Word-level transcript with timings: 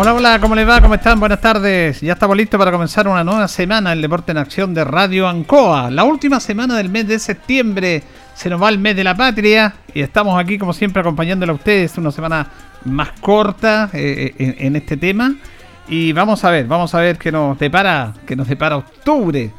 Hola, 0.00 0.14
hola, 0.14 0.38
¿cómo 0.38 0.54
les 0.54 0.66
va? 0.66 0.80
¿Cómo 0.80 0.94
están? 0.94 1.18
Buenas 1.18 1.40
tardes. 1.40 2.00
Ya 2.00 2.12
estamos 2.12 2.36
listos 2.36 2.56
para 2.56 2.70
comenzar 2.70 3.08
una 3.08 3.24
nueva 3.24 3.48
semana 3.48 3.92
el 3.92 4.00
Deporte 4.00 4.30
en 4.30 4.38
Acción 4.38 4.72
de 4.72 4.84
Radio 4.84 5.26
Ancoa. 5.26 5.90
La 5.90 6.04
última 6.04 6.38
semana 6.38 6.76
del 6.76 6.88
mes 6.88 7.08
de 7.08 7.18
septiembre 7.18 8.04
se 8.32 8.48
nos 8.48 8.62
va 8.62 8.68
el 8.68 8.78
mes 8.78 8.94
de 8.94 9.02
la 9.02 9.16
patria 9.16 9.74
y 9.92 10.00
estamos 10.00 10.40
aquí 10.40 10.56
como 10.56 10.72
siempre 10.72 11.00
acompañándole 11.00 11.50
a 11.50 11.56
ustedes 11.56 11.98
una 11.98 12.12
semana 12.12 12.46
más 12.84 13.10
corta 13.20 13.90
eh, 13.92 14.34
eh, 14.38 14.54
en, 14.60 14.76
este 14.76 14.96
tema 14.96 15.34
y 15.88 16.12
vamos 16.12 16.44
a 16.44 16.50
ver, 16.52 16.66
vamos 16.66 16.94
a 16.94 17.00
ver 17.00 17.18
qué 17.18 17.32
nos 17.32 17.58
depara, 17.58 18.14
qué 18.24 18.36
nos 18.36 18.46
depara 18.46 18.76
octubre 18.76 19.50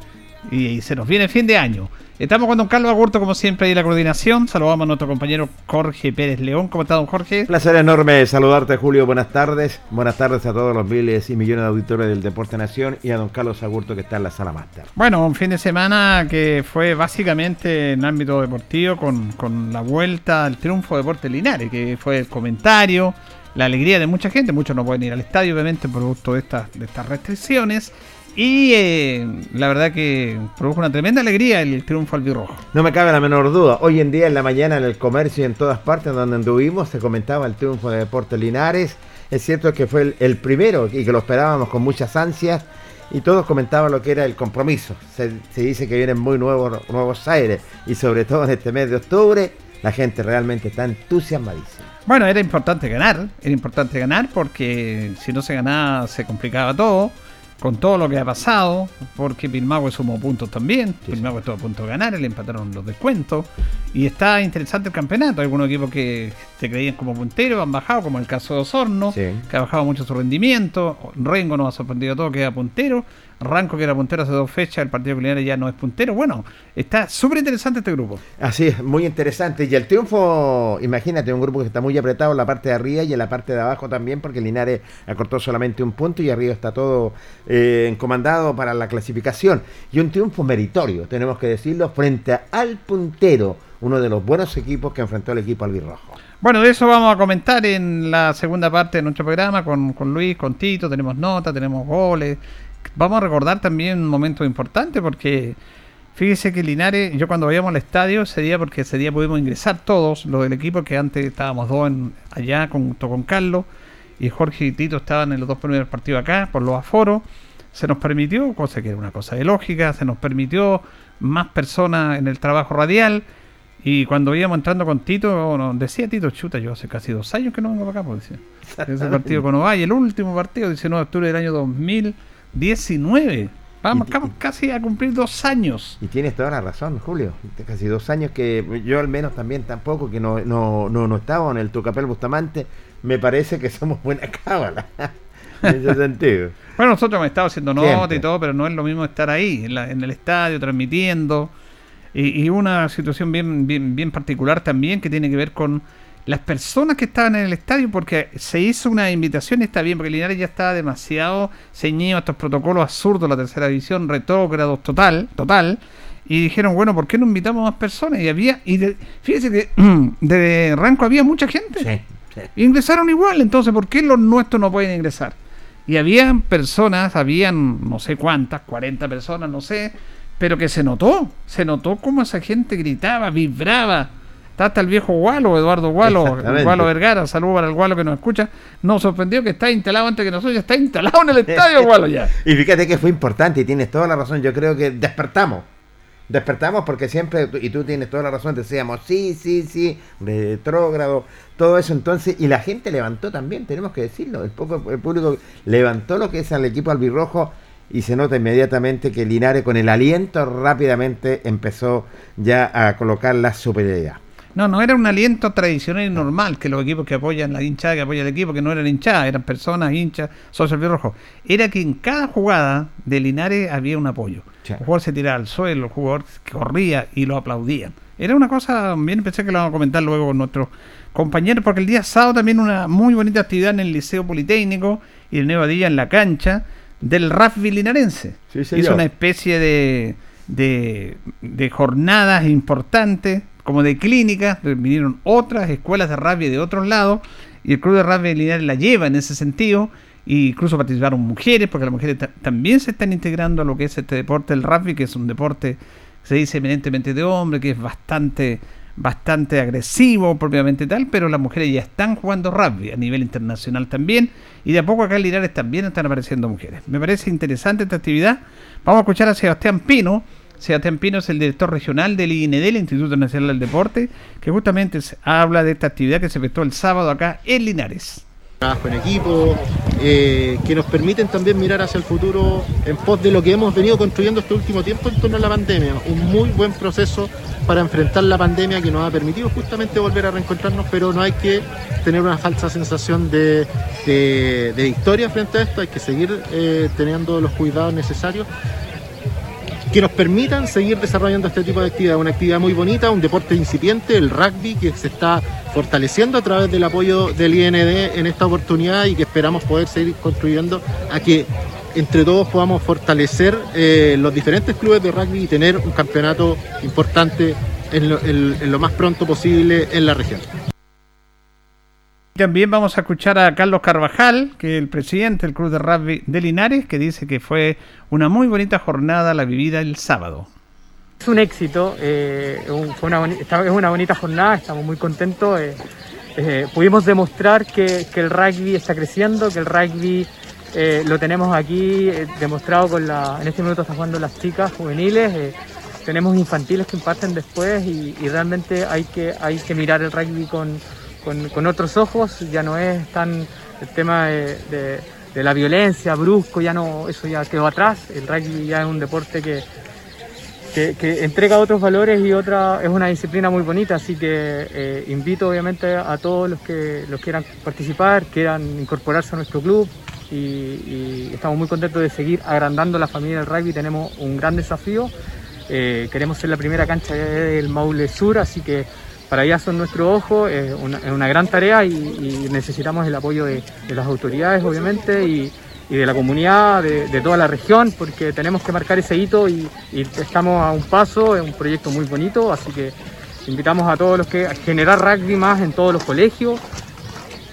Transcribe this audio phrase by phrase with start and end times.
[0.50, 1.90] y se nos viene el fin de año.
[2.20, 4.46] Estamos con don Carlos Agurto, como siempre, ahí en la coordinación.
[4.46, 6.68] Saludamos a nuestro compañero Jorge Pérez León.
[6.68, 7.46] ¿Cómo está, don Jorge?
[7.46, 9.06] Placer enorme saludarte, Julio.
[9.06, 9.80] Buenas tardes.
[9.88, 13.16] Buenas tardes a todos los miles y millones de auditores del Deporte Nación y a
[13.16, 14.84] don Carlos Agurto, que está en la sala máster.
[14.96, 20.44] Bueno, un fin de semana que fue básicamente en ámbito deportivo con, con la vuelta
[20.44, 23.14] al triunfo de Deporte Linares, que fue el comentario,
[23.54, 24.52] la alegría de mucha gente.
[24.52, 27.94] Muchos no pueden ir al estadio, obviamente, producto de estas, de estas restricciones.
[28.36, 32.54] Y eh, la verdad que produjo una tremenda alegría el triunfo albirrojo.
[32.74, 33.78] No me cabe la menor duda.
[33.80, 36.88] Hoy en día, en la mañana, en el comercio y en todas partes donde anduvimos,
[36.88, 38.96] se comentaba el triunfo de Deportes Linares.
[39.30, 42.64] Es cierto que fue el, primero y que lo esperábamos con muchas ansias.
[43.12, 44.94] Y todos comentaban lo que era el compromiso.
[45.16, 47.60] Se, dice que vienen muy nuevos, nuevos aires.
[47.86, 49.52] Y sobre todo en este mes de octubre,
[49.82, 51.86] la gente realmente está entusiasmadísima.
[52.06, 53.26] Bueno, era importante ganar.
[53.42, 57.10] Era importante ganar porque si no se ganaba se complicaba todo
[57.60, 61.58] con todo lo que ha pasado, porque Pilmagüe sumó puntos también, sí, Pilmagüe estuvo a
[61.58, 63.44] punto de ganar, le empataron los descuentos,
[63.92, 68.18] y está interesante el campeonato, algunos equipos que se creían como punteros han bajado, como
[68.18, 72.32] el caso de Osorno, que ha bajado mucho su rendimiento, Rengo nos ha sorprendido todo,
[72.32, 73.04] que era puntero,
[73.40, 76.12] Ranco, que era puntero hace dos fechas, el Partido Culinario ya no es puntero.
[76.12, 76.44] Bueno,
[76.76, 78.20] está súper interesante este grupo.
[78.38, 79.64] Así es, muy interesante.
[79.64, 83.02] Y el triunfo, imagínate, un grupo que está muy apretado en la parte de arriba
[83.02, 86.52] y en la parte de abajo también, porque Linares acortó solamente un punto y arriba
[86.52, 87.14] está todo
[87.46, 89.62] eh, encomandado para la clasificación.
[89.90, 94.92] Y un triunfo meritorio, tenemos que decirlo, frente al puntero, uno de los buenos equipos
[94.92, 96.12] que enfrentó el equipo albirrojo.
[96.42, 100.12] Bueno, de eso vamos a comentar en la segunda parte de nuestro programa con, con
[100.12, 100.88] Luis, con Tito.
[100.88, 102.38] Tenemos notas, tenemos goles
[102.96, 105.54] vamos a recordar también un momento importante porque
[106.14, 109.78] fíjese que Linares, yo cuando vayamos al estadio ese día, porque ese día pudimos ingresar
[109.84, 113.64] todos, los del equipo, que antes estábamos dos en, allá junto con Carlos
[114.18, 117.22] y Jorge y Tito estaban en los dos primeros partidos acá por los aforos.
[117.72, 120.82] Se nos permitió, cosa que era una cosa de lógica, se nos permitió
[121.20, 123.22] más personas en el trabajo radial
[123.82, 127.54] Y cuando íbamos entrando con Tito, nos decía Tito, chuta, yo hace casi dos años
[127.54, 128.38] que no vengo para acá, pues decía.
[128.86, 131.52] Ese partido con Ovalle, el último partido, 19 de octubre del año
[132.52, 133.48] 2019.
[133.82, 135.96] Vamos Y- casi a cumplir dos años.
[136.02, 137.32] Y tienes toda la razón, Julio.
[137.66, 141.50] Casi dos años que yo al menos también tampoco, que no, no, no, no estaba
[141.50, 142.66] en el Tucapel Bustamante,
[143.02, 144.86] me parece que somos buena cábala.
[145.62, 146.50] en ese sentido.
[146.76, 148.16] Bueno, nosotros hemos estado haciendo Siempre.
[148.16, 151.48] y todo, pero no es lo mismo estar ahí, en, la- en el estadio, transmitiendo.
[152.12, 155.80] Y, y una situación bien, bien, bien particular también que tiene que ver con
[156.30, 159.98] las personas que estaban en el estadio, porque se hizo una invitación, y está bien,
[159.98, 165.28] porque Linares ya estaba demasiado ceñido a estos protocolos absurdos, la tercera división, retrógrados total,
[165.34, 165.78] total.
[166.26, 168.20] Y dijeron, bueno, ¿por qué no invitamos más personas?
[168.20, 169.70] Y había, y de- fíjese que
[170.20, 171.80] de Ranco había mucha gente.
[171.82, 172.00] Sí,
[172.34, 172.62] sí.
[172.62, 175.34] Ingresaron igual, entonces ¿por qué los nuestros no pueden ingresar?
[175.88, 179.92] Y habían personas, habían no sé cuántas, 40 personas, no sé,
[180.38, 184.10] pero que se notó, se notó cómo esa gente gritaba, vibraba.
[184.60, 186.36] Está hasta el viejo Gualo, Eduardo Gualo.
[186.62, 188.50] Gualo Vergara, saludo para el Gualo que nos escucha.
[188.82, 192.06] Nos sorprendió que está instalado antes que nosotros, ya está instalado en el estadio Gualo
[192.06, 192.28] ya.
[192.44, 194.42] Y fíjate que fue importante y tienes toda la razón.
[194.42, 195.62] Yo creo que despertamos.
[196.28, 201.24] Despertamos porque siempre, y tú tienes toda la razón, decíamos sí, sí, sí, retrógrado,
[201.56, 201.94] todo eso.
[201.94, 204.44] Entonces, y la gente levantó también, tenemos que decirlo.
[204.44, 207.50] El, poco, el público levantó lo que es al equipo albirrojo
[207.88, 212.04] y se nota inmediatamente que Linares, con el aliento, rápidamente empezó
[212.36, 214.16] ya a colocar la superioridad.
[214.54, 217.94] No, no era un aliento tradicional y normal que los equipos que apoyan la hinchada,
[217.94, 221.14] que apoyan el equipo, que no eran hinchadas, eran personas, hinchas, socios rojo.
[221.46, 224.42] Era que en cada jugada de Linares había un apoyo.
[224.64, 224.72] Sí.
[224.72, 227.92] El jugador se tiraba al suelo, el jugador corría y lo aplaudían.
[228.18, 230.68] Era una cosa, bien pensé que lo vamos a comentar luego con nuestros
[231.12, 235.00] compañeros, porque el día sábado también una muy bonita actividad en el Liceo Politécnico
[235.30, 236.64] y el Nueva Día en la cancha
[237.00, 238.34] del rugby linarense.
[238.52, 238.60] Sí.
[238.76, 240.16] Hizo una especie de,
[240.48, 247.20] de, de jornadas importantes, como de clínicas, vinieron otras escuelas de rugby de otros lados,
[247.62, 249.90] y el Club de Rugby de Linares la lleva en ese sentido,
[250.26, 253.84] y incluso participaron mujeres, porque las mujeres ta- también se están integrando a lo que
[253.84, 255.76] es este deporte del rugby, que es un deporte,
[256.22, 258.60] se dice eminentemente de hombre, que es bastante
[258.96, 264.28] bastante agresivo propiamente tal, pero las mujeres ya están jugando rugby a nivel internacional también,
[264.62, 266.82] y de a poco acá en Linares también están apareciendo mujeres.
[266.86, 268.40] Me parece interesante esta actividad.
[268.84, 270.22] Vamos a escuchar a Sebastián Pino.
[270.60, 274.08] Sebastián Pino el director regional del IND, el Instituto Nacional del Deporte,
[274.40, 278.22] que justamente habla de esta actividad que se efectuó el sábado acá en Linares.
[278.58, 279.56] trabajo en equipo,
[280.02, 283.74] eh, que nos permiten también mirar hacia el futuro en pos de lo que hemos
[283.74, 285.94] venido construyendo este último tiempo en torno a la pandemia.
[286.06, 287.30] Un muy buen proceso
[287.66, 291.32] para enfrentar la pandemia que nos ha permitido justamente volver a reencontrarnos, pero no hay
[291.32, 291.62] que
[292.04, 293.66] tener una falsa sensación de,
[294.04, 298.46] de- de victoria frente a esto, hay que seguir eh, teniendo los cuidados necesarios
[299.92, 302.16] que nos permitan seguir desarrollando este tipo de actividad.
[302.16, 305.42] Una actividad muy bonita, un deporte incipiente, el rugby, que se está
[305.74, 310.14] fortaleciendo a través del apoyo del IND en esta oportunidad y que esperamos poder seguir
[310.22, 311.44] construyendo a que
[311.96, 317.54] entre todos podamos fortalecer eh, los diferentes clubes de rugby y tener un campeonato importante
[317.92, 320.40] en lo, en- en lo más pronto posible en la región.
[322.40, 326.22] También vamos a escuchar a Carlos Carvajal, que es el presidente del Club de Rugby
[326.26, 327.76] de Linares, que dice que fue
[328.08, 330.48] una muy bonita jornada la vivida el sábado.
[331.20, 332.62] Es un éxito, eh,
[332.98, 335.60] fue una es una bonita jornada, estamos muy contentos.
[335.60, 335.76] eh,
[336.38, 340.26] eh, pudimos demostrar que, que el rugby está creciendo, que el rugby
[340.74, 343.36] eh, lo tenemos aquí eh, demostrado con la.
[343.42, 345.52] En este minuto están jugando las chicas juveniles, eh,
[346.06, 350.46] tenemos infantiles que imparten después y, y realmente hay que, hay que mirar el rugby
[350.46, 350.80] con,
[351.20, 353.46] con- con otros ojos, ya no es tan
[353.80, 355.00] el tema de,
[355.34, 359.40] la violencia brusco, ya no, eso ya quedó atrás, el rugby ya es un deporte
[359.42, 359.62] que
[360.72, 365.48] que, entrega otros valores y otra es una disciplina muy bonita, así que eh, invito
[365.48, 369.88] obviamente a todos los que los quieran participar, quieran incorporarse a nuestro club
[370.30, 374.54] y, y estamos muy contentos de seguir agrandando la familia del rugby, tenemos un gran
[374.54, 375.10] desafío,
[375.68, 378.86] eh, queremos ser la primera cancha del Maule Sur, así que
[379.30, 383.44] para allá son nuestros ojos, es una, es una gran tarea y, necesitamos el apoyo
[383.44, 385.52] de, de las autoridades obviamente y,
[385.88, 389.48] y de la comunidad, de, de toda la región, porque tenemos que marcar ese hito
[389.48, 392.92] y, estamos a un paso, es un proyecto muy bonito, así que
[393.46, 396.60] invitamos a todos los que a generar rugby más en todos los colegios.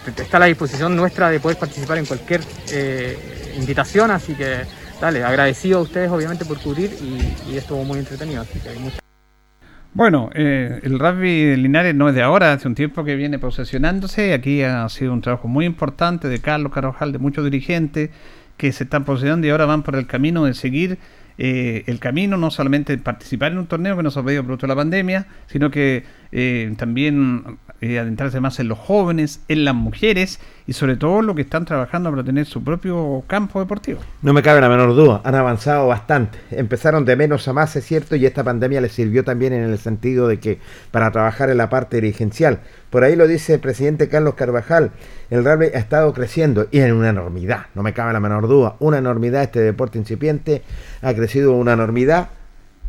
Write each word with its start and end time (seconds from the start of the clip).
Está 0.06 0.38
a 0.38 0.40
la 0.40 0.46
disposición 0.46 0.96
nuestra 0.96 1.30
de 1.30 1.40
poder 1.40 1.58
participar 1.58 1.98
en 1.98 2.06
cualquier 2.06 2.42
eh, 2.72 3.54
invitación, 3.58 4.10
así 4.12 4.34
que 4.34 4.62
dale, 5.02 5.24
agradecido 5.24 5.80
a 5.80 5.82
ustedes 5.82 6.10
obviamente 6.10 6.46
por 6.46 6.60
cubrir 6.60 6.96
y, 7.02 7.52
y 7.52 7.58
estuvo 7.58 7.84
muy 7.84 8.00
entretenido, 8.00 8.44
Bueno, 9.98 10.30
eh, 10.36 10.80
el 10.84 11.00
rugby 11.00 11.56
Linares 11.56 11.96
no 11.96 12.08
es 12.08 12.14
de 12.14 12.22
ahora, 12.22 12.54
hace 12.54 12.68
un 12.68 12.76
tiempo 12.76 13.04
que 13.04 13.16
viene 13.16 13.40
posesionándose. 13.40 14.32
Aquí 14.36 14.62
ha 14.62 14.88
sido 14.90 15.12
un 15.12 15.22
trabajo 15.22 15.48
muy 15.48 15.66
importante 15.66 16.28
de 16.28 16.38
Carlos 16.38 16.72
Carvajal, 16.72 17.12
de 17.12 17.18
muchos 17.18 17.44
dirigentes 17.44 18.12
que 18.58 18.72
se 18.74 18.84
están 18.84 19.06
posesionando 19.06 19.48
y 19.48 19.50
ahora 19.50 19.66
van 19.66 19.82
por 19.82 19.96
el 19.96 20.06
camino 20.06 20.46
de 20.46 20.54
seguir 20.54 21.00
eh, 21.40 21.84
el 21.88 21.98
camino, 21.98 22.38
no 22.38 22.52
solamente 22.52 22.96
participar 23.00 23.54
en 23.54 23.58
un 23.58 23.66
torneo 23.66 23.98
que 23.98 24.04
nos 24.04 24.16
ha 24.18 24.24
pedido 24.24 24.44
producto 24.44 24.68
de 24.68 24.74
la 24.74 24.76
pandemia, 24.76 25.26
sino 25.48 25.72
que 25.72 26.04
eh, 26.32 26.72
también 26.78 27.58
eh, 27.80 28.00
adentrarse 28.00 28.40
más 28.40 28.60
en 28.60 28.68
los 28.68 28.80
jóvenes, 28.80 29.42
en 29.48 29.64
las 29.64 29.76
mujeres 29.76 30.40
y 30.66 30.74
sobre 30.74 30.96
todo 30.96 31.22
lo 31.22 31.36
que 31.36 31.44
están 31.44 31.66
trabajando 31.66 32.10
para 32.10 32.24
tener 32.24 32.46
su 32.46 32.64
propio 32.64 33.24
campo 33.28 33.60
deportivo. 33.60 34.00
No 34.22 34.34
me 34.34 34.42
cabe 34.42 34.62
la 34.62 34.70
menor 34.70 34.96
duda, 34.96 35.22
han 35.24 35.36
avanzado 35.36 35.88
bastante. 35.88 36.40
Empezaron 36.52 37.06
de 37.06 37.16
menos 37.16 37.48
a 37.48 37.54
más, 37.54 37.76
es 37.76 37.86
cierto, 37.86 38.16
y 38.16 38.26
esta 38.26 38.44
pandemia 38.44 38.82
les 38.82 38.94
sirvió 38.94 39.24
también 39.24 39.54
en 39.54 39.64
el 39.64 39.78
sentido 39.78 40.28
de 40.28 40.40
que 40.40 40.60
para 40.92 41.12
trabajar 41.12 41.50
en 41.50 41.58
la 41.58 41.70
parte 41.70 42.02
dirigencial. 42.02 42.62
Por 42.90 43.04
ahí 43.04 43.16
lo 43.16 43.28
dice 43.28 43.56
el 43.56 43.60
presidente 43.60 44.10
Carlos 44.10 44.36
Carvajal, 44.36 44.92
el 45.30 45.44
rugby 45.44 45.68
ha 45.68 45.80
estado 45.80 46.14
creciendo 46.14 46.68
y 46.72 46.80
en 46.80 46.94
una 46.94 47.10
enormidad, 47.10 47.68
no 47.76 47.84
me 47.84 47.94
cabe 47.94 48.14
la 48.14 48.20
menor 48.20 48.48
duda, 48.48 48.76
una 48.80 48.98
enormidad 48.98 49.44
este 49.44 49.60
deporte 49.60 49.98
incipiente 49.98 50.64
ha 51.02 51.14
crecido 51.14 51.54
una 51.54 51.74
enormidad 51.74 52.30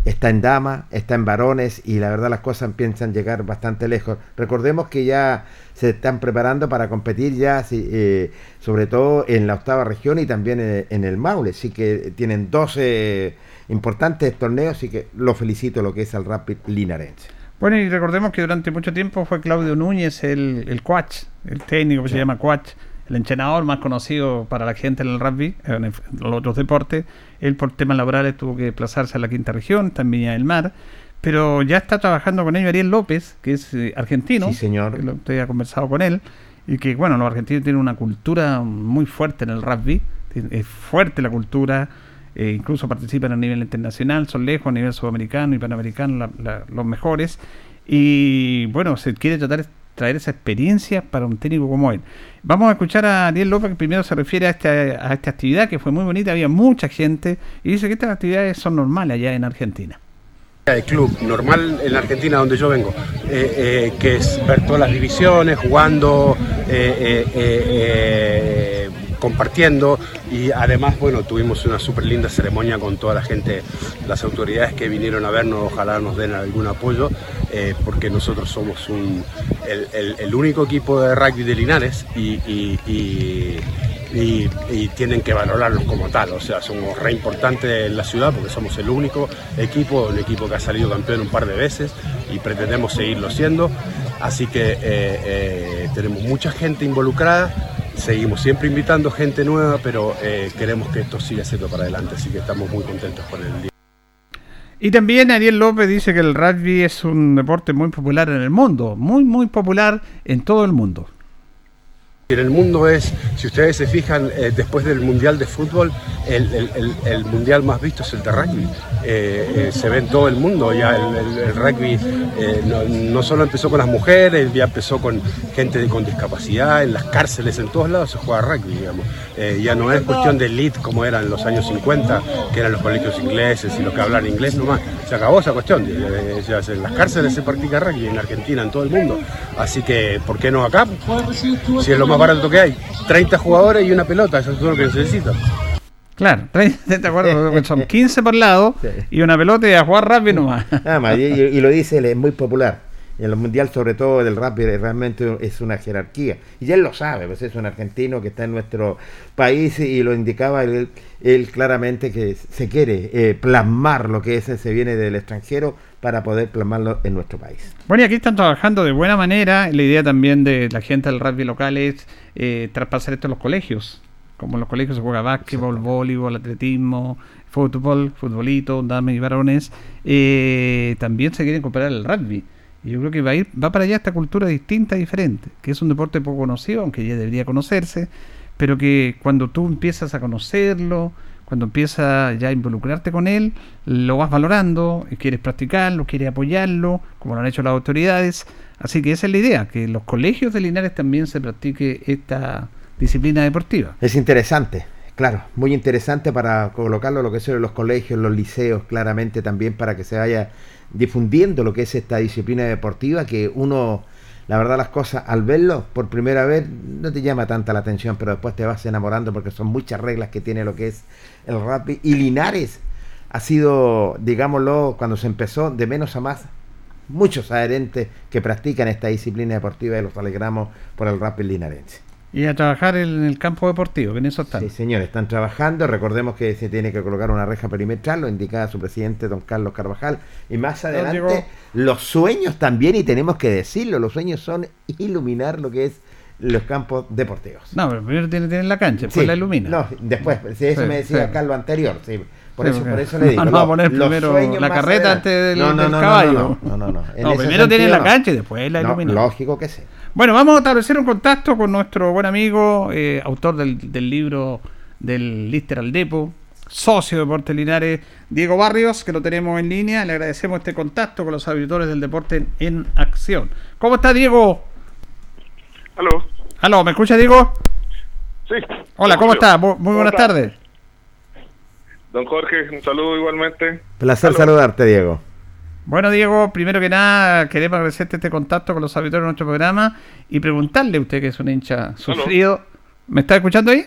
está 0.09 0.31
en 0.31 0.41
dama, 0.41 0.87
está 0.91 1.15
en 1.15 1.25
varones 1.25 1.83
y 1.85 1.99
la 1.99 2.09
verdad 2.11 2.31
las 2.31 2.41
cosas 2.41 2.71
empiezan 2.71 3.11
a 3.11 3.13
llegar 3.13 3.45
bastante 3.45 3.89
lejos. 3.89 4.19
Recordemos 4.37 4.89
que 4.89 5.05
ya 5.05 5.45
se 5.75 5.91
están 5.91 6.19
preparando 6.19 6.69
para 6.69 6.89
competir 6.89 7.35
ya, 7.35 7.65
eh, 7.71 8.31
sobre 8.61 8.87
todo 8.87 9.25
en 9.29 9.47
la 9.47 9.55
octava 9.55 9.85
región 9.85 10.19
y 10.19 10.27
también 10.27 10.87
en, 10.89 11.05
el 11.05 11.17
Maule, 11.17 11.51
así 11.51 11.71
que 11.71 12.13
tienen 12.17 12.51
12 12.51 13.35
importantes 13.69 14.35
torneos, 14.35 14.77
así 14.77 14.89
que 14.89 15.09
lo 15.17 15.35
felicito 15.35 15.83
lo 15.83 15.93
que 15.93 16.03
es 16.03 16.15
el 16.15 16.25
Rapid 16.25 16.57
Linarense. 16.67 17.29
Bueno, 17.61 17.77
y 17.77 17.89
recordemos 17.89 18.31
que 18.31 18.41
durante 18.41 18.71
mucho 18.71 18.93
tiempo 18.93 19.25
fue 19.25 19.41
Claudio 19.41 19.77
Núñez 19.77 20.25
el, 20.25 20.65
el 20.69 20.83
coach, 20.83 21.25
el 21.45 21.61
técnico 21.63 22.05
que 22.05 22.09
se 22.09 22.17
llama 22.17 22.39
coach, 22.39 22.71
el 23.09 23.17
entrenador 23.17 23.65
más 23.65 23.79
conocido 23.79 24.47
para 24.49 24.65
la 24.65 24.75
gente 24.75 25.03
en 25.03 25.09
el 25.09 25.21
rugby, 25.21 25.55
en, 25.65 25.93
los 26.21 26.35
otros 26.35 26.57
deportes. 26.57 27.05
Él 27.41 27.57
por 27.57 27.73
temas 27.73 27.97
laborales 27.97 28.37
tuvo 28.37 28.57
que 28.57 28.65
desplazarse 28.65 29.17
a 29.17 29.21
la 29.21 29.29
quinta 29.29 29.53
región, 29.53 29.93
en 29.97 30.11
Viña 30.11 30.33
del 30.33 30.45
Mar. 30.45 30.73
Pero 31.21 31.63
ya 31.63 31.79
está 31.79 31.99
trabajando 31.99 32.45
con 32.45 32.57
ellos 32.57 32.69
Ariel 32.69 32.91
López, 32.91 33.37
que 33.43 33.53
es 33.53 33.75
eh, 33.75 33.93
argentino. 33.97 34.49
Sí, 34.49 34.55
señor. 34.55 35.01
Que 35.01 35.11
usted 35.11 35.41
ha 35.41 35.47
conversado 35.47 35.89
con 35.89 36.03
él. 36.03 36.21
Y 36.67 36.79
que, 36.79 36.95
bueno, 36.95 37.17
los 37.17 37.27
argentinos 37.27 37.65
tienen 37.65 37.81
una 37.81 37.95
cultura 37.95 38.61
muy 38.61 39.07
fuerte 39.07 39.45
en 39.45 39.51
el 39.51 39.63
rugby. 39.63 40.01
Es 40.51 40.67
fuerte 40.67 41.23
la 41.23 41.31
cultura. 41.31 41.89
Eh, 42.35 42.53
incluso 42.57 42.87
participan 42.87 43.33
a 43.33 43.37
nivel 43.37 43.59
internacional, 43.59 44.29
son 44.29 44.47
lejos 44.47 44.69
a 44.69 44.73
nivel 44.73 44.93
sudamericano 44.93 45.57
y 45.57 45.59
panamericano 45.59 46.31
los 46.69 46.87
mejores. 46.87 47.41
Y 47.85 48.67
bueno, 48.67 48.97
se 48.97 49.15
quiere 49.15 49.39
tratar 49.39 49.67
traer 49.99 50.17
esa 50.17 50.31
experiencia 50.31 51.03
para 51.03 51.27
un 51.27 51.37
técnico 51.37 51.69
como 51.69 51.93
él. 51.93 52.01
Vamos 52.43 52.69
a 52.69 52.73
escuchar 52.73 53.05
a 53.05 53.27
Ariel 53.27 53.51
López 53.51 53.69
que 53.71 53.77
primero 53.77 54.03
se 54.03 54.15
refiere 54.15 54.47
a 54.47 54.51
esta, 54.51 55.13
actividad 55.13 55.69
que 55.69 55.79
fue 55.79 55.93
muy 55.93 56.05
bonita, 56.05 56.33
había 56.33 56.49
mucha 56.49 56.89
gente 56.89 57.37
y 57.63 57.73
dice 57.73 57.89
que 57.89 57.93
estas 57.95 58.11
actividades 58.11 58.57
son 58.57 58.77
normales 58.77 59.17
allá 59.17 59.35
en 59.35 59.45
Argentina. 59.45 60.01
El 60.65 60.85
club 60.85 61.11
normal 61.23 61.81
en 61.83 61.97
Argentina 61.97 62.39
donde 62.39 62.57
yo 62.57 62.69
vengo, 62.69 62.95
eh, 63.29 63.91
eh, 63.91 63.93
que 63.99 64.17
es 64.17 64.41
ver 64.47 64.65
todas 64.67 64.81
las 64.81 64.93
divisiones, 64.93 65.59
jugando, 65.59 66.37
eh, 66.69 67.25
compartiendo. 69.19 69.99
Y 70.31 70.51
además, 70.51 70.99
bueno, 70.99 71.23
tuvimos 71.23 71.65
una 71.65 71.79
súper 71.79 72.05
linda 72.07 72.29
ceremonia 72.29 72.79
con 72.79 72.97
toda 72.97 73.15
la 73.15 73.23
gente, 73.23 73.63
las 74.07 74.25
autoridades 74.25 74.75
que 74.75 74.89
vinieron 74.89 75.25
a 75.25 75.31
vernos, 75.31 75.73
ojalá 75.73 75.99
nos 76.01 76.17
den 76.17 76.35
algún 76.35 76.67
apoyo, 76.67 77.11
eh, 77.51 77.75
porque 77.85 78.11
nosotros 78.11 78.51
somos 78.51 78.89
un, 78.89 79.25
el, 79.67 80.35
único 80.35 80.65
equipo 80.65 81.01
de 81.01 81.15
rugby 81.15 81.43
de 81.43 81.55
Linares 81.55 82.05
y, 82.15 82.41
y, 82.47 83.59
tienen 84.97 85.21
que 85.21 85.33
valorarlos 85.33 85.85
como 85.85 86.09
tal, 86.09 86.33
o 86.33 86.41
sea, 86.41 86.61
somos 86.61 86.99
re 86.99 87.13
importantes 87.13 87.87
en 87.87 87.97
la 87.97 88.03
ciudad 88.03 88.33
porque 88.33 88.51
somos 88.51 88.77
el 88.79 88.91
único 88.91 89.29
equipo, 89.57 90.09
un 90.11 90.19
equipo 90.19 90.49
que 90.49 90.57
ha 90.57 90.61
salido 90.61 90.91
campeón 90.91 91.21
un 91.21 91.29
par 91.29 91.47
de 91.47 91.55
veces 91.55 91.93
y 92.33 92.39
pretendemos 92.39 92.95
seguirlo 92.95 93.31
siendo, 93.31 93.71
así 94.21 94.47
que 94.47 94.73
eh, 94.73 94.79
eh, 94.83 95.91
tenemos 95.95 96.23
mucha 96.23 96.51
gente 96.51 96.85
involucrada 96.85 97.78
seguimos 97.99 98.41
siempre 98.41 98.69
invitando 98.69 99.11
gente 99.11 99.45
nueva, 99.45 99.79
pero 99.83 100.15
eh, 100.23 100.51
queremos 100.57 100.89
que 100.89 101.01
esto 101.01 101.21
siga 101.21 101.45
siendo 101.45 101.69
para 101.69 101.83
adelante, 101.83 102.15
así 102.15 102.31
que 102.31 102.39
estamos 102.39 102.71
muy 102.71 102.85
contentos 102.85 103.25
con 103.27 103.41
el 103.43 103.63
día. 103.63 103.71
Y 104.81 104.91
también 104.91 105.31
Ariel 105.31 105.59
López 105.59 105.89
dice 105.89 106.15
que 106.15 106.21
el 106.21 106.35
rugby 106.35 106.83
es 106.83 107.05
un 107.05 107.35
deporte 107.35 107.73
muy 107.73 107.89
popular 107.89 108.29
en 108.29 108.41
el 108.41 108.51
mundo, 108.51 108.95
muy, 108.97 109.25
muy 109.25 109.47
popular 109.47 110.03
en 110.25 110.43
todo 110.43 110.65
el 110.65 110.73
mundo. 110.73 111.09
En 112.31 112.41
el 112.41 112.51
mundo 112.51 112.87
es, 112.87 113.15
si 113.39 113.47
ustedes 113.47 113.79
se 113.79 113.87
fijan, 113.87 114.31
eh, 114.37 114.53
después 114.55 114.85
del 114.85 115.01
Mundial 115.01 115.39
de 115.39 115.47
Fútbol, 115.47 115.91
el, 116.27 117.25
Mundial 117.25 117.63
más 117.63 117.81
visto 117.81 118.03
es 118.03 118.13
el 118.13 118.23
de 118.23 118.31
rugby. 118.31 118.69
Eh, 119.03 119.55
eh, 119.57 119.71
se 119.73 119.89
ve 119.89 119.97
en 119.97 120.09
todo 120.09 120.29
el 120.29 120.37
mundo, 120.37 120.75
ya 120.75 120.95
el, 120.95 121.55
rugby 121.55 121.99
no, 122.67 123.23
solo 123.23 123.45
empezó 123.45 123.71
con 123.71 123.79
las 123.79 123.87
mujeres, 123.87 124.53
ya 124.53 124.65
empezó 124.65 124.99
con 124.99 125.23
gente 125.57 125.89
con 125.89 126.05
discapacidad, 126.05 126.83
en 126.83 126.93
las 126.93 127.05
cárceles, 127.05 127.59
en 127.61 127.69
todos 127.69 127.89
lados 127.89 128.11
se 128.11 128.19
juega 128.19 128.43
rugby, 128.43 128.75
digamos. 128.75 129.07
ya 129.63 129.75
no 129.75 129.91
es 129.91 130.03
cuestión 130.03 130.37
de 130.37 130.47
elite 130.47 130.81
como 130.83 131.07
era 131.07 131.21
en 131.21 131.31
los 131.31 131.47
años 131.47 131.67
50, 131.67 132.23
que 132.53 132.61
eran 132.61 132.73
los 132.73 132.83
colegios 132.83 133.19
ingleses 133.21 133.73
y 133.81 133.83
los 133.83 133.95
que 133.95 134.03
hablan 134.03 134.27
inglés 134.27 134.55
nomás. 134.55 134.83
Se 135.09 135.15
acabó 135.15 135.41
esa 135.41 135.55
cuestión. 135.55 135.87
en 135.89 136.83
las 136.83 136.93
cárceles 136.93 137.33
se 137.33 137.41
practica 137.41 137.81
rugby, 137.81 138.07
en 138.07 138.19
Argentina, 138.19 138.61
en 138.61 138.71
todo 138.71 138.83
el 138.83 138.91
mundo. 138.91 139.19
Así 139.57 139.83
que, 139.83 140.21
¿por 140.27 140.39
qué 140.39 140.51
no 140.51 140.63
acá? 140.63 140.87
Si 141.33 141.93
es 141.93 141.99
lo 141.99 142.07
más 142.07 142.18
barato 142.19 142.51
que 142.51 142.61
hay. 142.61 142.77
30 143.07 143.39
jugadores 143.39 143.87
y 143.87 143.93
una 143.93 144.05
pelota, 144.05 144.39
eso 144.39 144.53
es 144.53 144.59
todo 144.59 144.71
lo 144.71 144.77
que 144.77 144.87
necesito. 144.87 145.33
Claro, 146.15 146.49
¿te 146.53 147.07
acuerdas? 147.07 147.67
Son 147.67 147.83
15 147.83 148.23
por 148.25 148.35
lado 148.35 148.75
y 149.09 149.23
una 149.23 149.39
pelota 149.39 149.69
y 149.69 149.75
a 149.75 149.85
jugar 149.85 150.09
rápido 150.09 150.35
nomás. 150.35 150.67
Nada 150.85 150.99
más, 150.99 151.17
y, 151.17 151.61
lo 151.61 151.69
dice, 151.69 151.99
es 151.99 152.17
muy 152.17 152.33
popular. 152.33 152.88
En 153.19 153.31
los 153.31 153.39
mundiales, 153.39 153.73
sobre 153.73 153.95
todo 153.95 154.23
del 154.23 154.37
rápido, 154.37 154.77
realmente 154.79 155.39
es 155.41 155.61
una 155.61 155.79
jerarquía. 155.79 156.39
Y 156.61 156.71
él 156.71 156.81
lo 156.81 156.93
sabe, 156.93 157.27
pues 157.27 157.43
es 157.43 157.55
un 157.55 157.67
argentino 157.67 158.21
que 158.21 158.29
está 158.29 158.45
en 158.45 158.53
nuestro 158.53 158.97
país 159.35 159.79
y 159.81 160.03
lo 160.03 160.15
indicaba 160.15 160.63
él, 160.65 160.89
claramente 161.53 162.13
que 162.13 162.35
se 162.35 162.69
quiere 162.69 163.11
eh, 163.13 163.35
plasmar 163.35 164.09
lo 164.09 164.23
que 164.23 164.37
es, 164.37 164.45
se 164.45 164.73
viene 164.73 164.95
del 164.97 165.17
extranjero 165.17 165.77
para 166.01 166.23
poder 166.23 166.49
plasmarlo 166.49 167.01
en 167.03 167.15
nuestro 167.15 167.39
país. 167.39 167.75
Bueno, 167.89 168.03
y 168.03 168.07
aquí 168.07 168.15
están 168.15 168.37
trabajando 168.37 168.85
de 168.85 168.93
buena 168.93 169.17
manera. 169.17 169.69
La 169.73 169.83
idea 169.83 170.03
también 170.03 170.45
de 170.45 170.69
la 170.71 170.81
gente 170.81 171.11
del 171.11 171.21
rugby 171.21 171.45
local 171.45 171.77
es 171.77 172.07
eh, 172.37 172.69
traspasar 172.73 173.15
esto 173.15 173.27
a 173.27 173.31
los 173.31 173.39
colegios. 173.39 174.01
Como 174.37 174.55
en 174.55 174.61
los 174.61 174.69
colegios 174.69 174.97
se 174.97 175.03
juega 175.03 175.21
básquetbol, 175.23 175.79
voleibol, 175.79 176.37
atletismo, 176.37 177.19
fútbol, 177.51 178.13
futbolito, 178.15 178.83
damas 178.83 179.15
y 179.15 179.19
varones, 179.19 179.73
eh, 180.05 180.95
también 181.01 181.35
se 181.35 181.43
quiere 181.43 181.59
incorporar 181.59 181.91
el 181.91 182.05
rugby. 182.05 182.45
Y 182.85 182.91
yo 182.91 183.01
creo 183.01 183.11
que 183.11 183.23
va 183.23 183.33
a 183.33 183.35
ir, 183.35 183.49
va 183.63 183.73
para 183.73 183.85
allá 183.85 183.97
esta 183.97 184.13
cultura 184.13 184.47
distinta, 184.47 184.97
diferente, 184.97 185.51
que 185.63 185.71
es 185.73 185.83
un 185.83 185.89
deporte 185.89 186.21
poco 186.21 186.39
conocido, 186.39 186.83
aunque 186.83 187.07
ya 187.07 187.17
debería 187.17 187.45
conocerse, 187.45 188.09
pero 188.57 188.79
que 188.79 189.17
cuando 189.23 189.51
tú 189.51 189.67
empiezas 189.67 190.15
a 190.15 190.21
conocerlo, 190.21 191.13
cuando 191.45 191.65
empiezas 191.65 192.39
ya 192.39 192.49
a 192.49 192.53
involucrarte 192.53 193.11
con 193.11 193.27
él, 193.27 193.55
lo 193.87 194.19
vas 194.19 194.29
valorando, 194.29 195.07
quieres 195.19 195.41
practicarlo, 195.41 196.05
quieres 196.05 196.29
apoyarlo, 196.29 197.01
como 197.19 197.35
lo 197.35 197.41
han 197.41 197.47
hecho 197.47 197.63
las 197.63 197.71
autoridades. 197.71 198.47
Así 198.79 199.01
que 199.01 199.13
esa 199.13 199.27
es 199.27 199.33
la 199.33 199.39
idea, 199.39 199.69
que 199.69 199.85
en 199.85 199.95
los 199.95 200.03
colegios 200.03 200.53
de 200.53 200.61
Linares 200.61 200.95
también 200.95 201.27
se 201.27 201.41
practique 201.41 202.03
esta 202.07 202.69
disciplina 202.99 203.43
deportiva. 203.43 203.97
Es 204.01 204.15
interesante, 204.15 204.85
claro, 205.19 205.43
muy 205.57 205.75
interesante 205.75 206.33
para 206.33 206.73
colocarlo 206.73 207.25
lo 207.25 207.33
que 207.33 207.41
son 207.41 207.61
los 207.61 207.73
colegios, 207.73 208.21
los 208.21 208.31
liceos, 208.31 208.85
claramente 208.85 209.43
también 209.43 209.77
para 209.77 209.97
que 209.97 210.05
se 210.05 210.17
vaya 210.17 210.51
difundiendo 210.93 211.65
lo 211.65 211.73
que 211.73 211.83
es 211.83 211.97
esta 211.97 212.19
disciplina 212.19 212.63
deportiva 212.63 213.27
que 213.27 213.51
uno 213.53 214.05
la 214.47 214.59
verdad 214.59 214.77
las 214.79 214.91
cosas 214.91 215.25
al 215.27 215.43
verlo 215.43 215.87
por 215.93 216.09
primera 216.09 216.47
vez 216.47 216.69
no 216.69 217.13
te 217.13 217.21
llama 217.21 217.49
tanta 217.49 217.73
la 217.73 217.81
atención, 217.81 218.15
pero 218.17 218.31
después 218.31 218.55
te 218.55 218.65
vas 218.65 218.87
enamorando 218.87 219.33
porque 219.33 219.51
son 219.51 219.67
muchas 219.67 220.01
reglas 220.01 220.29
que 220.29 220.41
tiene 220.41 220.65
lo 220.65 220.77
que 220.77 220.87
es 220.87 221.03
el 221.49 221.61
rap. 221.61 221.89
Y 221.89 222.15
Linares 222.15 222.79
ha 223.29 223.41
sido, 223.41 224.17
digámoslo, 224.21 224.95
cuando 224.99 225.17
se 225.17 225.27
empezó 225.27 225.73
de 225.73 225.89
menos 225.89 226.15
a 226.15 226.21
más, 226.21 226.45
muchos 227.09 227.51
adherentes 227.51 228.07
que 228.31 228.41
practican 228.41 228.87
esta 228.87 229.09
disciplina 229.09 229.55
deportiva 229.55 229.99
y 229.99 230.03
los 230.03 230.17
alegramos 230.17 230.69
por 230.95 231.09
el 231.09 231.19
rap 231.19 231.41
linarense. 231.41 232.08
Y 232.33 232.45
a 232.45 232.55
trabajar 232.55 232.97
en 232.97 233.25
el 233.25 233.39
campo 233.39 233.69
deportivo, 233.69 234.13
que 234.13 234.19
en 234.19 234.27
eso 234.27 234.43
están. 234.43 234.61
Sí, 234.61 234.69
señor, 234.69 235.01
están 235.01 235.29
trabajando. 235.29 235.87
Recordemos 235.87 236.37
que 236.37 236.55
se 236.55 236.69
tiene 236.69 236.93
que 236.93 237.03
colocar 237.03 237.31
una 237.31 237.47
reja 237.47 237.69
perimetral, 237.69 238.21
lo 238.21 238.29
indicaba 238.29 238.69
su 238.69 238.79
presidente, 238.79 239.29
don 239.29 239.41
Carlos 239.41 239.73
Carvajal. 239.73 240.19
Y 240.51 240.59
más 240.59 240.85
adelante, 240.85 241.47
los 241.73 242.03
sueños 242.03 242.57
también, 242.59 242.97
y 242.97 243.03
tenemos 243.03 243.37
que 243.37 243.49
decirlo, 243.51 243.99
los 243.99 244.13
sueños 244.13 244.41
son 244.41 244.67
iluminar 244.99 245.59
lo 245.61 245.71
que 245.71 245.87
es 245.87 246.01
los 246.39 246.63
campos 246.63 247.07
deportivos. 247.09 247.63
No, 247.75 247.89
pero 247.89 248.05
primero 248.05 248.29
tiene, 248.29 248.47
tiene 248.49 248.65
la 248.65 248.79
cancha, 248.79 249.07
después 249.07 249.27
la 249.27 249.35
ilumina. 249.35 249.71
No, 249.71 249.87
después, 250.01 250.39
eso 250.61 250.87
me 250.87 250.99
decía 250.99 251.31
Carlos 251.33 251.57
anterior, 251.57 251.97
sí. 252.05 252.21
Por, 252.55 252.67
eso, 252.67 252.83
por 252.83 252.99
eso 252.99 253.19
le 253.21 253.31
digo. 253.31 253.45
No, 253.45 253.51
no, 253.53 253.67
poner 253.67 253.91
primero 253.91 254.39
la 254.61 254.69
carreta 254.69 255.13
antes 255.13 255.57
del, 255.57 255.61
caballo. 255.91 256.59
No, 256.63 256.77
no, 256.77 256.93
no. 256.93 257.05
no, 257.19 257.35
primero 257.35 257.69
tiene 257.69 257.89
la 257.89 258.03
cancha 258.03 258.33
y 258.33 258.35
después 258.35 258.71
la 258.71 258.81
ilumina. 258.83 259.13
lógico 259.13 259.57
que 259.59 259.69
sí. 259.69 259.83
Bueno, 260.19 260.35
vamos 260.35 260.57
a 260.57 260.59
establecer 260.59 260.99
un 260.99 261.05
contacto 261.05 261.57
con 261.57 261.71
nuestro 261.71 262.11
buen 262.11 262.27
amigo, 262.27 262.91
eh, 262.93 263.23
autor 263.25 263.55
del, 263.55 264.11
libro 264.11 264.61
del 264.99 265.49
Lister 265.49 265.79
al 265.79 265.93
Depo, 265.93 266.33
socio 266.67 267.19
de 267.19 267.25
Deportes 267.25 267.55
Linares, 267.55 268.01
Diego 268.29 268.57
Barrios, 268.57 269.05
que 269.05 269.13
lo 269.13 269.23
tenemos 269.23 269.61
en 269.61 269.69
línea. 269.69 270.05
Le 270.05 270.15
agradecemos 270.15 270.59
este 270.59 270.75
contacto 270.75 271.23
con 271.23 271.33
los 271.33 271.47
auditores 271.47 271.87
del 271.87 272.01
deporte 272.01 272.47
en, 272.59 272.89
acción. 272.97 273.49
¿Cómo 273.79 273.95
está 273.95 274.13
Diego? 274.13 274.65
Aló. 275.95 276.25
Aló, 276.63 276.83
¿me 276.83 276.91
escucha 276.91 277.17
Diego? 277.17 277.53
Sí. 278.49 278.57
Hola, 278.97 279.19
¿cómo 279.19 279.35
está? 279.35 279.57
Muy, 279.57 279.95
buenas 279.95 280.17
tardes. 280.17 280.53
Don 282.13 282.25
Jorge, 282.25 282.69
un 282.75 282.83
saludo 282.83 283.19
igualmente. 283.19 283.83
Placer 283.99 284.33
saludarte, 284.35 284.85
Diego. 284.85 285.21
Bueno, 285.89 286.11
Diego, 286.11 286.53
primero 286.53 286.81
que 286.81 286.91
nada, 286.91 287.49
queremos 287.49 287.77
agradecerte 287.77 288.17
este 288.17 288.29
contacto 288.29 288.75
con 288.75 288.83
los 288.83 288.95
auditores 288.95 289.23
de 289.23 289.25
nuestro 289.25 289.47
programa 289.47 289.97
y 290.29 290.39
preguntarle 290.39 290.99
a 290.99 291.01
usted, 291.01 291.19
que 291.19 291.29
es 291.29 291.41
un 291.41 291.49
hincha 291.49 291.97
sufrido. 291.97 292.61
¿Me 293.07 293.23
está 293.23 293.37
escuchando 293.37 293.71
ahí? 293.71 293.87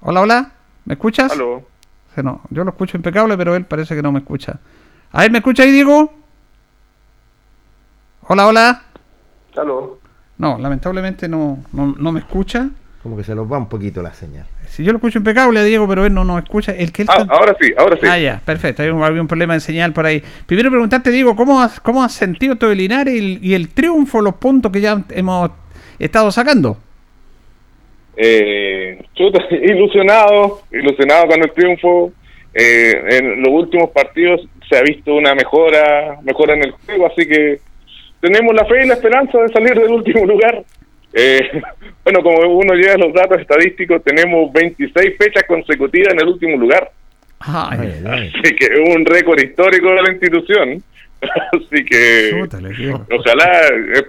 Hola, 0.00 0.22
hola. 0.22 0.50
¿Me 0.86 0.94
escuchas? 0.94 1.30
Aló. 1.30 1.62
No, 2.16 2.40
yo 2.50 2.64
lo 2.64 2.70
escucho 2.70 2.96
impecable, 2.96 3.38
pero 3.38 3.54
él 3.54 3.64
parece 3.64 3.94
que 3.94 4.02
no 4.02 4.10
me 4.10 4.18
escucha. 4.18 4.58
A 5.12 5.20
ver, 5.20 5.30
¿me 5.30 5.38
escucha 5.38 5.62
ahí, 5.62 5.70
Diego? 5.70 6.12
Hola, 8.22 8.48
hola. 8.48 8.82
Aló. 9.56 10.00
No, 10.38 10.58
lamentablemente 10.58 11.28
no, 11.28 11.62
no, 11.72 12.10
me 12.10 12.18
escucha. 12.18 12.70
Como 13.04 13.16
que 13.16 13.22
se 13.22 13.36
nos 13.36 13.50
va 13.50 13.58
un 13.58 13.68
poquito 13.68 14.02
la 14.02 14.12
señal. 14.12 14.48
Si 14.74 14.82
yo 14.82 14.90
lo 14.90 14.98
escucho 14.98 15.18
impecable, 15.18 15.62
Diego, 15.62 15.86
pero 15.86 16.04
él 16.04 16.12
no 16.12 16.24
nos 16.24 16.42
escucha. 16.42 16.72
El 16.72 16.90
que 16.90 17.04
ah, 17.06 17.24
Ahora 17.28 17.56
sí, 17.60 17.72
ahora 17.78 17.96
sí. 17.96 18.08
Ah, 18.10 18.18
ya, 18.18 18.40
perfecto. 18.44 18.82
Hay 18.82 18.88
un, 18.88 19.00
un 19.00 19.28
problema 19.28 19.54
de 19.54 19.60
señal 19.60 19.92
por 19.92 20.04
ahí. 20.04 20.20
Primero 20.46 20.68
preguntarte, 20.68 21.12
Diego, 21.12 21.36
¿cómo 21.36 21.60
has, 21.60 21.78
cómo 21.78 22.02
has 22.02 22.12
sentido 22.12 22.56
todo 22.56 22.72
el 22.72 22.78
Linares 22.78 23.14
y, 23.14 23.54
el 23.54 23.68
triunfo, 23.68 24.20
los 24.20 24.34
puntos 24.34 24.72
que 24.72 24.80
ya 24.80 25.00
hemos 25.10 25.52
estado 26.00 26.32
sacando? 26.32 26.76
Eh, 28.16 29.00
ilusionado, 29.62 30.62
ilusionado 30.72 31.28
con 31.28 31.40
el 31.40 31.52
triunfo. 31.52 32.12
Eh, 32.52 32.94
en 33.10 33.42
los 33.42 33.52
últimos 33.52 33.90
partidos 33.90 34.40
se 34.68 34.76
ha 34.76 34.82
visto 34.82 35.14
una 35.14 35.36
mejora, 35.36 36.18
mejora 36.24 36.54
en 36.54 36.64
el 36.64 36.72
juego, 36.72 37.06
así 37.06 37.28
que 37.28 37.60
tenemos 38.20 38.52
la 38.56 38.64
fe 38.64 38.82
y 38.82 38.88
la 38.88 38.94
esperanza 38.94 39.38
de 39.38 39.48
salir 39.50 39.74
del 39.78 39.92
último 39.92 40.26
lugar. 40.26 40.64
Eh, 41.14 41.62
bueno, 42.04 42.22
como 42.22 42.58
uno 42.58 42.74
llega 42.74 42.94
a 42.94 42.98
los 42.98 43.12
datos 43.14 43.40
estadísticos, 43.40 44.02
tenemos 44.02 44.52
26 44.52 45.16
fechas 45.16 45.44
consecutivas 45.46 46.12
en 46.12 46.20
el 46.20 46.28
último 46.28 46.56
lugar. 46.56 46.90
Así 47.40 48.54
que 48.56 48.64
es 48.66 48.96
un 48.96 49.04
récord 49.04 49.38
histórico 49.38 49.88
de 49.90 50.02
la 50.02 50.12
institución. 50.12 50.82
Así 51.52 51.84
que 51.84 52.32
ojalá, 52.34 53.68
eh, 53.68 54.04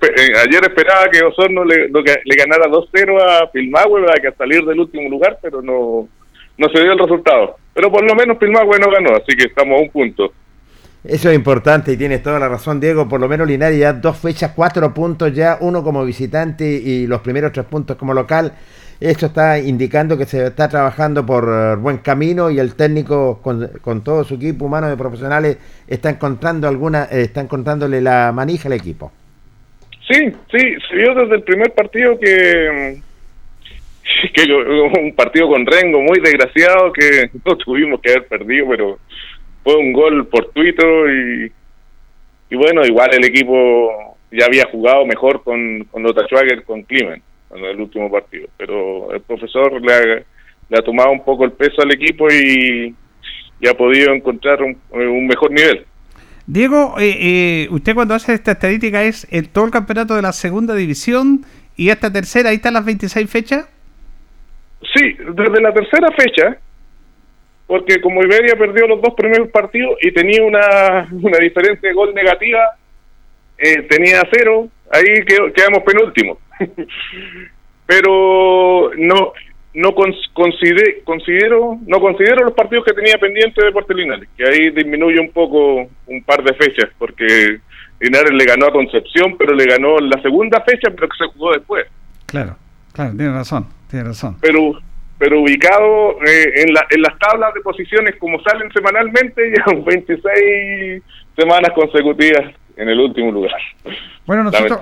ayer 0.48 0.64
esperaba 0.64 1.10
que 1.10 1.24
Osorno 1.24 1.64
le, 1.64 1.88
le 1.88 2.36
ganara 2.36 2.66
2-0 2.68 3.22
a 3.22 3.52
Pilmahue 3.52 4.06
para 4.06 4.22
que 4.22 4.38
salir 4.38 4.66
del 4.66 4.80
último 4.80 5.10
lugar, 5.10 5.38
pero 5.42 5.62
no, 5.62 6.10
no 6.58 6.70
se 6.70 6.82
dio 6.82 6.92
el 6.92 7.00
resultado. 7.00 7.58
Pero 7.74 7.92
por 7.92 8.04
lo 8.04 8.16
menos 8.16 8.38
Pilmahue 8.38 8.80
no 8.80 8.90
ganó, 8.90 9.16
así 9.16 9.36
que 9.38 9.48
estamos 9.48 9.80
a 9.80 9.84
un 9.84 9.90
punto. 9.90 10.34
Eso 11.08 11.30
es 11.30 11.36
importante 11.36 11.94
y 11.94 11.98
tienes 11.98 12.24
toda 12.24 12.40
la 12.40 12.50
razón, 12.50 12.80
Diego. 12.80 13.08
Por 13.08 13.20
lo 13.20 13.28
menos 13.28 13.48
Linares 13.48 13.78
ya 13.78 13.94
dos 13.94 14.18
fechas, 14.18 14.54
cuatro 14.56 14.92
puntos 14.92 15.32
ya, 15.34 15.58
uno 15.62 15.84
como 15.84 16.04
visitante 16.04 16.66
y 16.66 17.06
los 17.06 17.22
primeros 17.22 17.52
tres 17.52 17.66
puntos 17.66 17.96
como 17.96 18.14
local. 18.14 18.54
Esto 19.00 19.28
está 19.28 19.60
indicando 19.60 20.18
que 20.18 20.26
se 20.26 20.48
está 20.48 20.68
trabajando 20.68 21.24
por 21.24 21.44
eh, 21.48 21.76
buen 21.76 21.98
camino 21.98 22.50
y 22.50 22.60
el 22.60 22.76
técnico 22.76 23.40
con, 23.42 24.04
todo 24.04 24.24
su 24.24 24.36
equipo 24.36 24.66
humano 24.66 24.88
de 24.88 24.98
profesionales 24.98 25.58
está 25.88 26.10
encontrando 26.10 26.68
alguna, 26.68 27.04
eh, 27.04 27.22
está 27.22 27.42
encontrándole 27.42 28.02
la 28.02 28.32
manija 28.32 28.68
al 28.68 28.74
equipo. 28.74 29.12
Sí, 30.10 30.32
sí, 30.50 30.60
se 30.90 30.96
vio 30.96 31.14
desde 31.14 31.36
el 31.36 31.44
primer 31.44 31.72
partido 31.74 32.18
que 32.18 33.02
que 34.34 34.44
un 35.00 35.14
partido 35.14 35.50
con 35.50 35.66
Rengo 35.66 36.02
muy 36.02 36.20
desgraciado 36.20 36.92
que 36.94 37.30
no 37.46 37.58
tuvimos 37.58 38.00
que 38.02 38.12
haber 38.12 38.28
perdido, 38.28 38.68
pero 38.70 39.00
fue 39.66 39.76
un 39.78 39.92
gol 39.94 40.28
fortuito 40.30 40.86
y, 41.12 41.52
y 42.52 42.56
bueno, 42.56 42.86
igual 42.86 43.10
el 43.14 43.26
equipo 43.26 44.16
ya 44.32 44.46
había 44.46 44.66
jugado 44.72 45.08
mejor 45.08 45.44
con, 45.44 45.86
con 45.86 46.04
Lota 46.04 46.24
Schwager, 46.28 46.64
con 46.64 46.84
Klimen 46.84 47.22
en 47.56 47.66
el 47.66 47.82
último 47.82 48.12
partido, 48.12 48.48
pero 48.58 49.12
el 49.12 49.22
profesor 49.22 49.82
le 49.82 49.92
ha, 49.92 50.02
le 50.02 50.78
ha 50.78 50.84
tomado 50.84 51.12
un 51.12 51.26
poco 51.26 51.46
el 51.46 51.54
peso 51.54 51.82
al 51.82 51.92
equipo 51.92 52.28
y, 52.32 52.94
y 53.60 53.68
ha 53.68 53.74
podido 53.74 54.14
encontrar 54.14 54.62
un, 54.62 55.28
mejor 55.28 55.50
nivel. 55.50 55.84
Diego, 56.46 57.00
eh, 57.00 57.18
eh, 57.20 57.68
usted 57.72 57.96
cuando 57.96 58.14
hace 58.14 58.36
esta 58.36 58.52
estadística 58.52 59.02
es 59.04 59.28
el, 59.32 59.50
todo 59.50 59.66
el 59.66 59.72
campeonato 59.72 60.16
de 60.16 60.22
la 60.22 60.32
segunda 60.32 60.76
división 60.76 61.44
y 61.76 61.90
esta 61.90 62.14
tercera, 62.14 62.52
ahí 62.52 62.58
están 62.58 62.76
las 62.76 62.86
26 62.86 63.28
fechas. 63.28 63.68
Sí, 64.94 65.16
desde 65.18 65.60
la 65.60 65.74
tercera 65.74 66.10
fecha 66.16 66.60
porque 67.68 68.00
como 68.02 68.24
Iberia 68.24 68.56
perdió 68.56 68.88
los 68.88 69.02
dos 69.02 69.14
primeros 69.16 69.50
partidos 69.50 69.98
y 70.02 70.12
tenía 70.12 70.44
una, 70.44 71.08
una 71.12 71.38
diferencia 71.40 71.90
de 71.90 71.96
gol 71.96 72.14
negativa, 72.14 72.60
eh, 73.58 73.84
tenía 73.84 74.22
cero, 74.32 74.68
ahí 74.92 75.24
quedamos 75.54 75.84
penúltimos. 75.84 76.38
Pero 77.88 78.92
no 78.98 79.34
no 79.76 79.94
considero, 79.94 81.04
considero 81.04 81.78
no 81.86 82.00
considero 82.00 82.46
los 82.46 82.54
partidos 82.54 82.86
que 82.86 82.94
tenía 82.94 83.18
pendiente 83.18 83.64
de 83.64 83.72
Portelinares, 83.74 84.30
que 84.38 84.48
ahí 84.48 84.70
disminuye 84.72 85.20
un 85.20 85.32
poco 85.32 85.90
un 86.08 86.24
par 86.24 86.44
de 86.44 86.54
fechas, 86.54 86.90
porque 86.98 87.60
Linares 88.00 88.32
le 88.32 88.46
ganó 88.46 88.68
a 88.68 88.72
Concepción, 88.72 89.36
pero 89.38 89.54
le 89.54 89.66
ganó 89.66 90.00
la 90.00 90.22
segunda 90.22 90.62
fecha, 90.62 90.90
pero 90.96 91.10
que 91.10 91.18
se 91.18 91.34
jugó 91.34 91.52
después. 91.52 91.86
Claro, 92.26 92.56
claro, 92.94 93.16
tiene 93.18 93.34
razón, 93.34 93.68
tiene 93.90 94.06
razón. 94.06 94.38
Pero 94.42 94.80
pero 95.26 95.42
ubicado 95.42 96.24
eh, 96.24 96.62
en, 96.68 96.72
la, 96.72 96.86
en 96.88 97.02
las 97.02 97.18
tablas 97.18 97.52
de 97.56 97.62
posiciones 97.62 98.16
como 98.20 98.40
salen 98.44 98.72
semanalmente, 98.72 99.52
ya 99.58 99.64
26 99.74 101.02
semanas 101.36 101.72
consecutivas 101.74 102.54
en 102.78 102.90
el 102.90 103.00
último 103.00 103.32
lugar. 103.32 103.60
Bueno, 104.28 104.44
nosotros, 104.44 104.80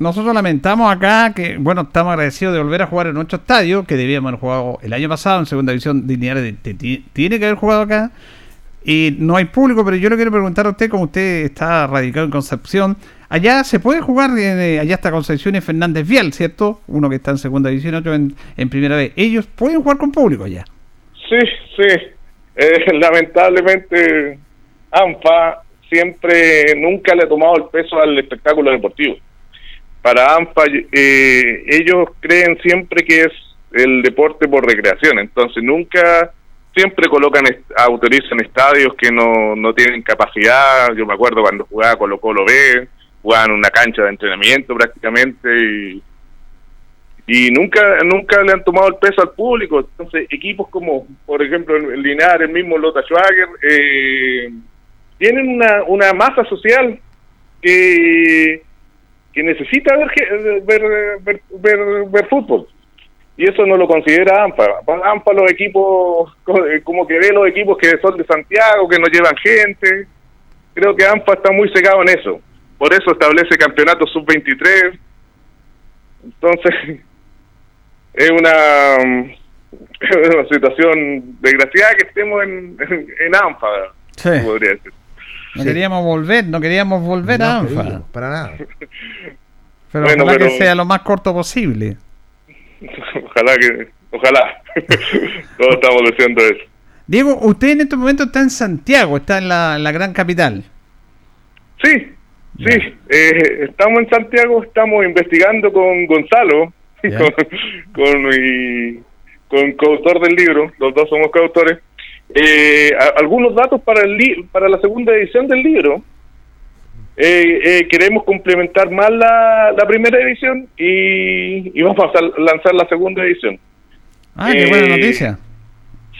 nosotros 0.00 0.34
lamentamos 0.34 0.92
acá 0.92 1.32
que, 1.32 1.56
bueno, 1.56 1.82
estamos 1.82 2.14
agradecidos 2.14 2.54
de 2.54 2.62
volver 2.64 2.82
a 2.82 2.86
jugar 2.88 3.06
en 3.06 3.14
nuestro 3.14 3.38
estadio, 3.38 3.84
que 3.84 3.94
debíamos 3.94 4.30
haber 4.30 4.40
jugado 4.40 4.78
el 4.82 4.92
año 4.92 5.08
pasado 5.08 5.38
en 5.38 5.46
segunda 5.46 5.70
división 5.70 6.02
lineal, 6.08 6.56
tiene 7.12 7.38
que 7.38 7.44
haber 7.44 7.56
jugado 7.56 7.82
acá. 7.82 8.10
Y 8.88 9.16
no 9.18 9.34
hay 9.34 9.46
público, 9.46 9.84
pero 9.84 9.96
yo 9.96 10.08
le 10.08 10.14
quiero 10.14 10.30
preguntar 10.30 10.64
a 10.64 10.70
usted, 10.70 10.88
como 10.88 11.04
usted 11.04 11.46
está 11.46 11.88
radicado 11.88 12.24
en 12.26 12.30
Concepción, 12.30 12.96
allá 13.28 13.64
se 13.64 13.80
puede 13.80 14.00
jugar, 14.00 14.30
eh, 14.38 14.78
allá 14.78 14.94
está 14.94 15.10
Concepción 15.10 15.56
y 15.56 15.60
Fernández 15.60 16.06
Vial, 16.06 16.32
¿cierto? 16.32 16.82
Uno 16.86 17.10
que 17.10 17.16
está 17.16 17.32
en 17.32 17.38
segunda 17.38 17.68
división, 17.68 17.96
otro 17.96 18.14
en, 18.14 18.36
primera 18.70 18.94
vez. 18.94 19.12
¿Ellos 19.16 19.48
pueden 19.48 19.82
jugar 19.82 19.98
con 19.98 20.12
público 20.12 20.44
allá? 20.44 20.64
Sí, 21.28 21.38
sí. 21.76 21.98
Eh, 22.54 22.92
lamentablemente, 23.00 24.38
ANFA 24.92 25.62
siempre, 25.90 26.76
nunca 26.76 27.12
le 27.16 27.24
ha 27.24 27.28
tomado 27.28 27.56
el 27.56 27.64
peso 27.64 28.00
al 28.00 28.16
espectáculo 28.16 28.70
deportivo. 28.70 29.16
Para 30.00 30.36
ANFA, 30.36 30.62
eh, 30.92 31.64
ellos 31.70 32.10
creen 32.20 32.56
siempre 32.62 33.04
que 33.04 33.22
es 33.22 33.32
el 33.72 34.02
deporte 34.02 34.46
por 34.46 34.64
recreación, 34.64 35.18
entonces 35.18 35.60
nunca 35.64 36.30
siempre 36.76 37.08
colocan, 37.08 37.44
autorizan 37.78 38.38
estadios 38.40 38.94
que 38.96 39.10
no, 39.10 39.56
no 39.56 39.72
tienen 39.72 40.02
capacidad. 40.02 40.92
Yo 40.94 41.06
me 41.06 41.14
acuerdo 41.14 41.40
cuando 41.40 41.64
jugaba 41.64 41.96
Colo 41.96 42.20
Colo 42.20 42.44
B, 42.44 42.86
jugaban 43.22 43.52
una 43.52 43.70
cancha 43.70 44.02
de 44.02 44.10
entrenamiento 44.10 44.74
prácticamente 44.74 45.48
y, 45.58 46.02
y 47.26 47.50
nunca 47.50 47.80
nunca 48.04 48.42
le 48.42 48.52
han 48.52 48.62
tomado 48.62 48.88
el 48.88 48.96
peso 48.96 49.22
al 49.22 49.30
público. 49.30 49.80
Entonces, 49.80 50.26
equipos 50.30 50.68
como, 50.68 51.06
por 51.24 51.42
ejemplo, 51.42 51.76
el 51.76 52.02
Linares, 52.02 52.46
el 52.46 52.54
mismo 52.54 52.76
Lota 52.76 53.02
Schwager, 53.02 53.48
eh, 53.62 54.52
tienen 55.18 55.48
una, 55.48 55.82
una 55.84 56.12
masa 56.12 56.44
social 56.44 57.00
que, 57.62 58.62
que 59.32 59.42
necesita 59.42 59.96
ver, 59.96 60.62
ver, 60.66 61.40
ver, 61.58 61.80
ver 62.10 62.28
fútbol 62.28 62.68
y 63.36 63.44
eso 63.44 63.66
no 63.66 63.76
lo 63.76 63.86
considera 63.86 64.44
AMPA. 64.44 64.80
AMPA 65.04 65.32
los 65.34 65.50
equipos, 65.50 66.34
como 66.84 67.06
que 67.06 67.18
ve 67.18 67.32
los 67.32 67.46
equipos 67.48 67.76
que 67.76 67.98
son 68.00 68.16
de 68.16 68.24
Santiago, 68.24 68.88
que 68.88 68.98
no 68.98 69.06
llevan 69.06 69.36
gente. 69.36 70.06
Creo 70.72 70.96
que 70.96 71.06
AMPA 71.06 71.34
está 71.34 71.52
muy 71.52 71.70
cegado 71.74 72.02
en 72.02 72.08
eso. 72.08 72.40
Por 72.78 72.92
eso 72.92 73.12
establece 73.12 73.58
campeonato 73.58 74.06
sub-23. 74.06 74.98
Entonces, 76.24 76.74
es 78.14 78.30
una, 78.30 78.96
una 80.32 80.48
situación 80.50 81.36
desgraciada 81.40 81.94
que 81.94 82.06
estemos 82.06 82.42
en, 82.42 82.78
en, 82.80 83.34
AMPA, 83.34 83.68
podría 84.44 84.70
decir. 84.70 84.92
No 85.54 85.64
queríamos 85.64 86.04
volver, 86.04 86.44
no 86.46 86.60
queríamos 86.60 87.02
volver 87.02 87.42
a 87.42 87.58
AMPA. 87.58 88.02
para 88.12 88.30
nada. 88.30 88.52
Pero 89.92 90.04
bueno, 90.04 90.26
que 90.38 90.50
sea 90.58 90.74
lo 90.74 90.84
más 90.84 91.00
corto 91.00 91.32
posible. 91.32 91.96
ojalá 93.24 93.56
que, 93.56 93.88
ojalá. 94.10 94.62
Todos 95.58 95.74
estamos 95.74 96.02
deseando 96.10 96.42
eso. 96.42 96.64
Diego, 97.06 97.38
usted 97.42 97.68
en 97.68 97.80
este 97.82 97.96
momento 97.96 98.24
está 98.24 98.40
en 98.40 98.50
Santiago, 98.50 99.16
está 99.16 99.38
en 99.38 99.48
la, 99.48 99.92
gran 99.92 100.12
capital. 100.12 100.64
Sí, 101.82 102.12
sí, 102.58 102.94
eh, 103.08 103.66
estamos 103.68 104.00
en 104.00 104.08
Santiago, 104.10 104.62
estamos 104.64 105.04
investigando 105.04 105.72
con 105.72 106.06
Gonzalo, 106.06 106.72
con, 107.92 109.04
con 109.46 109.72
coautor 109.72 110.20
del 110.20 110.34
libro, 110.34 110.72
los 110.78 110.94
dos 110.94 111.08
somos 111.08 111.30
coautores, 111.30 111.78
eh, 112.34 112.90
algunos 113.16 113.54
datos 113.54 113.80
para, 113.82 114.02
el 114.02 114.46
para 114.50 114.68
la 114.68 114.80
segunda 114.80 115.14
edición 115.14 115.46
del 115.46 115.62
libro. 115.62 116.02
Eh, 117.18 117.60
eh, 117.64 117.88
queremos 117.88 118.24
complementar 118.24 118.90
más 118.90 119.10
la, 119.10 119.72
la 119.76 119.86
primera 119.86 120.20
edición 120.20 120.68
y, 120.76 121.80
vamos 121.80 121.98
a 122.14 122.40
lanzar 122.40 122.74
la 122.74 122.86
segunda 122.88 123.24
edición. 123.24 123.58
Ah, 124.34 124.50
qué 124.52 124.66
buena 124.66 124.88
noticia. 124.88 125.38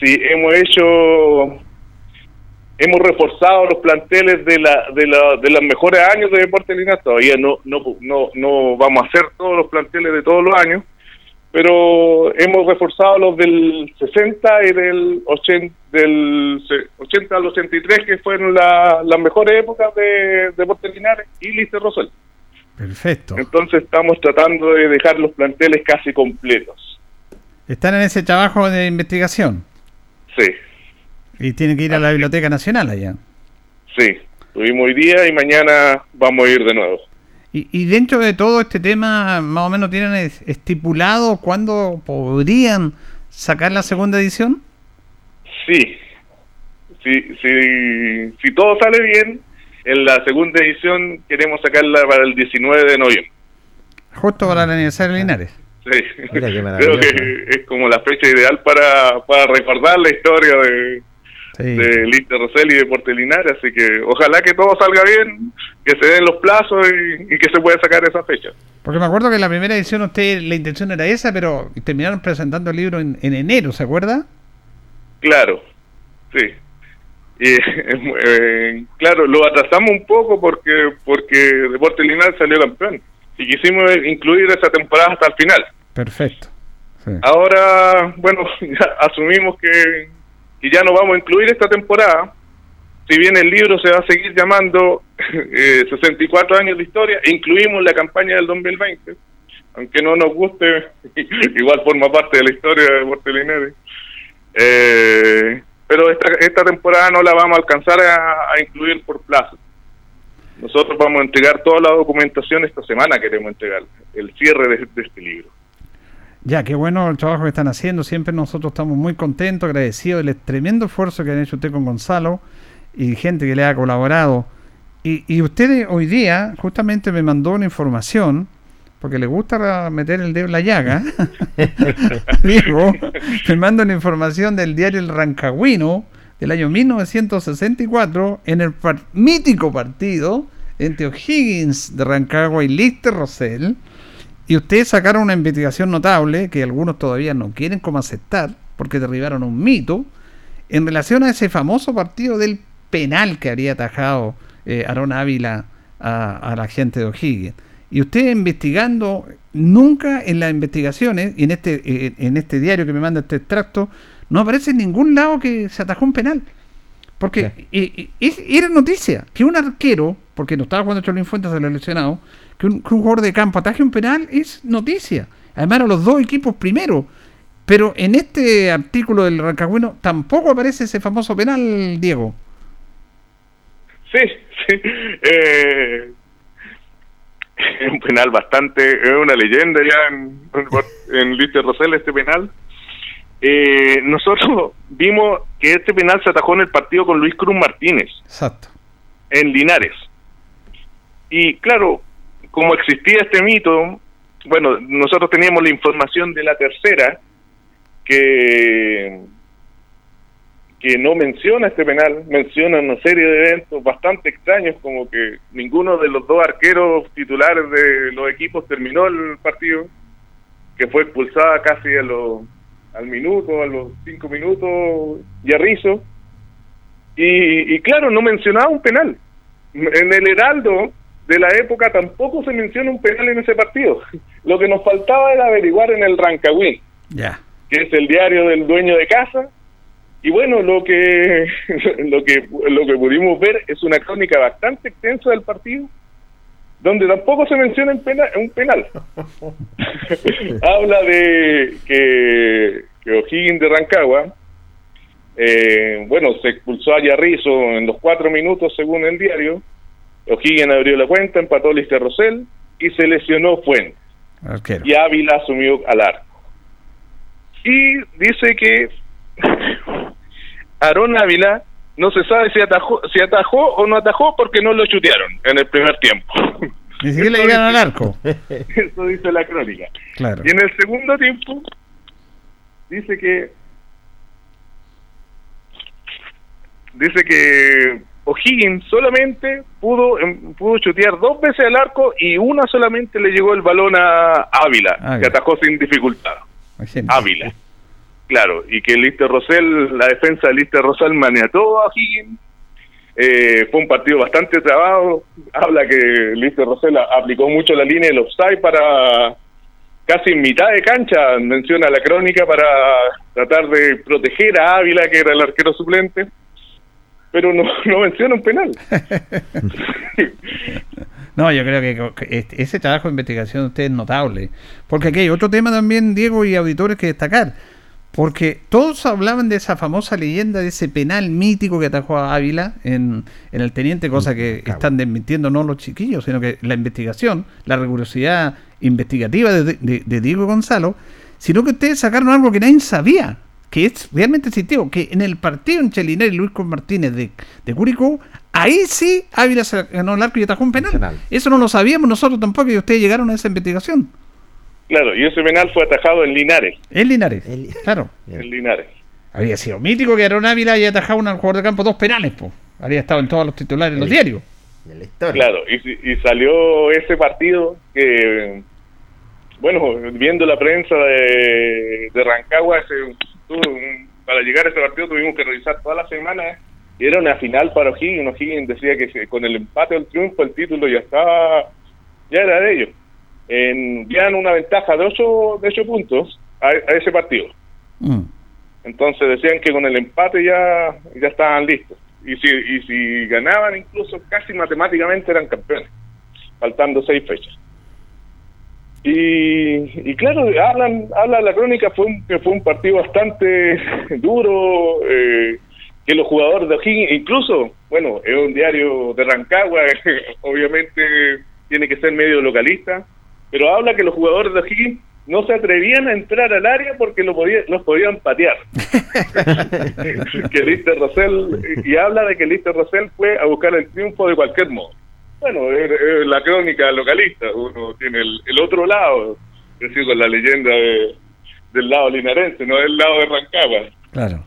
Sí, 0.00 0.18
hemos 0.30 0.54
hecho 0.54 1.60
hemos 2.78 3.00
reforzado 3.00 3.66
los 3.66 3.80
planteles 3.80 4.44
de 4.44 4.58
la, 4.58 4.86
de, 4.94 5.06
la, 5.06 5.36
de 5.40 5.50
los 5.50 5.62
mejores 5.62 6.00
años 6.14 6.30
de 6.30 6.38
Deporte 6.38 6.74
Linares. 6.74 7.02
Todavía 7.02 7.34
no, 7.38 7.58
no, 7.64 7.96
no, 8.00 8.30
no 8.34 8.76
vamos 8.76 9.02
a 9.02 9.06
hacer 9.06 9.22
todos 9.36 9.56
los 9.56 9.68
planteles 9.68 10.12
de 10.12 10.22
todos 10.22 10.44
los 10.44 10.54
años, 10.54 10.82
pero 11.56 12.38
hemos 12.38 12.66
reforzado 12.66 13.18
los 13.18 13.36
del 13.38 13.90
60 13.98 14.48
y 14.62 14.72
del 14.74 15.22
80, 15.24 15.74
del 15.90 16.62
80 16.98 17.34
al 17.34 17.46
83, 17.46 18.00
que 18.04 18.18
fueron 18.18 18.52
las 18.52 19.18
mejores 19.18 19.62
épocas 19.62 19.94
de 19.94 20.52
Deporte 20.54 20.90
Linares 20.90 21.26
y 21.40 21.52
Lister 21.52 21.80
Rosell. 21.80 22.10
Perfecto. 22.76 23.36
Entonces 23.38 23.84
estamos 23.84 24.20
tratando 24.20 24.74
de 24.74 24.88
dejar 24.88 25.18
los 25.18 25.32
planteles 25.32 25.82
casi 25.82 26.12
completos. 26.12 27.00
¿Están 27.66 27.94
en 27.94 28.02
ese 28.02 28.22
trabajo 28.22 28.68
de 28.68 28.88
investigación? 28.88 29.64
Sí. 30.38 30.52
Y 31.38 31.54
tiene 31.54 31.74
que 31.74 31.84
ir 31.84 31.94
a 31.94 31.98
la 31.98 32.10
Biblioteca 32.10 32.50
Nacional 32.50 32.90
allá. 32.90 33.14
Sí, 33.98 34.18
tuvimos 34.52 34.88
hoy 34.88 34.94
día 34.94 35.26
y 35.26 35.32
mañana 35.32 36.02
vamos 36.12 36.46
a 36.46 36.50
ir 36.50 36.62
de 36.62 36.74
nuevo. 36.74 36.98
Y, 37.56 37.68
y 37.72 37.86
dentro 37.86 38.18
de 38.18 38.34
todo 38.34 38.60
este 38.60 38.78
tema, 38.78 39.40
más 39.40 39.66
o 39.66 39.70
menos 39.70 39.88
tienen 39.88 40.12
estipulado 40.14 41.38
cuándo 41.38 42.02
podrían 42.04 42.92
sacar 43.30 43.72
la 43.72 43.82
segunda 43.82 44.20
edición? 44.20 44.60
Sí, 45.64 45.96
sí, 47.02 47.12
sí, 47.40 48.34
si 48.42 48.54
todo 48.54 48.78
sale 48.78 49.02
bien, 49.02 49.40
en 49.86 50.04
la 50.04 50.22
segunda 50.26 50.62
edición 50.62 51.22
queremos 51.26 51.58
sacarla 51.62 52.02
para 52.06 52.24
el 52.24 52.34
19 52.34 52.90
de 52.90 52.98
noviembre. 52.98 53.32
Justo 54.16 54.46
para 54.46 54.64
el 54.64 54.70
aniversario 54.72 55.14
de 55.14 55.20
Linares. 55.20 55.58
Sí, 55.90 55.98
creo 56.30 57.00
que 57.00 57.44
es 57.48 57.64
como 57.66 57.88
la 57.88 58.00
fecha 58.00 58.28
ideal 58.28 58.60
para, 58.62 59.24
para 59.24 59.46
recordar 59.46 59.98
la 59.98 60.10
historia 60.10 60.56
de, 60.56 61.02
de 61.64 62.06
Lister 62.06 62.38
Rosell 62.38 62.72
y 62.72 62.76
de 62.76 62.86
Portelinares, 62.86 63.52
así 63.58 63.72
que 63.72 64.00
ojalá 64.04 64.40
que 64.42 64.54
todo 64.54 64.76
salga 64.78 65.02
bien, 65.04 65.52
que 65.84 65.96
se 66.00 66.14
den 66.14 66.24
los 66.24 66.36
plazos 66.36 66.86
y, 66.88 67.38
que 67.38 67.50
se 67.52 67.60
pueda 67.60 67.78
sacar 67.80 68.02
esa 68.08 68.22
fecha. 68.24 68.50
Porque 68.82 68.98
me 68.98 69.06
acuerdo 69.06 69.28
que 69.28 69.36
en 69.36 69.40
la 69.40 69.48
primera 69.48 69.74
edición 69.74 70.02
usted 70.02 70.40
la 70.42 70.54
intención 70.54 70.90
era 70.92 71.06
esa, 71.06 71.32
pero 71.32 71.70
terminaron 71.84 72.20
presentando 72.20 72.70
el 72.70 72.76
libro 72.76 73.00
en, 73.00 73.18
enero, 73.22 73.72
¿se 73.72 73.82
acuerda? 73.82 74.26
Claro, 75.20 75.62
sí. 76.32 76.54
Y, 77.38 77.54
eh, 78.26 78.84
claro, 78.98 79.26
lo 79.26 79.46
atrasamos 79.46 79.90
un 79.90 80.06
poco 80.06 80.40
porque 80.40 80.92
porque 81.04 81.38
Deporte 81.72 82.02
Linares 82.02 82.36
salió 82.38 82.58
campeón 82.58 83.00
y 83.38 83.46
quisimos 83.48 83.84
incluir 84.04 84.46
esa 84.46 84.70
temporada 84.70 85.12
hasta 85.12 85.26
el 85.26 85.34
final. 85.34 85.64
Perfecto. 85.92 86.48
Ahora, 87.22 88.14
bueno, 88.16 88.40
asumimos 89.00 89.56
que, 89.58 90.08
y 90.60 90.72
ya 90.72 90.82
no 90.82 90.92
vamos 90.92 91.14
a 91.14 91.18
incluir 91.18 91.50
esta 91.50 91.68
temporada, 91.68 92.32
si 93.08 93.18
bien 93.18 93.36
el 93.36 93.48
libro 93.48 93.78
se 93.78 93.90
va 93.90 93.98
a 93.98 94.06
seguir 94.06 94.34
llamando 94.34 95.02
64 95.16 96.56
eh, 96.56 96.60
años 96.60 96.76
de 96.76 96.82
historia, 96.82 97.20
incluimos 97.24 97.82
la 97.82 97.92
campaña 97.92 98.36
del 98.36 98.46
2020, 98.46 99.14
aunque 99.74 100.02
no 100.02 100.16
nos 100.16 100.34
guste, 100.34 100.88
igual 101.14 101.82
forma 101.84 102.10
parte 102.10 102.38
de 102.38 102.44
la 102.44 102.52
historia 102.52 102.84
de 102.84 102.98
Deportes 102.98 103.74
Eh, 104.54 105.62
pero 105.86 106.10
esta, 106.10 106.32
esta 106.40 106.64
temporada 106.64 107.10
no 107.10 107.22
la 107.22 107.32
vamos 107.32 107.58
a 107.58 107.60
alcanzar 107.60 108.00
a, 108.00 108.60
incluir 108.60 109.04
por 109.04 109.20
plazo. 109.22 109.56
Nosotros 110.60 110.98
vamos 110.98 111.20
a 111.20 111.24
entregar 111.24 111.62
toda 111.62 111.80
la 111.80 111.94
documentación 111.94 112.64
esta 112.64 112.82
semana, 112.82 113.18
queremos 113.20 113.48
entregar 113.48 113.82
el 114.14 114.32
cierre 114.34 114.68
de 114.68 115.02
este 115.02 115.20
libro. 115.20 115.50
Ya, 116.46 116.62
qué 116.62 116.76
bueno 116.76 117.10
el 117.10 117.16
trabajo 117.16 117.42
que 117.42 117.48
están 117.48 117.66
haciendo. 117.66 118.04
Siempre 118.04 118.32
nosotros 118.32 118.70
estamos 118.70 118.96
muy 118.96 119.14
contentos, 119.14 119.66
agradecidos 119.66 120.24
del 120.24 120.36
tremendo 120.36 120.86
esfuerzo 120.86 121.24
que 121.24 121.32
han 121.32 121.42
hecho 121.42 121.56
usted 121.56 121.72
con 121.72 121.84
Gonzalo 121.84 122.40
y 122.94 123.16
gente 123.16 123.48
que 123.48 123.56
le 123.56 123.64
ha 123.64 123.74
colaborado. 123.74 124.46
Y, 125.02 125.24
y 125.26 125.42
usted 125.42 125.88
hoy 125.90 126.06
día 126.06 126.54
justamente 126.58 127.10
me 127.10 127.24
mandó 127.24 127.50
una 127.50 127.64
información, 127.64 128.46
porque 129.00 129.18
le 129.18 129.26
gusta 129.26 129.90
meter 129.90 130.20
el 130.20 130.32
dedo 130.32 130.46
en 130.46 130.52
la 130.52 130.60
llaga. 130.60 131.02
Diego, 132.44 132.92
me 133.48 133.56
manda 133.56 133.82
una 133.82 133.94
información 133.94 134.54
del 134.54 134.76
diario 134.76 135.00
El 135.00 135.08
Rancagüino 135.08 136.04
del 136.38 136.52
año 136.52 136.70
1964 136.70 138.42
en 138.44 138.60
el 138.60 138.72
mítico 139.14 139.72
partido 139.72 140.46
entre 140.78 141.08
O'Higgins 141.08 141.96
de 141.96 142.04
Rancagua 142.04 142.62
y 142.62 142.68
Lister 142.68 143.14
Rosell 143.14 143.76
y 144.46 144.56
ustedes 144.56 144.88
sacaron 144.88 145.22
una 145.22 145.32
investigación 145.32 145.90
notable 145.90 146.48
que 146.50 146.62
algunos 146.62 146.98
todavía 146.98 147.34
no 147.34 147.50
quieren 147.50 147.80
como 147.80 147.98
aceptar, 147.98 148.56
porque 148.76 149.00
derribaron 149.00 149.42
un 149.42 149.62
mito, 149.62 150.04
en 150.68 150.86
relación 150.86 151.22
a 151.22 151.30
ese 151.30 151.48
famoso 151.48 151.94
partido 151.94 152.38
del 152.38 152.60
penal 152.90 153.38
que 153.38 153.50
había 153.50 153.72
atajado 153.72 154.34
eh, 154.64 154.84
Aaron 154.86 155.12
Ávila 155.12 155.66
a, 155.98 156.54
la 156.56 156.68
gente 156.68 157.00
de 157.00 157.06
O'Higgins. 157.06 157.54
Y 157.90 158.00
ustedes 158.00 158.32
investigando, 158.32 159.26
nunca 159.52 160.22
en 160.22 160.40
las 160.40 160.50
investigaciones, 160.50 161.34
y 161.36 161.44
en 161.44 161.52
este, 161.52 161.82
eh, 161.84 162.14
en 162.18 162.36
este 162.36 162.60
diario 162.60 162.84
que 162.86 162.92
me 162.92 163.00
manda 163.00 163.20
este 163.20 163.36
extracto, 163.36 163.88
no 164.28 164.40
aparece 164.40 164.72
en 164.72 164.78
ningún 164.78 165.14
lado 165.14 165.38
que 165.38 165.68
se 165.68 165.82
atajó 165.82 166.04
un 166.04 166.12
penal. 166.12 166.42
Porque 167.18 167.66
era 168.20 168.68
noticia 168.68 169.24
que 169.32 169.44
un 169.44 169.56
arquero, 169.56 170.16
porque 170.34 170.56
no 170.56 170.64
estaba 170.64 170.82
jugando 170.82 171.02
Cholín 171.02 171.24
Fuentes 171.24 171.50
de 171.50 171.60
los 171.60 171.72
lesionados, 171.72 172.18
que 172.58 172.66
un, 172.66 172.82
jugador 172.82 173.20
de 173.20 173.32
campo 173.32 173.58
ataje 173.58 173.82
un 173.82 173.90
penal 173.90 174.28
es 174.30 174.64
noticia. 174.64 175.28
Además, 175.54 175.76
eran 175.76 175.88
los 175.88 176.04
dos 176.04 176.20
equipos 176.20 176.54
primero. 176.54 177.06
Pero 177.64 177.92
en 177.96 178.14
este 178.14 178.70
artículo 178.70 179.24
del 179.24 179.38
Rancagüino 179.38 179.96
tampoco 180.00 180.50
aparece 180.50 180.84
ese 180.84 181.00
famoso 181.00 181.36
penal, 181.36 182.00
Diego. 182.00 182.34
Sí, 184.12 184.20
sí. 184.68 184.80
Eh, 184.84 186.12
es 187.80 187.92
un 187.92 188.00
penal 188.00 188.30
bastante. 188.30 189.02
Es 189.02 189.12
una 189.12 189.34
leyenda 189.34 189.80
ya 189.82 190.14
en, 190.14 190.40
en 191.12 191.36
Lister 191.36 191.64
Rosell, 191.64 191.94
este 191.94 192.12
penal. 192.12 192.50
Eh, 193.40 194.00
nosotros 194.02 194.72
vimos 194.88 195.40
que 195.58 195.72
este 195.72 195.92
penal 195.92 196.20
se 196.24 196.30
atajó 196.30 196.54
en 196.54 196.60
el 196.60 196.68
partido 196.68 197.04
con 197.04 197.18
Luis 197.18 197.34
Cruz 197.34 197.54
Martínez. 197.54 198.08
Exacto. 198.24 198.68
En 199.30 199.52
Linares. 199.52 199.92
Y 201.28 201.56
claro, 201.56 202.00
como 202.56 202.72
existía 202.72 203.18
este 203.20 203.42
mito, 203.42 204.00
bueno, 204.46 204.80
nosotros 204.80 205.28
teníamos 205.28 205.62
la 205.62 205.68
información 205.68 206.32
de 206.32 206.42
la 206.42 206.56
tercera 206.56 207.20
que 208.02 209.20
que 210.80 210.96
no 210.96 211.14
menciona 211.14 211.66
este 211.66 211.84
penal, 211.84 212.24
menciona 212.28 212.80
una 212.80 212.96
serie 213.00 213.26
de 213.26 213.48
eventos 213.48 213.82
bastante 213.82 214.30
extraños, 214.30 214.76
como 214.80 215.10
que 215.10 215.36
ninguno 215.52 215.98
de 215.98 216.08
los 216.08 216.26
dos 216.26 216.42
arqueros 216.46 217.10
titulares 217.14 217.68
de 217.70 218.12
los 218.12 218.30
equipos 218.30 218.66
terminó 218.66 219.06
el 219.06 219.36
partido, 219.42 219.86
que 220.78 220.86
fue 220.86 221.02
expulsada 221.02 221.60
casi 221.60 221.94
a 221.94 222.02
los, 222.02 222.42
al 222.94 223.06
minuto, 223.06 223.62
a 223.62 223.66
los 223.66 223.92
cinco 224.06 224.30
minutos, 224.30 225.20
y 225.44 225.54
a 225.54 225.58
Rizo. 225.58 226.02
Y, 227.16 227.74
y 227.74 227.80
claro, 227.80 228.10
no 228.10 228.22
mencionaba 228.22 228.68
un 228.68 228.80
penal. 228.80 229.18
En 229.74 230.12
el 230.12 230.30
Heraldo 230.30 230.92
de 231.26 231.38
la 231.38 231.48
época 231.58 231.90
tampoco 231.90 232.44
se 232.44 232.52
menciona 232.52 232.90
un 232.90 233.00
penal 233.02 233.28
en 233.28 233.40
ese 233.40 233.54
partido. 233.54 234.00
Lo 234.44 234.58
que 234.58 234.68
nos 234.68 234.84
faltaba 234.84 235.32
era 235.32 235.46
averiguar 235.46 235.90
en 235.90 236.04
el 236.04 236.16
Rancagüín, 236.16 236.80
que 237.68 237.82
es 237.82 237.92
el 237.92 238.06
diario 238.06 238.48
del 238.48 238.66
dueño 238.66 238.96
de 238.96 239.06
casa. 239.06 239.48
Y 240.22 240.30
bueno, 240.30 240.62
lo 240.62 240.84
que 240.84 241.46
lo 241.98 242.24
que 242.24 242.48
lo 242.68 242.86
que 242.86 242.94
pudimos 242.94 243.40
ver 243.40 243.62
es 243.66 243.82
una 243.82 243.98
crónica 243.98 244.38
bastante 244.38 244.88
extensa 244.88 245.30
del 245.30 245.42
partido, 245.42 245.88
donde 246.80 247.06
tampoco 247.08 247.46
se 247.46 247.56
menciona 247.56 247.92
un 247.92 248.02
penal. 248.04 248.30
Un 248.36 248.50
penal. 248.50 248.86
Habla 250.62 251.02
de 251.02 251.76
que, 251.86 252.84
que 253.02 253.10
O'Higgins 253.10 253.60
de 253.60 253.68
Rancagua, 253.68 254.34
eh, 255.36 256.04
bueno, 256.06 256.34
se 256.40 256.50
expulsó 256.50 256.94
a 256.94 257.02
Yarrizo 257.02 257.50
en 257.50 257.86
los 257.86 257.98
cuatro 257.98 258.30
minutos 258.30 258.72
según 258.76 259.04
el 259.04 259.18
diario, 259.18 259.60
O'Higgins 260.28 260.72
abrió 260.72 260.96
la 260.96 261.06
cuenta, 261.06 261.38
empató 261.38 261.72
Lister 261.72 262.00
Rosell 262.00 262.46
y 262.78 262.90
se 262.90 263.06
lesionó 263.06 263.58
Fuentes. 263.58 263.96
Y 264.84 264.94
Ávila 264.94 265.36
asumió 265.42 265.80
al 265.88 266.00
arco. 266.00 266.24
Y 267.64 267.96
dice 268.18 268.54
que 268.56 268.88
Aarón 270.80 271.20
Ávila 271.20 271.62
no 271.96 272.10
se 272.10 272.22
sabe 272.24 272.50
si 272.52 272.60
atajó, 272.60 273.00
si 273.12 273.22
atajó 273.22 273.74
o 273.74 273.86
no 273.86 273.96
atajó 273.96 274.34
porque 274.36 274.60
no 274.62 274.72
lo 274.72 274.86
chutearon 274.86 275.32
en 275.44 275.58
el 275.58 275.66
primer 275.66 275.96
tiempo. 275.98 276.32
Ni 277.02 277.12
siquiera 277.12 277.30
le 277.30 277.44
llegaron 277.44 277.66
al 277.66 277.76
arco. 277.76 278.16
Eso 278.24 279.06
dice 279.06 279.32
la 279.32 279.44
crónica. 279.44 279.86
Claro. 280.14 280.42
Y 280.44 280.50
en 280.50 280.62
el 280.62 280.76
segundo 280.76 281.16
tiempo, 281.18 281.62
dice 282.88 283.18
que 283.18 283.50
dice 286.94 287.24
que 287.24 288.02
O'Higgins 288.26 288.84
solamente 288.90 289.62
pudo 289.80 290.18
em, 290.18 290.52
pudo 290.54 290.78
chutear 290.78 291.18
dos 291.20 291.40
veces 291.40 291.64
al 291.64 291.76
arco 291.76 292.12
y 292.18 292.36
una 292.36 292.64
solamente 292.66 293.20
le 293.20 293.30
llegó 293.30 293.54
el 293.54 293.62
balón 293.62 293.94
a 293.96 294.48
Ávila, 294.50 295.18
que 295.20 295.28
atajó 295.28 295.56
sin 295.62 295.78
dificultad. 295.78 296.34
Ávila. 297.08 297.52
Claro, 298.26 298.64
y 298.68 298.82
que 298.82 298.94
Lister 298.94 299.28
Rosell, 299.28 299.96
la 299.96 300.08
defensa 300.08 300.48
de 300.48 300.54
Lister 300.54 300.82
Rosell 300.82 301.14
maniató 301.14 301.80
a 301.80 301.86
O'Higgins. 301.86 302.40
Eh, 303.14 303.68
fue 303.70 303.80
un 303.80 303.88
partido 303.88 304.18
bastante 304.18 304.60
trabado. 304.60 305.22
Habla 305.52 305.86
que 305.86 306.32
Lister 306.34 306.66
Rosell 306.66 306.98
aplicó 306.98 307.48
mucho 307.48 307.74
la 307.74 307.84
línea 307.84 308.08
del 308.08 308.18
offside 308.18 308.60
para 308.60 309.36
casi 310.04 310.32
en 310.32 310.42
mitad 310.42 310.72
de 310.72 310.82
cancha, 310.82 311.38
menciona 311.40 311.88
la 311.88 312.00
crónica, 312.00 312.44
para 312.44 312.66
tratar 313.34 313.68
de 313.68 313.96
proteger 314.04 314.60
a 314.60 314.78
Ávila, 314.78 315.08
que 315.08 315.20
era 315.20 315.32
el 315.32 315.40
arquero 315.40 315.72
suplente 315.72 316.26
pero 317.36 317.52
no, 317.52 317.64
no 317.84 318.00
menciona 318.00 318.34
un 318.34 318.40
penal. 318.40 318.70
no, 321.36 321.52
yo 321.52 321.62
creo 321.64 322.14
que 322.14 322.28
este, 322.30 322.62
ese 322.62 322.80
trabajo 322.80 323.08
de 323.08 323.12
investigación 323.12 323.64
de 323.64 323.66
usted 323.68 323.82
es 323.84 323.90
notable. 323.90 324.48
Porque 324.86 325.08
aquí 325.08 325.20
hay 325.20 325.28
otro 325.28 325.50
tema 325.50 325.70
también, 325.70 326.14
Diego, 326.14 326.46
y 326.46 326.54
auditores 326.54 326.96
que 326.96 327.08
destacar. 327.08 327.52
Porque 328.10 328.62
todos 328.70 329.04
hablaban 329.04 329.50
de 329.50 329.56
esa 329.56 329.76
famosa 329.76 330.16
leyenda, 330.16 330.60
de 330.60 330.68
ese 330.68 330.88
penal 330.88 331.28
mítico 331.28 331.78
que 331.78 331.86
atajó 331.86 332.16
a 332.16 332.34
Ávila 332.34 332.76
en, 332.84 333.24
en 333.52 333.60
el 333.60 333.72
teniente, 333.72 334.08
cosa 334.08 334.34
que 334.34 334.62
están 334.64 334.96
desmintiendo 334.96 335.50
no 335.50 335.62
los 335.62 335.76
chiquillos, 335.76 336.24
sino 336.24 336.40
que 336.40 336.56
la 336.62 336.72
investigación, 336.72 337.44
la 337.66 337.76
rigurosidad 337.76 338.54
investigativa 338.80 339.52
de, 339.52 339.74
de 340.06 340.20
Diego 340.22 340.46
Gonzalo, 340.46 340.94
sino 341.36 341.62
que 341.64 341.72
ustedes 341.72 341.98
sacaron 341.98 342.30
algo 342.30 342.50
que 342.50 342.60
nadie 342.60 342.80
sabía 342.80 343.36
que 343.76 343.84
es 343.84 344.08
realmente 344.10 344.48
existió, 344.48 344.90
que 344.90 345.10
en 345.10 345.20
el 345.20 345.36
partido 345.36 345.80
en 345.80 345.90
Cheliner 345.90 346.32
y 346.32 346.34
Luis 346.34 346.50
con 346.50 346.66
Martínez 346.66 347.12
de, 347.12 347.28
de 347.62 347.74
Curicó, 347.74 348.18
ahí 348.50 348.86
sí 348.86 349.24
Ávila 349.34 349.64
se 349.64 349.82
ganó 349.82 350.14
el 350.14 350.22
arco 350.22 350.38
y 350.38 350.44
atajó 350.44 350.64
un 350.64 350.72
penal. 350.72 351.18
Eso 351.30 351.50
no 351.50 351.58
lo 351.58 351.68
sabíamos 351.68 352.08
nosotros 352.08 352.40
tampoco 352.40 352.70
y 352.70 352.78
ustedes 352.78 353.02
llegaron 353.02 353.28
a 353.28 353.34
esa 353.34 353.48
investigación. 353.48 354.08
Claro, 354.88 355.14
y 355.14 355.26
ese 355.26 355.42
penal 355.42 355.70
fue 355.74 355.84
atajado 355.84 356.24
en 356.24 356.32
Linares. 356.32 356.78
En 356.90 357.06
Linares, 357.06 357.44
claro. 357.84 358.08
En 358.26 358.48
Linares. 358.48 358.86
Había 359.34 359.58
sido 359.58 359.78
mítico 359.78 360.16
que 360.16 360.24
Aaron 360.24 360.46
Ávila 360.46 360.72
haya 360.72 360.88
atajado 360.88 361.18
un 361.18 361.26
jugador 361.26 361.56
de 361.56 361.62
campo 361.62 361.84
dos 361.84 361.96
penales, 361.96 362.32
pues. 362.32 362.50
Había 362.80 363.00
estado 363.00 363.20
en 363.20 363.28
todos 363.28 363.44
los 363.44 363.54
titulares 363.54 363.92
de 363.92 364.00
los 364.00 364.08
diarios. 364.08 364.42
Claro, 365.18 365.58
y, 365.68 366.12
y 366.12 366.16
salió 366.22 366.90
ese 366.92 367.14
partido 367.18 367.76
que, 367.92 368.62
bueno, 369.60 369.96
viendo 370.12 370.46
la 370.46 370.58
prensa 370.58 370.94
de, 370.94 372.08
de 372.14 372.24
Rancagua, 372.24 372.82
para 374.24 374.40
llegar 374.42 374.66
a 374.66 374.70
ese 374.70 374.80
partido 374.80 375.08
tuvimos 375.08 375.34
que 375.34 375.44
revisar 375.44 375.80
toda 375.82 375.96
la 375.96 376.08
semana 376.08 376.58
y 376.98 377.06
era 377.06 377.20
una 377.20 377.36
final 377.36 377.72
para 377.72 377.90
O'Higgins. 377.90 378.34
O'Higgins 378.34 378.68
decía 378.68 378.96
que 378.96 379.26
con 379.28 379.44
el 379.44 379.56
empate 379.56 379.94
o 379.94 379.98
el 379.98 380.06
triunfo 380.06 380.42
el 380.42 380.54
título 380.54 380.88
ya 380.88 381.00
estaba, 381.00 381.70
ya 382.30 382.42
era 382.42 382.60
de 382.60 382.72
ellos. 382.72 382.88
En, 383.48 384.08
ya 384.08 384.28
una 384.28 384.52
ventaja 384.52 384.96
de 384.96 385.04
8 385.04 385.58
de 385.62 385.68
ocho 385.68 385.86
puntos 385.86 386.40
a, 386.60 386.70
ese 386.70 387.12
partido. 387.12 387.46
Mm. 388.00 388.22
Entonces 388.84 389.28
decían 389.28 389.60
que 389.60 389.72
con 389.72 389.84
el 389.84 389.96
empate 389.96 390.42
ya, 390.44 390.96
ya 391.20 391.28
estaban 391.28 391.66
listos. 391.66 391.98
Y 392.24 392.34
si, 392.36 392.48
y 392.48 392.82
si 392.82 393.26
ganaban 393.28 393.76
incluso 393.76 394.20
casi 394.28 394.52
matemáticamente 394.52 395.30
eran 395.30 395.46
campeones, 395.46 395.88
faltando 396.58 397.02
seis 397.02 397.22
fechas. 397.26 397.56
Y, 399.08 400.16
claro, 400.16 400.48
hablan, 400.60 401.06
habla 401.14 401.40
la 401.40 401.54
crónica 401.54 401.90
fue 401.90 402.06
que 402.26 402.40
fue 402.40 402.54
un 402.54 402.64
partido 402.64 402.96
bastante 402.96 403.80
duro, 404.18 405.00
eh, 405.08 405.58
que 406.04 406.14
los 406.16 406.26
jugadores 406.26 406.68
de 406.68 406.74
O'Higgins, 406.74 407.12
incluso, 407.12 407.70
bueno, 407.88 408.20
es 408.24 408.36
un 408.36 408.52
diario 408.52 409.14
de 409.14 409.22
Rancagua, 409.22 409.82
obviamente 410.40 411.02
tiene 411.68 411.86
que 411.86 411.98
ser 411.98 412.12
medio 412.12 412.40
localista, 412.40 413.06
pero 413.52 413.72
habla 413.72 413.94
que 413.94 414.02
los 414.02 414.14
jugadores 414.14 414.52
de 414.52 414.60
O'Higgins 414.60 415.00
no 415.28 415.46
se 415.46 415.54
atrevían 415.54 416.08
a 416.08 416.12
entrar 416.12 416.52
al 416.52 416.66
área 416.66 416.94
porque 416.98 417.22
lo 417.22 417.36
los 417.68 417.82
podían 417.82 418.16
patear. 418.16 418.56
que 420.50 420.64
Lister 420.64 420.98
Rosell, 420.98 421.60
y 421.84 421.96
habla 421.96 422.24
de 422.24 422.36
que 422.36 422.46
Lister 422.46 422.74
Rosell 422.74 423.08
fue 423.16 423.38
a 423.38 423.44
buscar 423.44 423.72
el 423.76 423.88
triunfo 423.90 424.26
de 424.26 424.34
cualquier 424.34 424.70
modo. 424.70 424.90
Bueno, 425.46 425.70
es, 425.70 426.26
la 426.26 426.42
crónica 426.42 426.90
localista, 426.90 427.46
uno 427.54 427.94
tiene 427.94 428.20
el, 428.20 428.60
otro 428.60 428.84
lado, 428.84 429.38
es 429.78 429.88
decir, 429.88 430.04
con 430.04 430.18
la 430.18 430.26
leyenda 430.26 430.72
del 431.72 431.88
lado 431.88 432.10
linarense, 432.10 432.66
no 432.66 432.76
del 432.76 432.96
lado 432.96 433.20
de 433.20 433.26
Rancagua. 433.26 433.82
Claro. 434.10 434.44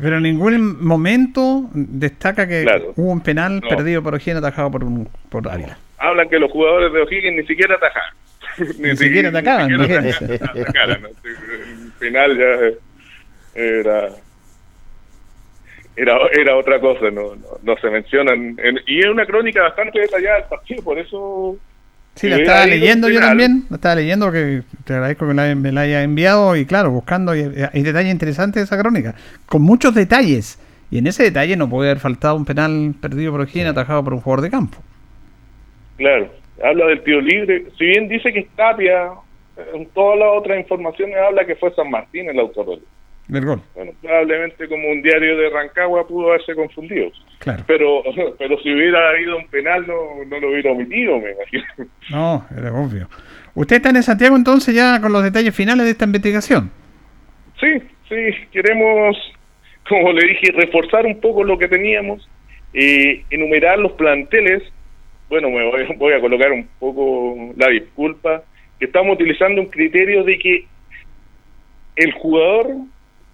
Pero 0.00 0.16
en 0.16 0.24
ningún 0.24 0.84
momento 0.84 1.70
destaca 1.72 2.48
que 2.48 2.66
hubo 2.96 3.12
un 3.12 3.20
penal 3.20 3.60
perdido 3.60 4.02
por 4.02 4.14
O'Higgins 4.14 4.38
atajado 4.38 4.72
por, 4.72 4.82
un, 4.82 5.08
por 5.28 5.48
Ávila. 5.48 5.78
Hablan 5.98 6.28
que 6.28 6.40
los 6.40 6.50
jugadores 6.50 6.92
de 6.92 7.02
O'Higgins 7.02 7.36
ni 7.36 7.46
siquiera 7.46 7.76
atajaban. 7.76 8.14
ni, 8.80 8.96
siquiera 8.96 9.28
atacaban. 9.28 9.70
el 9.74 9.86
penal 12.00 12.36
ya 12.36 12.72
era 13.54 14.08
era, 15.98 16.16
era 16.32 16.56
otra 16.56 16.80
cosa, 16.80 17.10
no, 17.10 17.34
no, 17.62 17.76
se 17.78 17.90
mencionan. 17.90 18.56
y 18.86 19.00
es 19.00 19.06
una 19.06 19.26
crónica 19.26 19.62
bastante 19.62 20.00
detallada 20.00 20.36
del 20.36 20.48
partido, 20.48 20.82
por 20.82 20.98
eso... 20.98 21.56
Sí, 22.14 22.28
la 22.28 22.36
estaba 22.36 22.66
leyendo 22.66 23.08
yo 23.08 23.20
también, 23.20 23.64
la 23.70 23.76
estaba 23.76 23.94
leyendo, 23.94 24.32
que 24.32 24.62
te 24.84 24.94
agradezco 24.94 25.28
que 25.28 25.34
me 25.34 25.72
la 25.72 25.80
haya 25.82 26.02
enviado 26.02 26.56
y 26.56 26.66
claro, 26.66 26.90
buscando, 26.90 27.34
y, 27.34 27.40
hay 27.40 27.82
detalles 27.82 28.12
interesantes 28.12 28.60
de 28.60 28.64
esa 28.64 28.78
crónica, 28.80 29.14
con 29.46 29.62
muchos 29.62 29.94
detalles. 29.94 30.58
Y 30.90 30.98
en 30.98 31.06
ese 31.06 31.24
detalle 31.24 31.56
no 31.56 31.68
puede 31.68 31.90
haber 31.90 32.00
faltado 32.00 32.34
un 32.34 32.44
penal 32.44 32.94
perdido 33.00 33.30
por 33.30 33.42
O'Higgins 33.42 33.68
atajado 33.68 34.02
por 34.02 34.14
un 34.14 34.20
jugador 34.20 34.42
de 34.42 34.50
campo. 34.50 34.78
Claro, 35.98 36.32
habla 36.64 36.86
del 36.86 37.02
tío 37.02 37.20
libre. 37.20 37.66
Si 37.76 37.84
bien 37.84 38.08
dice 38.08 38.32
que 38.32 38.40
es 38.40 38.48
Tapia, 38.56 39.10
en 39.74 39.86
todas 39.90 40.18
las 40.18 40.28
otras 40.32 40.58
informaciones 40.58 41.16
habla 41.18 41.44
que 41.44 41.56
fue 41.56 41.74
San 41.74 41.90
Martín 41.90 42.30
el 42.30 42.40
autor 42.40 42.80
del 43.28 43.44
gol. 43.44 43.60
Bueno, 43.74 43.92
probablemente 44.00 44.68
como 44.68 44.88
un 44.88 45.02
diario 45.02 45.36
de 45.36 45.50
Rancagua 45.50 46.06
pudo 46.06 46.30
haberse 46.30 46.54
confundido. 46.54 47.10
Claro. 47.38 47.62
Pero, 47.66 48.02
pero 48.38 48.58
si 48.60 48.72
hubiera 48.72 49.10
habido 49.10 49.36
un 49.36 49.46
penal 49.48 49.86
no, 49.86 50.24
no 50.26 50.40
lo 50.40 50.50
hubiera 50.50 50.72
omitido, 50.72 51.18
me 51.20 51.32
imagino. 51.32 51.64
No, 52.10 52.46
era 52.56 52.72
obvio. 52.72 53.08
¿Usted 53.54 53.76
está 53.76 53.90
en 53.90 54.02
Santiago 54.02 54.36
entonces 54.36 54.74
ya 54.74 55.00
con 55.00 55.12
los 55.12 55.22
detalles 55.22 55.54
finales 55.54 55.84
de 55.84 55.92
esta 55.92 56.04
investigación? 56.04 56.70
Sí, 57.60 57.82
sí, 58.08 58.16
queremos, 58.52 59.16
como 59.88 60.12
le 60.12 60.28
dije, 60.28 60.52
reforzar 60.52 61.04
un 61.06 61.20
poco 61.20 61.44
lo 61.44 61.58
que 61.58 61.68
teníamos, 61.68 62.28
y 62.72 63.24
enumerar 63.30 63.78
los 63.78 63.92
planteles. 63.92 64.62
Bueno, 65.28 65.50
me 65.50 65.64
voy, 65.64 65.86
voy 65.96 66.12
a 66.12 66.20
colocar 66.20 66.52
un 66.52 66.68
poco 66.78 67.52
la 67.56 67.68
disculpa, 67.68 68.42
que 68.78 68.86
estamos 68.86 69.14
utilizando 69.14 69.60
un 69.60 69.68
criterio 69.68 70.24
de 70.24 70.38
que 70.38 70.66
el 71.96 72.12
jugador 72.12 72.76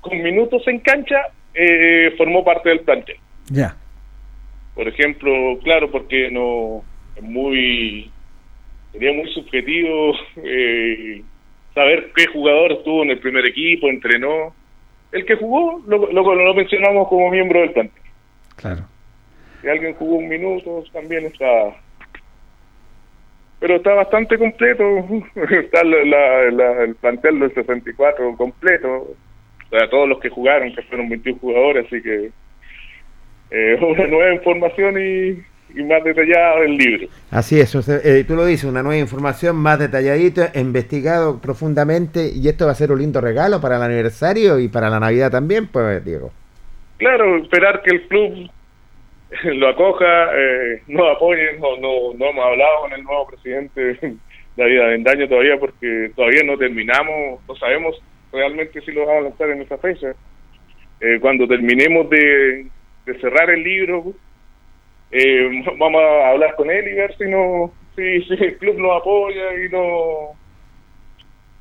con 0.04 0.22
minutos 0.22 0.62
en 0.66 0.78
cancha 0.80 1.16
eh, 1.54 2.14
formó 2.16 2.44
parte 2.44 2.68
del 2.68 2.80
plantel. 2.80 3.16
Ya. 3.50 3.76
Por 4.74 4.86
ejemplo, 4.86 5.58
claro, 5.62 5.90
porque 5.90 6.30
no 6.30 6.84
es 7.16 7.22
muy 7.22 8.10
sería 8.92 9.12
muy 9.12 9.32
subjetivo 9.32 10.14
eh, 10.36 11.22
saber 11.74 12.12
qué 12.14 12.26
jugador 12.26 12.72
estuvo 12.72 13.02
en 13.02 13.10
el 13.10 13.18
primer 13.18 13.46
equipo, 13.46 13.88
entrenó. 13.88 14.54
El 15.10 15.24
que 15.24 15.36
jugó 15.36 15.80
lo, 15.86 16.10
lo, 16.12 16.54
mencionamos 16.54 17.08
como 17.08 17.30
miembro 17.30 17.60
del 17.60 17.72
plantel. 17.72 18.02
Claro. 18.56 18.84
Si 19.62 19.68
alguien 19.68 19.94
jugó 19.94 20.16
un 20.16 20.28
minuto, 20.28 20.84
también 20.92 21.26
está. 21.26 21.76
Pero 23.60 23.76
está 23.76 23.94
bastante 23.94 24.36
completo. 24.36 24.84
está 25.50 25.80
el 25.82 26.96
plantel 26.96 27.38
del 27.38 27.54
64 27.54 28.36
completo 28.36 29.16
a 29.82 29.88
todos 29.90 30.08
los 30.08 30.20
que 30.20 30.28
jugaron, 30.28 30.74
que 30.74 30.82
fueron 30.82 31.08
21 31.08 31.38
jugadores, 31.38 31.86
así 31.86 32.02
que 32.02 32.30
eh, 33.50 33.78
una 33.80 34.06
nueva 34.06 34.34
información 34.34 34.96
y, 35.00 35.54
más 35.82 36.04
detallada 36.04 36.60
del 36.60 36.76
libro. 36.76 37.08
Así 37.32 37.58
es, 37.58 37.74
eh, 37.88 38.24
tú 38.26 38.36
lo 38.36 38.46
dices, 38.46 38.64
una 38.64 38.82
nueva 38.82 38.98
información 38.98 39.56
más 39.56 39.80
detalladita, 39.80 40.52
investigado 40.54 41.40
profundamente, 41.40 42.30
y 42.32 42.46
esto 42.48 42.66
va 42.66 42.72
a 42.72 42.76
ser 42.76 42.92
un 42.92 43.00
lindo 43.00 43.20
regalo 43.20 43.60
para 43.60 43.76
el 43.76 43.82
aniversario 43.82 44.60
y 44.60 44.68
para 44.68 44.88
la 44.88 45.00
Navidad 45.00 45.32
también, 45.32 45.66
pues 45.66 46.04
Diego. 46.04 46.30
Claro, 46.98 47.38
esperar 47.38 47.82
que 47.82 47.90
el 47.90 48.02
club 48.06 48.50
lo 49.44 49.68
acoja, 49.68 50.30
eh, 50.36 50.82
nos 50.86 51.16
apoye, 51.16 51.58
no, 51.58 51.76
no, 51.78 52.14
no 52.16 52.26
hemos 52.30 52.44
hablado 52.44 52.80
con 52.82 52.92
el 52.92 53.02
nuevo 53.02 53.26
presidente 53.26 53.98
David 54.56 54.80
Avendaño 54.80 55.28
todavía 55.28 55.58
porque 55.58 56.10
todavía 56.14 56.42
no 56.44 56.56
terminamos, 56.56 57.40
no 57.46 57.56
sabemos 57.56 58.00
realmente 58.34 58.80
si 58.80 58.92
lo 58.92 59.06
vamos 59.06 59.20
a 59.20 59.28
lanzar 59.28 59.50
en 59.50 59.62
esa 59.62 59.78
fecha. 59.78 60.14
Eh, 61.00 61.18
cuando 61.20 61.46
terminemos 61.46 62.08
de, 62.10 62.66
cerrar 63.20 63.50
el 63.50 63.62
libro, 63.62 64.12
eh, 65.10 65.62
vamos 65.78 66.02
a 66.02 66.30
hablar 66.30 66.54
con 66.56 66.70
él 66.70 66.88
y 66.88 66.94
ver 66.94 67.16
si 67.16 67.24
no 67.24 67.72
si, 67.94 68.02
el 68.44 68.58
club 68.58 68.78
nos 68.78 69.00
apoya 69.00 69.64
y 69.64 69.68
no 69.68 70.32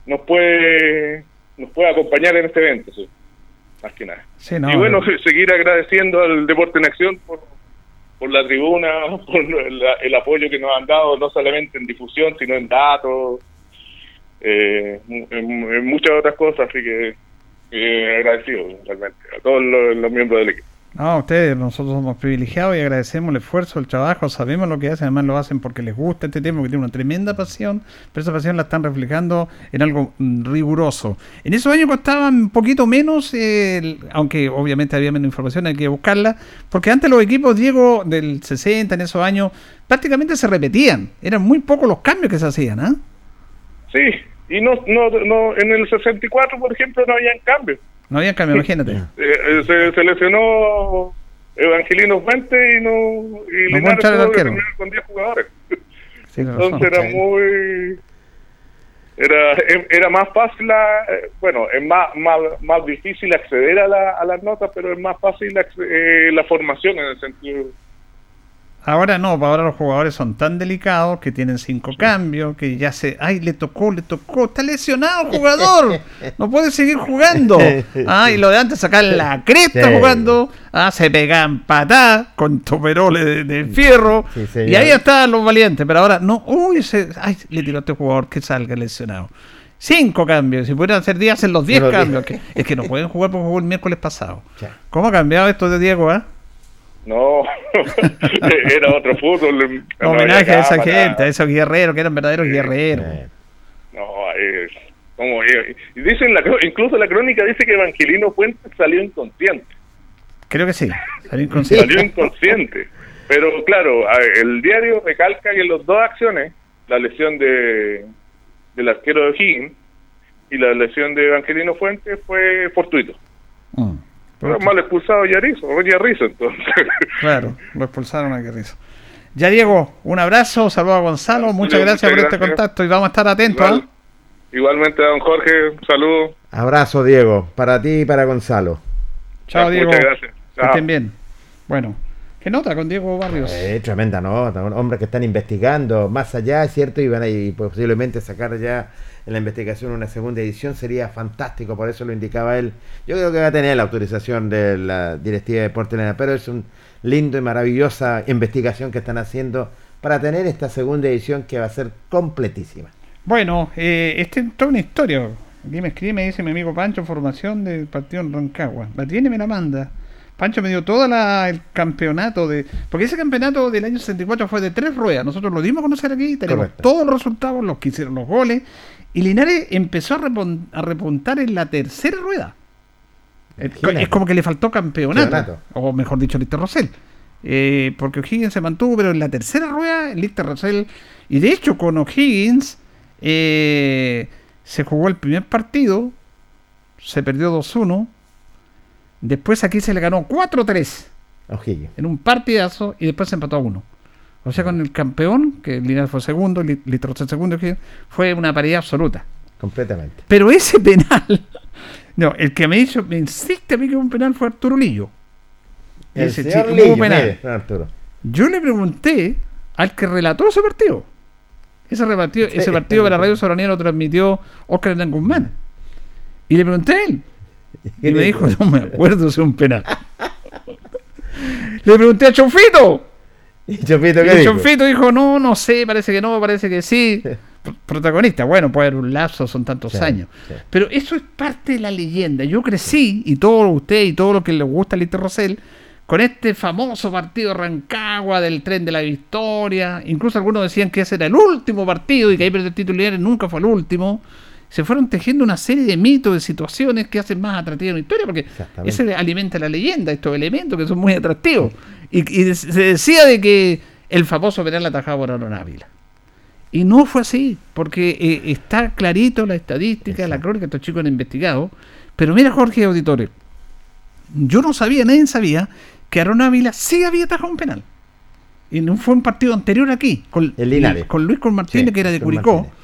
nos 0.06 0.22
puede 0.22 1.24
nos 1.58 1.70
pueda 1.70 1.92
acompañar 1.92 2.36
en 2.36 2.46
este 2.46 2.60
evento, 2.60 2.92
sí, 2.94 3.08
más 3.84 3.94
que 3.94 4.06
nada. 4.06 4.26
Sí, 4.38 4.60
no, 4.60 4.72
y 4.72 4.76
bueno, 4.76 5.00
seguir 5.24 5.54
agradeciendo 5.54 6.22
al 6.22 6.48
Deporte 6.48 6.80
en 6.80 6.86
Acción 6.86 7.20
por, 7.28 7.42
por 8.18 8.32
la 8.32 8.46
tribuna, 8.46 8.90
por 9.26 9.42
el 10.02 10.16
apoyo 10.16 10.50
que 10.50 10.58
nos 10.58 10.76
han 10.76 10.88
dado, 10.88 11.18
no 11.18 11.30
solamente 11.30 11.78
en 11.78 11.86
difusión, 11.86 12.36
sino 12.40 12.56
en 12.56 12.68
datos, 12.68 13.40
eh, 14.44 15.00
en, 15.10 15.28
en 15.74 15.86
muchas 15.88 16.12
otras 16.20 16.36
cosas, 16.36 16.70
así 16.70 16.84
que 16.84 17.16
eh, 17.72 18.18
agradecido 18.18 18.68
realmente 18.86 19.18
a 19.38 19.42
todos 19.42 19.62
los, 19.64 19.96
los 19.98 20.12
miembros 20.12 20.40
del 20.42 20.50
equipo. 20.50 20.68
No, 20.96 21.18
ustedes, 21.18 21.58
nosotros 21.58 21.96
somos 21.96 22.18
privilegiados 22.18 22.78
y 22.78 22.80
agradecemos 22.82 23.32
el 23.32 23.38
esfuerzo, 23.38 23.80
el 23.80 23.88
trabajo, 23.88 24.30
sabemos 24.30 24.70
lo 24.70 24.78
que 24.78 24.90
hacen, 24.90 25.06
además 25.06 25.26
lo 25.26 25.38
hacen 25.40 25.60
porque 25.60 25.82
les 25.82 25.96
gusta 25.96 26.28
este 26.28 26.40
tema, 26.40 26.62
que 26.62 26.70
tiene 26.70 26.84
una 26.84 26.92
tremenda 26.94 27.36
pasión, 27.36 27.82
pero 28.12 28.22
esa 28.22 28.32
pasión 28.32 28.58
la 28.58 28.62
están 28.64 28.84
reflejando 28.84 29.50
en 29.72 29.82
algo 29.82 30.14
mm, 30.20 30.44
riguroso. 30.54 31.18
En 31.44 31.56
esos 31.56 31.74
años 31.74 31.88
costaban 31.88 32.36
un 32.36 32.50
poquito 32.52 32.86
menos, 32.86 33.34
eh, 33.34 33.78
el- 33.80 34.00
aunque 34.12 34.50
obviamente 34.50 34.96
había 34.96 35.12
menos 35.12 35.26
información, 35.26 35.66
hay 35.66 35.76
que 35.76 35.88
buscarla, 35.88 36.38
porque 36.70 36.92
antes 36.92 37.10
los 37.10 37.24
equipos, 37.24 37.56
Diego, 37.56 38.04
del 38.06 38.44
60, 38.44 38.94
en 38.94 39.02
esos 39.02 39.24
años, 39.24 39.52
prácticamente 39.88 40.36
se 40.38 40.46
repetían, 40.46 41.10
eran 41.24 41.42
muy 41.42 41.58
pocos 41.58 41.88
los 41.90 42.02
cambios 42.02 42.30
que 42.30 42.38
se 42.38 42.46
hacían, 42.46 42.80
¿ah? 42.80 42.94
Sí, 43.92 44.00
y 44.50 44.62
no, 44.62 44.74
no, 44.88 45.10
no, 45.10 45.58
en 45.58 45.72
el 45.72 45.90
64, 45.90 46.60
por 46.60 46.72
ejemplo, 46.74 47.04
no 47.08 47.14
habían 47.14 47.40
cambios. 47.44 47.80
No 48.10 48.20
había 48.20 48.34
cambio, 48.36 48.56
imagínate. 48.58 48.92
Eh, 49.18 49.34
eh, 49.48 49.64
se, 49.66 49.92
se 49.94 50.04
lesionó 50.04 51.14
Evangelino 51.56 52.22
Fuente 52.22 52.78
y 52.78 52.82
no 52.82 52.90
y 53.48 53.72
No 53.72 53.78
Linares 53.78 54.00
tuvo 54.00 54.58
con 54.78 54.90
10 54.90 55.04
jugadores. 55.06 55.46
Razón. 56.36 56.64
Entonces 56.64 56.92
era 56.92 57.04
muy 57.10 58.00
era 59.16 59.54
era 59.92 60.10
más 60.10 60.28
fácil 60.34 60.66
la- 60.68 61.06
eh, 61.08 61.30
bueno 61.40 61.68
es 61.72 61.84
más, 61.86 62.16
más 62.16 62.40
más 62.62 62.84
difícil 62.88 63.32
acceder 63.36 63.78
a, 63.78 63.88
la, 63.88 64.10
a 64.12 64.26
las 64.26 64.42
notas 64.42 64.72
pero 64.74 64.92
es 64.92 64.98
más 65.00 65.20
fácil 65.20 65.54
eh, 65.56 66.32
la 66.34 66.44
formación 66.46 66.98
en 66.98 67.06
el 67.06 67.20
sentido 67.20 67.66
Ahora 68.86 69.18
no, 69.18 69.30
ahora 69.30 69.64
los 69.64 69.76
jugadores 69.76 70.14
son 70.14 70.34
tan 70.36 70.60
delicados 70.60 71.20
que 71.20 71.32
tienen 71.32 71.58
cinco 71.58 71.92
cambios, 71.98 72.58
que 72.58 72.76
ya 72.78 72.92
se, 72.92 73.16
ay, 73.22 73.40
le 73.40 73.54
tocó, 73.54 73.92
le 73.92 74.02
tocó, 74.02 74.46
está 74.46 74.62
lesionado 74.62 75.22
el 75.32 75.38
jugador, 75.38 76.00
no 76.38 76.50
puede 76.52 76.70
seguir 76.72 76.98
jugando. 76.98 77.58
Ah, 78.08 78.30
y 78.32 78.38
lo 78.38 78.50
de 78.50 78.58
antes 78.58 78.80
sacar 78.80 79.04
la 79.06 79.44
cresta 79.46 79.88
Sí. 79.88 79.94
jugando, 79.96 80.50
ah, 80.74 80.92
se 80.92 81.10
pegan 81.10 81.64
patadas 81.64 82.28
con 82.36 82.60
toperoles 82.60 83.24
de, 83.24 83.44
de 83.46 83.66
fierro, 83.66 84.26
Sí, 84.34 84.60
y 84.68 84.76
ahí 84.76 84.90
están 84.90 85.32
los 85.32 85.46
valientes, 85.46 85.86
pero 85.88 86.00
ahora 86.00 86.20
no, 86.20 86.44
uy, 86.48 86.84
se, 86.84 87.10
ay, 87.22 87.38
le 87.50 87.64
tiró 87.64 87.78
a 87.78 87.80
este 87.80 87.94
jugador 87.94 88.28
que 88.28 88.42
salga 88.42 88.76
lesionado. 88.76 89.30
Cinco 89.78 90.26
cambios, 90.26 90.68
si 90.68 90.74
pudieran 90.74 91.00
hacer 91.00 91.18
10, 91.18 91.34
hacen 91.34 91.52
los 91.54 91.66
10 91.66 91.82
Los 91.82 91.90
diez. 91.92 92.02
cambios. 92.04 92.26
que- 92.26 92.40
es 92.56 92.66
que 92.66 92.76
no 92.76 92.84
pueden 92.84 93.08
jugar 93.10 93.32
porque 93.32 93.46
jugó 93.46 93.60
el 93.60 93.66
miércoles 93.66 93.98
pasado. 94.00 94.42
Ya. 94.62 94.76
¿Cómo 94.90 95.08
ha 95.08 95.12
cambiado 95.12 95.48
esto 95.50 95.70
de 95.70 95.78
Diego, 95.80 96.10
ah? 96.10 96.26
No 97.06 97.44
era 98.72 98.96
otro 98.96 99.16
fútbol 99.18 99.84
no 100.00 100.10
Homenaje 100.12 100.52
a 100.52 100.60
esa 100.62 100.82
gente, 100.82 101.24
a 101.24 101.28
esos 101.28 101.48
guerreros 101.48 101.94
que 101.94 102.02
eran 102.02 102.16
verdaderos 102.16 102.48
guerreros. 102.48 103.06
No 103.94 104.32
es 104.32 104.72
como 105.16 105.44
eh, 105.44 105.76
y 105.96 106.02
dicen 106.02 106.34
la 106.34 106.42
incluso 106.64 106.98
la 106.98 107.08
crónica 107.08 107.46
dice 107.46 107.66
que 107.66 107.74
Evangelino 107.74 108.32
Fuentes 108.32 108.72
salió 108.78 109.04
inconsciente 109.04 109.66
Creo 110.54 110.68
que 110.68 110.74
sí. 110.74 110.88
Salió 111.32 111.46
inconsciente. 111.46 111.88
salió 111.88 112.04
inconsciente. 112.06 112.88
Pero 113.28 113.64
claro, 113.66 114.06
el 114.36 114.62
diario 114.62 115.02
recalca 115.04 115.52
que 115.52 115.62
en 115.62 115.68
las 115.68 115.84
dos 115.84 115.98
acciones, 115.98 116.54
la 116.88 117.00
lesión 117.00 117.40
de 117.40 118.06
del 118.76 118.90
arquero 118.90 119.24
de 119.24 119.30
O'Higgins 119.30 119.74
y 120.52 120.58
la 120.60 120.74
lesión 120.76 121.16
de 121.16 121.26
Evangelino 121.26 121.74
Fuentes 121.74 122.20
fue 122.28 122.70
fortuito. 122.70 123.14
Mm. 123.72 123.96
Pero 124.44 124.60
mal 124.60 124.78
expulsado 124.80 125.26
Yarrizo, 125.26 125.68
o 125.68 125.82
Yarrizo 125.82 126.26
entonces. 126.26 126.64
Claro, 127.20 127.56
lo 127.74 127.86
expulsaron 127.86 128.34
a 128.34 128.40
Guerrizo. 128.40 128.76
Ya 129.36 129.50
Diego, 129.50 129.94
un 130.04 130.20
abrazo, 130.20 130.70
saludos 130.70 130.98
a 130.98 131.02
Gonzalo, 131.02 131.48
muchas 131.54 131.80
Muchas 131.80 131.80
gracias 131.82 132.12
por 132.12 132.20
este 132.20 132.40
contacto 132.40 132.84
y 132.84 132.88
vamos 132.88 133.06
a 133.06 133.08
estar 133.08 133.28
atentos. 133.28 133.66
Igual- 133.66 133.84
¿ah? 133.88 134.56
igualmente, 134.56 135.02
don 135.02 135.20
Jorge, 135.20 135.70
un 135.70 135.86
saludo. 135.86 136.36
Abrazo, 136.52 137.04
Diego, 137.04 137.48
para 137.56 137.82
ti 137.82 138.02
y 138.02 138.06
para 138.06 138.26
Gonzalo. 138.26 138.80
Chao 139.48 139.66
Ya, 139.66 139.70
Diego, 139.72 139.86
muchas 139.92 140.02
gracias. 140.06 140.32
que 140.56 140.62
estén 140.66 140.88
bien. 140.88 141.12
Bueno, 141.68 141.96
¿qué 142.44 142.50
nota 142.50 142.76
con 142.76 142.90
Diego 142.90 143.18
Barrios? 143.18 143.52
Eh, 143.54 143.80
tremenda 143.82 144.20
nota, 144.20 144.62
hombres 144.64 145.00
que 145.00 145.06
están 145.06 145.24
investigando 145.24 146.10
más 146.10 146.36
allá, 146.36 146.68
cierto, 146.68 147.02
y 147.02 147.08
van 147.08 147.24
a 147.24 147.28
y 147.30 147.54
posiblemente 147.54 148.20
sacar 148.20 148.60
ya 148.60 148.90
en 149.26 149.32
la 149.32 149.40
investigación 149.40 149.94
una 149.94 150.08
segunda 150.08 150.42
edición, 150.42 150.76
sería 150.76 151.08
fantástico, 151.08 151.78
por 151.78 151.88
eso 151.88 152.04
lo 152.04 152.12
indicaba 152.12 152.60
él. 152.60 152.74
Yo 153.08 153.16
creo 153.16 153.32
que 153.32 153.40
va 153.40 153.48
a 153.48 153.52
tener 153.52 153.78
la 153.78 153.84
autorización 153.84 154.50
de 154.50 154.78
la 154.78 155.18
directiva 155.18 155.58
de 155.58 155.70
Deportes 155.70 155.98
Lena, 155.98 156.18
pero 156.18 156.34
es 156.34 156.50
un 156.50 156.66
lindo 157.04 157.38
y 157.38 157.42
maravillosa 157.42 158.24
investigación 158.28 158.92
que 158.92 158.98
están 158.98 159.18
haciendo 159.18 159.72
para 160.02 160.20
tener 160.20 160.46
esta 160.46 160.68
segunda 160.68 161.08
edición 161.08 161.44
que 161.44 161.60
va 161.60 161.66
a 161.66 161.70
ser 161.70 161.92
completísima. 162.10 162.90
Bueno, 163.24 163.72
eh, 163.78 164.16
este 164.18 164.42
es 164.42 164.48
toda 164.58 164.70
una 164.70 164.80
historia. 164.80 165.30
Aquí 165.66 165.80
me 165.80 165.88
escribe, 165.88 166.12
me 166.12 166.26
dice 166.26 166.44
mi 166.44 166.52
amigo 166.52 166.74
Pancho, 166.74 167.06
formación 167.06 167.64
del 167.64 167.88
partido 167.88 168.22
en 168.22 168.34
Rancagua. 168.34 168.90
La 168.98 169.06
tiene, 169.06 169.30
me 169.30 169.38
la 169.38 169.48
manda. 169.48 169.90
Pancho 170.44 170.62
me 170.62 170.68
dio 170.68 170.84
todo 170.84 171.06
el 171.06 171.62
campeonato 171.72 172.50
de... 172.50 172.66
Porque 172.90 173.06
ese 173.06 173.16
campeonato 173.16 173.72
del 173.72 173.86
año 173.86 173.98
64 173.98 174.50
fue 174.50 174.60
de 174.60 174.72
tres 174.72 174.94
ruedas. 174.94 175.24
Nosotros 175.24 175.54
lo 175.54 175.62
dimos 175.62 175.80
a 175.80 175.84
conocer 175.84 176.12
aquí, 176.12 176.36
tenemos 176.36 176.66
Correcto. 176.66 176.84
todos 176.84 177.06
los 177.06 177.14
resultados, 177.14 177.64
los 177.64 177.78
que 177.78 177.88
hicieron 177.88 178.14
los 178.16 178.28
goles. 178.28 178.62
Y 179.14 179.22
Linares 179.22 179.68
empezó 179.70 180.16
a, 180.16 180.20
repon- 180.20 180.66
a 180.74 180.82
repuntar 180.82 181.40
en 181.40 181.56
la 181.56 181.68
tercera 181.68 182.18
rueda. 182.18 182.56
Es, 183.56 183.68
Imagínate. 183.72 184.02
es 184.04 184.10
como 184.10 184.26
que 184.26 184.34
le 184.34 184.44
faltó 184.44 184.70
campeonato. 184.70 185.32
Campeonato. 185.32 185.64
O 185.76 185.94
mejor 185.94 186.20
dicho, 186.20 186.38
Lister 186.38 186.60
Rosell. 186.60 186.90
Eh, 187.42 187.96
porque 187.98 188.20
O'Higgins 188.20 188.52
se 188.52 188.60
mantuvo, 188.60 188.98
pero 188.98 189.12
en 189.12 189.20
la 189.20 189.30
tercera 189.30 189.68
rueda, 189.70 190.14
Lister 190.14 190.46
Rosell. 190.46 190.88
Y 191.30 191.40
de 191.40 191.54
hecho, 191.54 191.78
con 191.78 191.98
O'Higgins 191.98 192.78
eh, 193.22 194.28
se 194.66 194.84
jugó 194.84 195.08
el 195.08 195.16
primer 195.16 195.46
partido, 195.46 196.12
se 197.00 197.24
perdió 197.24 197.58
2-1. 197.58 198.08
Después 199.26 199.64
aquí 199.64 199.80
se 199.80 199.94
le 199.94 200.02
ganó 200.02 200.28
4-3 200.28 201.06
Ojillo. 201.48 201.88
en 201.96 202.06
un 202.06 202.18
partidazo 202.18 202.96
y 203.00 203.06
después 203.06 203.30
se 203.30 203.36
empató 203.36 203.56
a 203.56 203.60
1. 203.60 203.84
O 204.44 204.52
sea, 204.52 204.66
con 204.66 204.82
el 204.82 204.92
campeón, 204.92 205.62
que 205.64 205.80
Linares 205.80 206.10
fue 206.12 206.20
segundo, 206.20 206.62
Li- 206.62 206.82
Lister 206.84 207.10
Rosell 207.10 207.30
segundo, 207.30 207.58
fue 208.10 208.34
una 208.34 208.54
paridad 208.54 208.80
absoluta. 208.80 209.24
Completamente. 209.60 210.24
Pero 210.28 210.52
ese 210.52 210.78
penal, 210.82 211.42
no, 212.18 212.34
el 212.38 212.54
que 212.54 212.68
me 212.68 212.78
hizo, 212.78 213.02
me 213.04 213.18
insiste 213.18 213.76
a 213.76 213.78
mí 213.78 213.88
que 213.88 213.96
un 213.96 214.10
penal 214.10 214.34
fue 214.34 214.48
Arturo 214.48 214.76
Lillo. 214.76 215.10
El 216.14 216.28
Ese 216.28 216.44
sí, 216.44 216.58
hubo 216.60 216.76
Lillo, 216.76 216.98
penal. 216.98 217.38
mire, 217.42 217.50
Arturo. 217.54 217.88
Yo 218.24 218.50
le 218.50 218.60
pregunté 218.60 219.38
al 219.78 219.96
que 219.96 220.06
relató 220.08 220.46
ese 220.50 220.62
partido. 220.62 221.06
Ese, 221.90 222.06
repartido, 222.06 222.48
ese 222.48 222.72
partido 222.72 223.04
para 223.04 223.18
Radio 223.18 223.36
Soberanía 223.38 223.68
lo 223.68 223.78
transmitió 223.78 224.40
Oscar 224.68 224.92
Hernán 224.94 225.12
Guzmán. 225.12 225.52
Y 226.50 226.58
le 226.58 226.64
pregunté 226.66 226.94
a 226.94 227.04
él. 227.06 227.22
Y 228.02 228.12
me 228.12 228.24
dijo, 228.24 228.48
no 228.60 228.66
me 228.68 228.80
acuerdo 228.80 229.28
es 229.28 229.38
un 229.38 229.54
penal. 229.54 229.84
le 231.84 231.96
pregunté 231.96 232.28
a 232.28 232.34
Chofito. 232.34 233.08
¿Y 233.68 233.78
qué 233.78 233.98
dijo? 233.98 234.54
Chofito 234.54 234.86
dijo, 234.86 235.12
no, 235.12 235.40
no 235.40 235.56
sé, 235.56 235.86
parece 235.88 236.12
que 236.12 236.22
no, 236.22 236.40
parece 236.40 236.70
que 236.70 236.82
sí. 236.82 237.24
Protagonista, 237.86 238.44
bueno, 238.44 238.72
puede 238.72 238.88
haber 238.88 239.00
un 239.00 239.14
lapso, 239.14 239.48
son 239.48 239.64
tantos 239.64 239.94
Sí, 239.94 239.98
años. 240.00 240.28
sí. 240.48 240.54
Pero 240.70 240.90
eso 240.90 241.16
es 241.16 241.22
parte 241.36 241.74
de 241.74 241.80
la 241.80 241.92
leyenda. 241.92 242.44
Yo 242.44 242.62
crecí, 242.62 243.24
y 243.26 243.38
todo 243.38 243.70
usted 243.70 244.04
y 244.04 244.14
todo 244.14 244.34
lo 244.34 244.44
que 244.44 244.52
le 244.52 244.64
gusta 244.66 244.98
a 244.98 245.00
Lito 245.00 245.18
Rosell, 245.18 245.58
con 246.06 246.20
este 246.20 246.54
famoso 246.54 247.10
partido 247.10 247.50
de 247.50 247.54
Rancagua 247.56 248.42
del 248.42 248.62
tren 248.64 248.84
de 248.84 248.92
la 248.92 249.00
victoria. 249.00 250.04
Incluso 250.06 250.38
algunos 250.38 250.64
decían 250.64 250.90
que 250.90 251.02
ese 251.02 251.16
era 251.16 251.28
el 251.28 251.36
último 251.36 251.86
partido 251.86 252.32
y 252.34 252.38
que 252.38 252.44
ahí 252.44 252.52
perdió 252.52 252.68
el 252.68 252.74
título 252.74 252.98
Linares 252.98 253.20
nunca 253.22 253.48
fue 253.48 253.60
el 253.60 253.66
último. 253.66 254.22
Se 254.74 254.84
fueron 254.84 255.08
tejiendo 255.08 255.44
una 255.44 255.56
serie 255.56 255.84
de 255.84 255.96
mitos, 255.98 256.34
de 256.34 256.40
situaciones 256.40 257.08
que 257.08 257.20
hacen 257.20 257.40
más 257.40 257.60
atractiva 257.62 257.92
una 257.92 258.00
historia, 258.00 258.26
porque 258.26 258.48
ese 258.84 259.14
alimenta 259.14 259.60
la 259.60 259.70
leyenda, 259.70 260.12
estos 260.12 260.36
elementos 260.36 260.80
que 260.80 260.88
son 260.88 260.98
muy 260.98 261.14
atractivos. 261.14 261.72
Y, 262.10 262.22
y 262.42 262.56
se 262.56 262.72
decía 262.72 263.24
de 263.26 263.40
que 263.40 263.82
el 264.10 264.26
famoso 264.26 264.64
penal 264.64 264.84
atajado 264.84 265.20
por 265.20 265.30
Aaron 265.30 265.54
Ávila. 265.54 265.88
Y 266.72 266.86
no 266.86 267.06
fue 267.06 267.22
así, 267.22 267.56
porque 267.76 268.18
eh, 268.20 268.52
está 268.52 268.96
clarito 268.96 269.46
la 269.46 269.54
estadística, 269.54 270.28
la 270.28 270.40
crónica, 270.42 270.66
estos 270.66 270.82
chicos 270.82 271.02
han 271.02 271.08
investigado. 271.08 271.70
Pero 272.16 272.34
mira, 272.34 272.50
Jorge 272.50 272.84
Auditores, 272.86 273.30
yo 274.34 274.64
no 274.64 274.74
sabía, 274.74 275.06
nadie 275.06 275.28
sabía 275.28 275.70
que 276.10 276.20
Aaron 276.20 276.42
Ávila 276.42 276.74
sí 276.74 277.04
había 277.04 277.26
atajado 277.26 277.52
un 277.52 277.58
penal. 277.58 277.84
Y 278.72 278.82
no 278.82 278.98
fue 278.98 279.14
un 279.14 279.22
partido 279.22 279.54
anterior 279.54 279.92
aquí, 279.92 280.24
con, 280.32 280.56
El 280.58 280.72
Linares. 280.72 281.06
con 281.06 281.26
Luis 281.26 281.38
Con 281.38 281.54
Martínez, 281.54 281.90
Sí, 281.90 281.94
que 281.94 282.00
era 282.00 282.10
de 282.10 282.20
Curicó. 282.20 282.54
Martínez. 282.56 282.83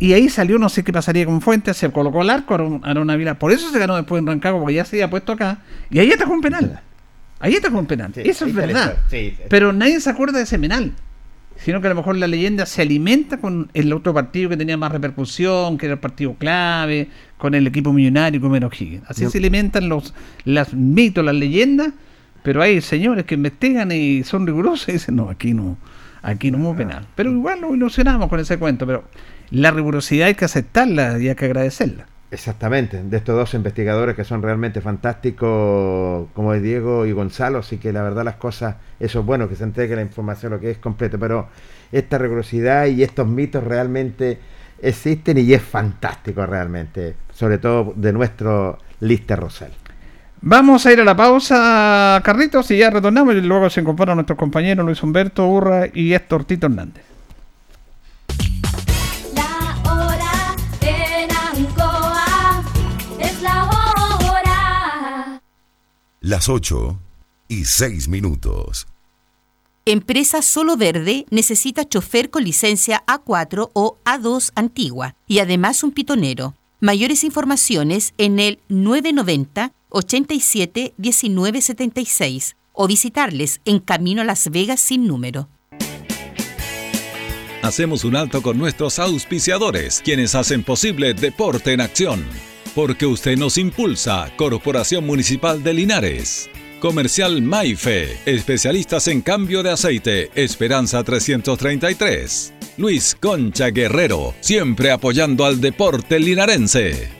Y 0.00 0.14
ahí 0.14 0.28
salió, 0.30 0.58
no 0.58 0.68
sé 0.70 0.82
qué 0.82 0.92
pasaría 0.92 1.26
con 1.26 1.40
Fuentes, 1.42 1.76
se 1.76 1.92
colocó 1.92 2.22
el 2.22 2.30
arco 2.30 2.54
Aaron 2.82 3.10
Ávila. 3.10 3.38
Por 3.38 3.52
eso 3.52 3.70
se 3.70 3.78
ganó 3.78 3.94
después 3.94 4.18
en 4.18 4.26
Rancagua, 4.26 4.58
porque 4.58 4.74
ya 4.74 4.84
se 4.84 4.96
había 4.96 5.10
puesto 5.10 5.30
acá. 5.32 5.58
Y 5.90 5.98
ahí 5.98 6.10
atajó 6.10 6.32
un 6.32 6.40
penal. 6.40 6.80
Ahí 7.38 7.54
atajó 7.56 7.78
un 7.78 7.86
penal. 7.86 8.10
Sí, 8.14 8.22
eso 8.24 8.46
es 8.46 8.54
verdad. 8.54 8.94
historia. 8.94 9.04
Sí, 9.10 9.34
sí. 9.36 9.42
Pero 9.48 9.72
nadie 9.74 10.00
se 10.00 10.10
acuerda 10.10 10.38
de 10.38 10.44
ese 10.44 10.58
penal. 10.58 10.94
sino 11.56 11.80
que 11.80 11.88
a 11.88 11.90
lo 11.90 11.96
mejor 11.96 12.16
la 12.16 12.26
leyenda 12.26 12.64
se 12.64 12.82
alimenta 12.82 13.36
con 13.36 13.70
el 13.74 13.92
otro 13.92 14.14
partido 14.14 14.48
que 14.48 14.56
tenía 14.56 14.76
más 14.76 14.90
repercusión, 14.92 15.76
que 15.76 15.86
era 15.86 15.94
el 15.94 16.00
partido 16.00 16.34
clave, 16.34 17.08
con 17.36 17.54
el 17.54 17.66
equipo 17.66 17.92
millonario, 17.92 18.40
con 18.40 18.50
Menos 18.50 18.72
Higgins. 18.80 19.04
Así 19.08 19.28
se 19.28 19.38
alimentan 19.38 19.88
los 19.88 20.14
las 20.44 20.72
mitos, 20.72 21.22
las 21.24 21.34
leyendas, 21.34 21.92
pero 22.42 22.62
hay 22.62 22.80
señores 22.80 23.26
que 23.26 23.34
investigan 23.34 23.92
y 23.92 24.24
son 24.24 24.46
rigurosos 24.46 24.88
y 24.88 24.92
dicen, 24.92 25.16
no, 25.16 25.28
aquí 25.28 25.52
no, 25.52 25.76
aquí 26.22 26.50
no 26.50 26.58
hubo 26.58 26.76
penal. 26.76 27.06
Pero 27.14 27.30
igual 27.30 27.60
nos 27.60 27.74
ilusionamos 27.74 28.28
con 28.28 28.40
ese 28.40 28.58
cuento, 28.58 28.86
pero 28.86 29.04
la 29.50 29.70
rigurosidad 29.70 30.28
hay 30.28 30.34
que 30.34 30.44
aceptarla 30.44 31.18
y 31.18 31.28
hay 31.28 31.34
que 31.34 31.44
agradecerla. 31.46 32.06
Exactamente, 32.32 33.02
de 33.02 33.16
estos 33.16 33.34
dos 33.34 33.54
investigadores 33.54 34.14
que 34.14 34.22
son 34.22 34.40
realmente 34.40 34.80
fantásticos, 34.80 36.28
como 36.32 36.54
es 36.54 36.62
Diego 36.62 37.04
y 37.04 37.10
Gonzalo, 37.10 37.58
así 37.58 37.78
que 37.78 37.92
la 37.92 38.02
verdad 38.02 38.24
las 38.24 38.36
cosas, 38.36 38.76
eso 39.00 39.20
es 39.20 39.26
bueno, 39.26 39.48
que 39.48 39.56
se 39.56 39.64
entregue 39.64 39.96
la 39.96 40.02
información 40.02 40.52
lo 40.52 40.60
que 40.60 40.70
es 40.70 40.78
completo, 40.78 41.18
pero 41.18 41.48
esta 41.90 42.18
rigurosidad 42.18 42.86
y 42.86 43.02
estos 43.02 43.26
mitos 43.26 43.64
realmente 43.64 44.38
existen 44.80 45.38
y 45.38 45.52
es 45.52 45.62
fantástico 45.62 46.46
realmente, 46.46 47.16
sobre 47.32 47.58
todo 47.58 47.94
de 47.96 48.12
nuestro 48.12 48.78
Lister 49.00 49.40
Rosell. 49.40 49.79
Vamos 50.42 50.86
a 50.86 50.92
ir 50.92 51.00
a 51.00 51.04
la 51.04 51.14
pausa, 51.14 52.18
Carlitos, 52.24 52.70
y 52.70 52.78
ya 52.78 52.88
retornamos 52.88 53.34
y 53.34 53.42
luego 53.42 53.68
se 53.68 53.82
incorporan 53.82 54.16
nuestros 54.16 54.38
compañeros 54.38 54.86
Luis 54.86 55.02
Humberto 55.02 55.46
Urra 55.46 55.86
y 55.92 56.14
Héctor 56.14 56.44
Tito 56.44 56.66
Hernández. 56.66 57.04
Las 66.22 66.48
8 66.48 66.98
y 67.48 67.64
6 67.64 68.08
minutos. 68.08 68.86
Empresa 69.84 70.40
Solo 70.40 70.76
Verde 70.76 71.26
necesita 71.30 71.86
chofer 71.86 72.30
con 72.30 72.44
licencia 72.44 73.02
A4 73.06 73.70
o 73.74 73.98
A2 74.04 74.52
antigua 74.54 75.16
y 75.26 75.40
además 75.40 75.82
un 75.82 75.90
pitonero. 75.92 76.54
Mayores 76.80 77.24
informaciones 77.24 78.14
en 78.16 78.38
el 78.38 78.60
990 78.68 79.72
87 79.90 80.94
19 80.96 81.60
76 81.60 82.56
o 82.72 82.86
visitarles 82.86 83.60
en 83.64 83.80
Camino 83.80 84.22
a 84.22 84.24
Las 84.24 84.50
Vegas 84.50 84.80
sin 84.80 85.06
número. 85.06 85.48
Hacemos 87.62 88.04
un 88.04 88.16
alto 88.16 88.42
con 88.42 88.58
nuestros 88.58 88.98
auspiciadores, 88.98 90.00
quienes 90.02 90.34
hacen 90.34 90.64
posible 90.64 91.12
Deporte 91.12 91.72
en 91.72 91.82
Acción 91.82 92.24
porque 92.74 93.06
usted 93.06 93.36
nos 93.36 93.58
impulsa. 93.58 94.32
Corporación 94.36 95.06
Municipal 95.06 95.62
de 95.62 95.74
Linares. 95.74 96.48
Comercial 96.80 97.42
Maife, 97.42 98.16
especialistas 98.24 99.06
en 99.08 99.20
cambio 99.20 99.62
de 99.62 99.70
aceite, 99.70 100.30
Esperanza 100.34 101.04
333. 101.04 102.54
Luis 102.78 103.14
Concha 103.20 103.68
Guerrero, 103.68 104.34
siempre 104.40 104.90
apoyando 104.90 105.44
al 105.44 105.60
deporte 105.60 106.18
linarense. 106.18 107.19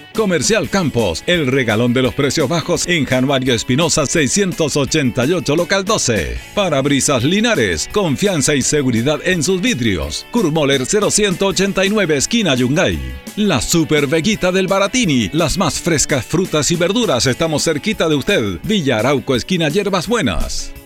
Comercial 0.13 0.69
Campos. 0.69 1.23
El 1.27 1.47
regalón 1.47 1.93
de 1.93 2.01
los 2.01 2.13
precios 2.13 2.47
bajos 2.49 2.87
en 2.87 3.05
Januario 3.05 3.53
Espinosa 3.53 4.05
688, 4.05 5.55
local 5.55 5.85
12. 5.85 6.37
Parabrisas 6.55 7.23
Linares. 7.23 7.89
Confianza 7.91 8.55
y 8.55 8.61
seguridad 8.61 9.19
en 9.23 9.43
sus 9.43 9.61
vidrios. 9.61 10.25
Kurmoller 10.31 10.85
0189, 10.85 12.17
esquina 12.17 12.55
Yungay. 12.55 12.99
La 13.35 13.61
Super 13.61 14.07
Veguita 14.07 14.51
del 14.51 14.67
Baratini. 14.67 15.29
Las 15.33 15.57
más 15.57 15.79
frescas 15.79 16.25
frutas 16.25 16.71
y 16.71 16.75
verduras. 16.75 17.25
Estamos 17.25 17.63
cerquita 17.63 18.09
de 18.09 18.15
usted. 18.15 18.59
Villa 18.63 18.99
Arauco, 18.99 19.35
esquina 19.35 19.69
Hierbas 19.69 20.07
Buenas. 20.07 20.73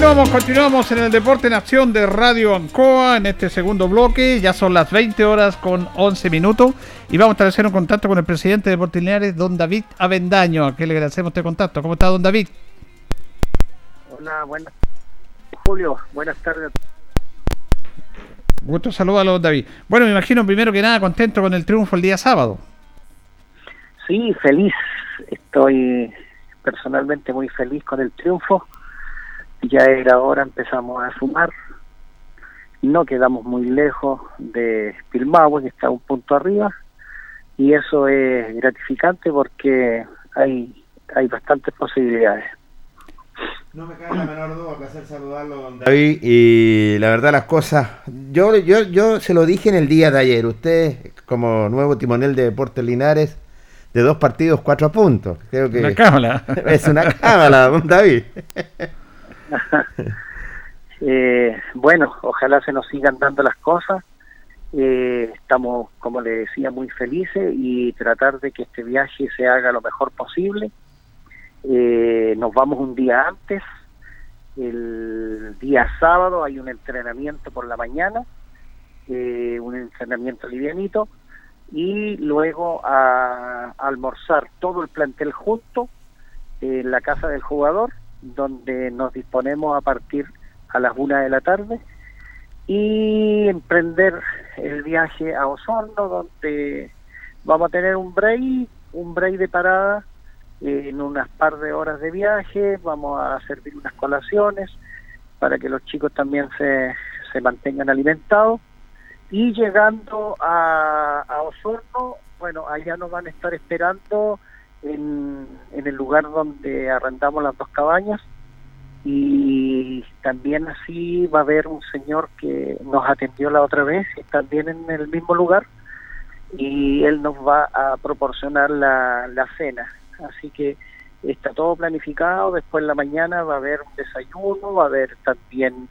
Continuamos, 0.00 0.30
continuamos 0.30 0.92
en 0.92 0.98
el 0.98 1.10
Deporte 1.10 1.46
en 1.48 1.52
Acción 1.52 1.92
de 1.92 2.06
Radio 2.06 2.56
Ancoa 2.56 3.18
en 3.18 3.26
este 3.26 3.50
segundo 3.50 3.86
bloque. 3.86 4.40
Ya 4.40 4.54
son 4.54 4.72
las 4.72 4.90
20 4.90 5.26
horas 5.26 5.58
con 5.58 5.86
11 5.94 6.30
minutos 6.30 6.72
y 7.10 7.18
vamos 7.18 7.32
a 7.32 7.34
establecer 7.34 7.66
un 7.66 7.72
contacto 7.72 8.08
con 8.08 8.16
el 8.16 8.24
presidente 8.24 8.70
de 8.70 8.76
Deportes 8.76 9.02
Lineares, 9.02 9.36
don 9.36 9.58
David 9.58 9.84
Avendaño, 9.98 10.64
a 10.64 10.74
quien 10.74 10.88
le 10.88 10.94
agradecemos 10.94 11.32
este 11.32 11.42
contacto. 11.42 11.82
¿Cómo 11.82 11.92
está, 11.92 12.06
don 12.06 12.22
David? 12.22 12.48
Hola, 14.18 14.44
buenas. 14.44 14.72
Julio, 15.66 15.98
buenas 16.14 16.38
tardes. 16.38 16.72
Gusto 18.62 18.92
saludarlo, 18.92 19.32
don 19.32 19.42
David. 19.42 19.66
Bueno, 19.86 20.06
me 20.06 20.12
imagino 20.12 20.46
primero 20.46 20.72
que 20.72 20.80
nada 20.80 20.98
contento 20.98 21.42
con 21.42 21.52
el 21.52 21.66
triunfo 21.66 21.96
el 21.96 22.00
día 22.00 22.16
sábado. 22.16 22.56
Sí, 24.06 24.34
feliz. 24.40 24.72
Estoy 25.30 26.10
personalmente 26.62 27.34
muy 27.34 27.50
feliz 27.50 27.84
con 27.84 28.00
el 28.00 28.10
triunfo 28.12 28.66
ya 29.62 29.84
era 29.84 30.18
hora, 30.18 30.42
empezamos 30.42 31.02
a 31.02 31.16
sumar. 31.18 31.50
No 32.82 33.04
quedamos 33.04 33.44
muy 33.44 33.66
lejos 33.66 34.20
de 34.38 34.94
Pilmahue, 35.10 35.62
que 35.62 35.68
está 35.68 35.90
un 35.90 36.00
punto 36.00 36.34
arriba, 36.34 36.74
y 37.56 37.74
eso 37.74 38.08
es 38.08 38.54
gratificante 38.56 39.30
porque 39.30 40.06
hay, 40.34 40.84
hay 41.14 41.26
bastantes 41.26 41.74
posibilidades. 41.74 42.44
No 43.72 43.86
me 43.86 43.94
cae 43.94 44.16
la 44.16 44.24
menor 44.24 44.56
duda, 44.56 44.76
placer 44.78 45.04
saludarlo, 45.06 45.70
David. 45.78 46.18
Y 46.22 46.98
la 46.98 47.10
verdad, 47.10 47.30
las 47.30 47.44
cosas. 47.44 47.88
Yo, 48.32 48.56
yo, 48.56 48.82
yo 48.82 49.20
se 49.20 49.32
lo 49.32 49.46
dije 49.46 49.68
en 49.68 49.76
el 49.76 49.86
día 49.86 50.10
de 50.10 50.18
ayer. 50.18 50.44
Usted, 50.44 51.12
como 51.24 51.68
nuevo 51.68 51.96
timonel 51.96 52.34
de 52.34 52.44
Deportes 52.44 52.84
Linares, 52.84 53.38
de 53.94 54.00
dos 54.02 54.16
partidos, 54.16 54.60
cuatro 54.62 54.90
puntos. 54.90 55.38
Creo 55.50 55.70
que. 55.70 55.78
Una 55.78 55.94
cámara. 55.94 56.44
Es 56.66 56.88
una 56.88 57.12
cámara, 57.12 57.70
David. 57.84 58.24
eh, 61.00 61.60
bueno, 61.74 62.14
ojalá 62.22 62.60
se 62.60 62.72
nos 62.72 62.86
sigan 62.88 63.18
dando 63.18 63.42
las 63.42 63.56
cosas. 63.56 64.04
Eh, 64.72 65.32
estamos, 65.34 65.88
como 65.98 66.20
le 66.20 66.30
decía, 66.30 66.70
muy 66.70 66.88
felices 66.90 67.52
y 67.56 67.92
tratar 67.94 68.38
de 68.40 68.52
que 68.52 68.62
este 68.62 68.84
viaje 68.84 69.28
se 69.36 69.46
haga 69.46 69.72
lo 69.72 69.80
mejor 69.80 70.12
posible. 70.12 70.70
Eh, 71.64 72.34
nos 72.38 72.52
vamos 72.52 72.78
un 72.78 72.94
día 72.94 73.28
antes. 73.28 73.62
El 74.56 75.56
día 75.60 75.86
sábado 75.98 76.44
hay 76.44 76.58
un 76.58 76.68
entrenamiento 76.68 77.50
por 77.50 77.66
la 77.66 77.76
mañana, 77.76 78.22
eh, 79.08 79.58
un 79.60 79.76
entrenamiento 79.76 80.48
livianito, 80.48 81.08
y 81.72 82.16
luego 82.16 82.84
a 82.84 83.74
almorzar 83.78 84.48
todo 84.58 84.82
el 84.82 84.88
plantel 84.88 85.32
junto 85.32 85.88
en 86.60 86.90
la 86.90 87.00
casa 87.00 87.28
del 87.28 87.42
jugador 87.42 87.92
donde 88.22 88.90
nos 88.90 89.12
disponemos 89.12 89.76
a 89.76 89.80
partir 89.80 90.26
a 90.68 90.78
las 90.78 90.92
una 90.96 91.20
de 91.22 91.30
la 91.30 91.40
tarde 91.40 91.80
y 92.66 93.48
emprender 93.48 94.20
el 94.56 94.82
viaje 94.82 95.34
a 95.34 95.46
Osorno, 95.46 96.08
donde 96.08 96.90
vamos 97.44 97.68
a 97.68 97.72
tener 97.72 97.96
un 97.96 98.14
break, 98.14 98.68
un 98.92 99.14
break 99.14 99.38
de 99.38 99.48
parada 99.48 100.04
en 100.60 101.00
unas 101.00 101.28
par 101.30 101.58
de 101.58 101.72
horas 101.72 102.00
de 102.00 102.10
viaje, 102.10 102.76
vamos 102.82 103.20
a 103.20 103.40
servir 103.46 103.76
unas 103.76 103.94
colaciones 103.94 104.70
para 105.38 105.58
que 105.58 105.68
los 105.68 105.84
chicos 105.86 106.12
también 106.12 106.48
se, 106.58 106.94
se 107.32 107.40
mantengan 107.40 107.88
alimentados. 107.88 108.60
Y 109.30 109.52
llegando 109.52 110.36
a, 110.40 111.24
a 111.26 111.42
Osorno, 111.42 112.16
bueno, 112.38 112.68
allá 112.68 112.96
nos 112.96 113.10
van 113.10 113.26
a 113.26 113.30
estar 113.30 113.54
esperando 113.54 114.38
en, 114.82 115.46
el 115.72 115.94
lugar 115.94 116.24
donde 116.24 116.90
arrendamos 116.90 117.42
las 117.42 117.56
dos 117.56 117.68
cabañas. 117.68 118.20
Y 119.04 120.04
también 120.22 120.68
así 120.68 121.26
va 121.28 121.38
a 121.38 121.42
haber 121.42 121.66
un 121.66 121.80
señor 121.90 122.28
que 122.38 122.76
nos 122.84 123.08
atendió 123.08 123.48
la 123.48 123.62
otra 123.62 123.82
vez 123.82 124.06
también 124.30 124.68
en 124.68 124.90
el 124.90 125.08
mismo 125.08 125.34
lugar 125.34 125.66
y 126.56 127.04
él 127.04 127.22
nos 127.22 127.34
va 127.36 127.64
a 127.72 127.96
proporcionar 127.96 128.70
la, 128.70 129.26
la 129.28 129.46
cena. 129.56 129.90
Así 130.28 130.50
que 130.50 130.76
está 131.22 131.52
todo 131.52 131.76
planificado 131.76 132.52
después 132.52 132.82
en 132.82 132.88
la 132.88 132.94
mañana 132.94 133.42
va 133.42 133.54
a 133.54 133.58
haber 133.58 133.80
un 133.82 133.94
desayuno 133.96 134.74
va 134.74 134.84
a 134.84 134.86
haber 134.86 135.16
también 135.24 135.88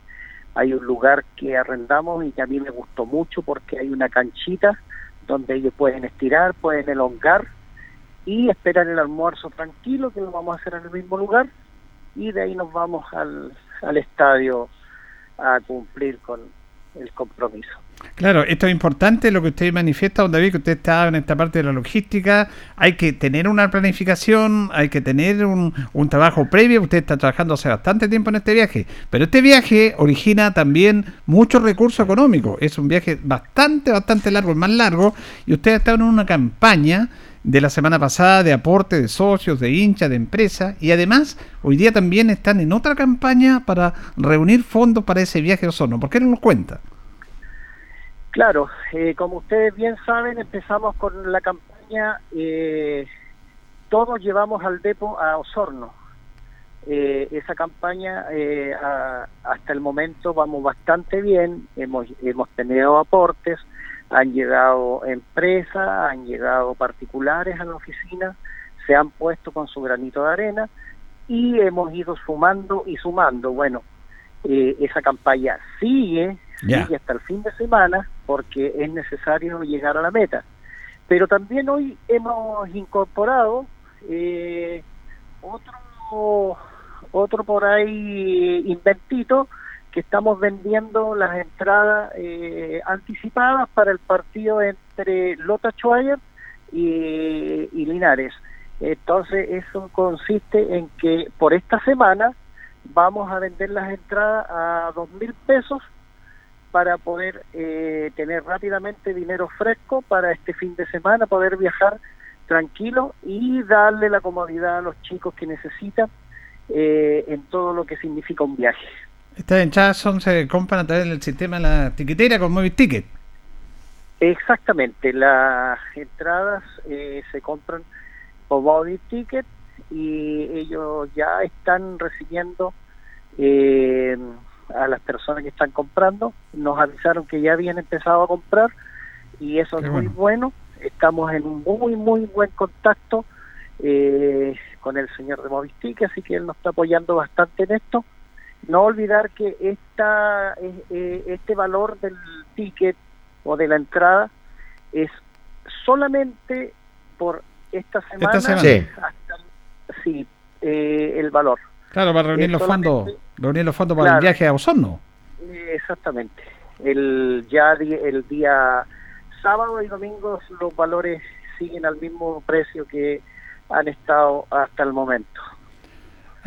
hay 0.55 0.73
un 0.73 0.83
lugar 0.83 1.23
que 1.35 1.55
arrendamos 1.55 2.25
y 2.25 2.31
que 2.31 2.41
a 2.41 2.47
mí 2.47 2.59
me 2.59 2.71
gustó 2.71 3.05
mucho 3.05 3.43
porque 3.43 3.77
hay 3.77 3.89
una 3.89 4.09
canchita 4.09 4.79
donde 5.27 5.55
ellos 5.55 5.73
pueden 5.77 6.03
estirar 6.03 6.55
pueden 6.55 6.89
elongar 6.89 7.47
y 8.29 8.47
esperar 8.47 8.87
el 8.87 8.99
almuerzo 8.99 9.49
tranquilo, 9.49 10.11
que 10.11 10.21
lo 10.21 10.29
vamos 10.29 10.55
a 10.55 10.61
hacer 10.61 10.75
en 10.75 10.83
el 10.83 10.91
mismo 10.91 11.17
lugar, 11.17 11.47
y 12.15 12.31
de 12.31 12.43
ahí 12.43 12.55
nos 12.55 12.71
vamos 12.71 13.03
al, 13.11 13.51
al 13.81 13.97
estadio 13.97 14.69
a 15.39 15.59
cumplir 15.65 16.19
con 16.19 16.41
el 16.93 17.11
compromiso. 17.13 17.71
Claro, 18.13 18.43
esto 18.43 18.67
es 18.67 18.71
importante 18.71 19.31
lo 19.31 19.41
que 19.41 19.47
usted 19.47 19.73
manifiesta, 19.73 20.21
don 20.21 20.31
David, 20.31 20.51
que 20.51 20.57
usted 20.57 20.71
está 20.73 21.07
en 21.07 21.15
esta 21.15 21.35
parte 21.35 21.59
de 21.59 21.63
la 21.63 21.71
logística. 21.71 22.49
Hay 22.75 22.93
que 22.93 23.13
tener 23.13 23.47
una 23.47 23.71
planificación, 23.71 24.69
hay 24.73 24.89
que 24.89 25.01
tener 25.01 25.43
un, 25.43 25.73
un, 25.93 26.09
trabajo 26.09 26.45
previo. 26.49 26.83
Usted 26.83 26.99
está 26.99 27.17
trabajando 27.17 27.55
hace 27.55 27.67
bastante 27.67 28.07
tiempo 28.07 28.29
en 28.29 28.37
este 28.37 28.53
viaje, 28.53 28.85
pero 29.09 29.25
este 29.25 29.41
viaje 29.41 29.95
origina 29.97 30.53
también 30.53 31.03
muchos 31.25 31.63
recursos 31.63 32.05
económicos. 32.05 32.57
Es 32.61 32.77
un 32.77 32.87
viaje 32.87 33.19
bastante, 33.21 33.91
bastante 33.91 34.29
largo, 34.31 34.51
el 34.51 34.57
más 34.57 34.69
largo, 34.69 35.15
y 35.45 35.53
usted 35.53 35.75
está 35.75 35.93
en 35.93 36.03
una 36.03 36.25
campaña 36.25 37.09
de 37.43 37.61
la 37.61 37.69
semana 37.69 37.97
pasada 37.99 38.43
de 38.43 38.53
aporte 38.53 39.01
de 39.01 39.07
socios, 39.07 39.59
de 39.59 39.71
hinchas, 39.71 40.09
de 40.09 40.15
empresas 40.15 40.75
y 40.81 40.91
además 40.91 41.37
hoy 41.63 41.77
día 41.77 41.91
también 41.91 42.29
están 42.29 42.59
en 42.59 42.73
otra 42.73 42.95
campaña 42.95 43.61
para 43.65 43.93
reunir 44.17 44.63
fondos 44.63 45.03
para 45.03 45.21
ese 45.21 45.41
viaje 45.41 45.65
a 45.65 45.69
Osorno. 45.69 45.99
¿Por 45.99 46.09
qué 46.09 46.19
no 46.19 46.27
nos 46.27 46.39
cuenta? 46.39 46.79
Claro, 48.31 48.67
eh, 48.93 49.15
como 49.15 49.37
ustedes 49.37 49.73
bien 49.75 49.95
saben, 50.05 50.37
empezamos 50.37 50.95
con 50.97 51.31
la 51.31 51.41
campaña 51.41 52.19
eh, 52.35 53.07
Todos 53.89 54.21
llevamos 54.21 54.63
al 54.63 54.81
depo 54.81 55.19
a 55.19 55.37
Osorno. 55.37 55.93
Eh, 56.87 57.27
esa 57.31 57.55
campaña 57.55 58.25
hasta 59.43 59.73
el 59.73 59.79
momento 59.79 60.33
vamos 60.33 60.63
bastante 60.63 61.21
bien, 61.21 61.67
hemos, 61.75 62.07
hemos 62.21 62.49
tenido 62.49 62.97
aportes, 62.97 63.59
han 64.09 64.33
llegado 64.33 65.05
empresas, 65.05 66.11
han 66.11 66.25
llegado 66.25 66.73
particulares 66.75 67.59
a 67.59 67.65
la 67.65 67.75
oficina, 67.75 68.35
se 68.85 68.95
han 68.95 69.11
puesto 69.11 69.51
con 69.51 69.67
su 69.67 69.81
granito 69.81 70.23
de 70.23 70.33
arena 70.33 70.69
y 71.27 71.59
hemos 71.59 71.93
ido 71.93 72.15
sumando 72.25 72.83
y 72.87 72.97
sumando. 72.97 73.51
Bueno, 73.51 73.83
eh, 74.43 74.75
esa 74.79 75.01
campaña 75.01 75.59
sigue, 75.79 76.37
sigue 76.59 76.95
hasta 76.95 77.13
el 77.13 77.19
fin 77.21 77.43
de 77.43 77.51
semana 77.53 78.09
porque 78.25 78.73
es 78.77 78.91
necesario 78.91 79.61
llegar 79.61 79.95
a 79.95 80.01
la 80.01 80.11
meta. 80.11 80.43
Pero 81.07 81.27
también 81.27 81.69
hoy 81.69 81.97
hemos 82.07 82.67
incorporado 82.69 83.65
eh, 84.09 84.83
otro, 85.41 86.57
otro 87.11 87.43
por 87.43 87.65
ahí 87.65 88.63
inventito 88.65 89.47
que 89.91 90.01
estamos 90.01 90.39
vendiendo 90.39 91.15
las 91.15 91.37
entradas 91.37 92.11
eh, 92.15 92.81
anticipadas 92.85 93.67
para 93.69 93.91
el 93.91 93.99
partido 93.99 94.61
entre 94.61 95.35
Lota 95.37 95.71
Schwager 95.71 96.19
y, 96.71 97.85
Linares. 97.85 98.33
Entonces 98.79 99.49
eso 99.49 99.89
consiste 99.91 100.77
en 100.77 100.89
que 100.99 101.29
por 101.37 101.53
esta 101.53 101.83
semana 101.83 102.31
vamos 102.85 103.31
a 103.31 103.39
vender 103.39 103.71
las 103.71 103.89
entradas 103.89 104.45
a 104.49 104.91
dos 104.95 105.09
mil 105.11 105.33
pesos 105.45 105.81
para 106.71 106.97
poder 106.97 107.43
eh, 107.53 108.11
tener 108.15 108.43
rápidamente 108.43 109.13
dinero 109.13 109.49
fresco 109.57 110.03
para 110.03 110.31
este 110.31 110.53
fin 110.53 110.75
de 110.75 110.85
semana, 110.87 111.25
poder 111.25 111.57
viajar 111.57 111.99
tranquilo 112.47 113.15
y 113.23 113.63
darle 113.63 114.09
la 114.09 114.21
comodidad 114.21 114.77
a 114.77 114.81
los 114.81 114.99
chicos 115.01 115.33
que 115.33 115.47
necesitan 115.47 116.09
eh, 116.69 117.25
en 117.27 117.43
todo 117.43 117.73
lo 117.73 117.85
que 117.85 117.97
significa 117.97 118.43
un 118.43 118.55
viaje. 118.55 118.85
Estas 119.39 119.61
entradas 119.61 119.95
son, 119.95 120.19
se 120.19 120.49
compran 120.49 120.81
a 120.81 120.85
través 120.85 121.07
del 121.07 121.21
sistema 121.21 121.55
de 121.55 121.63
la 121.63 121.91
tiquetera 121.95 122.37
con 122.37 122.51
Movie 122.51 122.71
Ticket. 122.71 123.05
Exactamente, 124.19 125.13
las 125.13 125.79
entradas 125.95 126.61
eh, 126.89 127.23
se 127.31 127.39
compran 127.39 127.83
por 128.49 128.61
Movie 128.61 128.99
Ticket 129.09 129.45
y 129.91 130.41
ellos 130.43 131.07
ya 131.15 131.41
están 131.41 131.97
recibiendo 131.99 132.73
eh, 133.37 134.17
a 134.75 134.89
las 134.89 134.99
personas 134.99 135.41
que 135.43 135.49
están 135.49 135.71
comprando. 135.71 136.33
Nos 136.51 136.77
avisaron 136.77 137.25
que 137.25 137.39
ya 137.39 137.53
habían 137.53 137.77
empezado 137.77 138.23
a 138.23 138.27
comprar 138.27 138.71
y 139.39 139.59
eso 139.59 139.79
es 139.79 139.89
muy 139.89 140.07
bueno. 140.07 140.51
Estamos 140.81 141.31
en 141.31 141.45
un 141.45 141.63
muy, 141.63 141.95
muy 141.95 142.25
buen 142.25 142.49
contacto 142.51 143.23
eh, 143.81 144.53
con 144.81 144.97
el 144.97 145.07
señor 145.15 145.41
de 145.41 145.47
Movistic, 145.47 146.01
así 146.03 146.21
que 146.21 146.35
él 146.35 146.45
nos 146.45 146.57
está 146.57 146.71
apoyando 146.71 147.15
bastante 147.15 147.63
en 147.63 147.71
esto. 147.71 148.03
No 148.67 148.83
olvidar 148.83 149.29
que 149.31 149.55
esta, 149.59 150.53
eh, 150.55 150.83
eh, 150.89 151.23
este 151.27 151.55
valor 151.55 151.99
del 151.99 152.15
ticket 152.55 152.95
o 153.43 153.55
de 153.57 153.67
la 153.67 153.75
entrada 153.77 154.29
es 154.91 155.09
solamente 155.85 156.73
por 157.17 157.41
esta 157.71 158.01
semana, 158.09 158.39
Sí. 158.41 158.85
hasta- 158.97 159.13
sí, 160.03 160.27
eh, 160.61 161.15
el 161.17 161.31
valor. 161.31 161.59
Claro, 161.91 162.13
para 162.13 162.27
reunir 162.29 162.45
Es 162.45 162.51
los 162.51 162.63
fondos, 162.63 163.09
reunir 163.37 163.65
los 163.65 163.75
fondos 163.75 163.97
para 163.97 164.15
el 164.15 164.19
viaje 164.21 164.45
a 164.45 164.53
Osorno. 164.53 164.99
Exactamente. 165.51 166.43
El 166.83 167.45
ya 167.49 167.75
di- 167.75 167.93
el 167.93 168.27
día 168.27 168.83
sábado 169.41 169.81
y 169.81 169.87
domingo 169.87 170.39
los 170.59 170.75
valores 170.75 171.21
siguen 171.57 171.85
al 171.85 171.95
mismo 171.97 172.41
precio 172.45 172.85
que 172.85 173.21
han 173.69 173.87
estado 173.87 174.45
hasta 174.51 174.83
el 174.83 174.93
momento. 174.93 175.41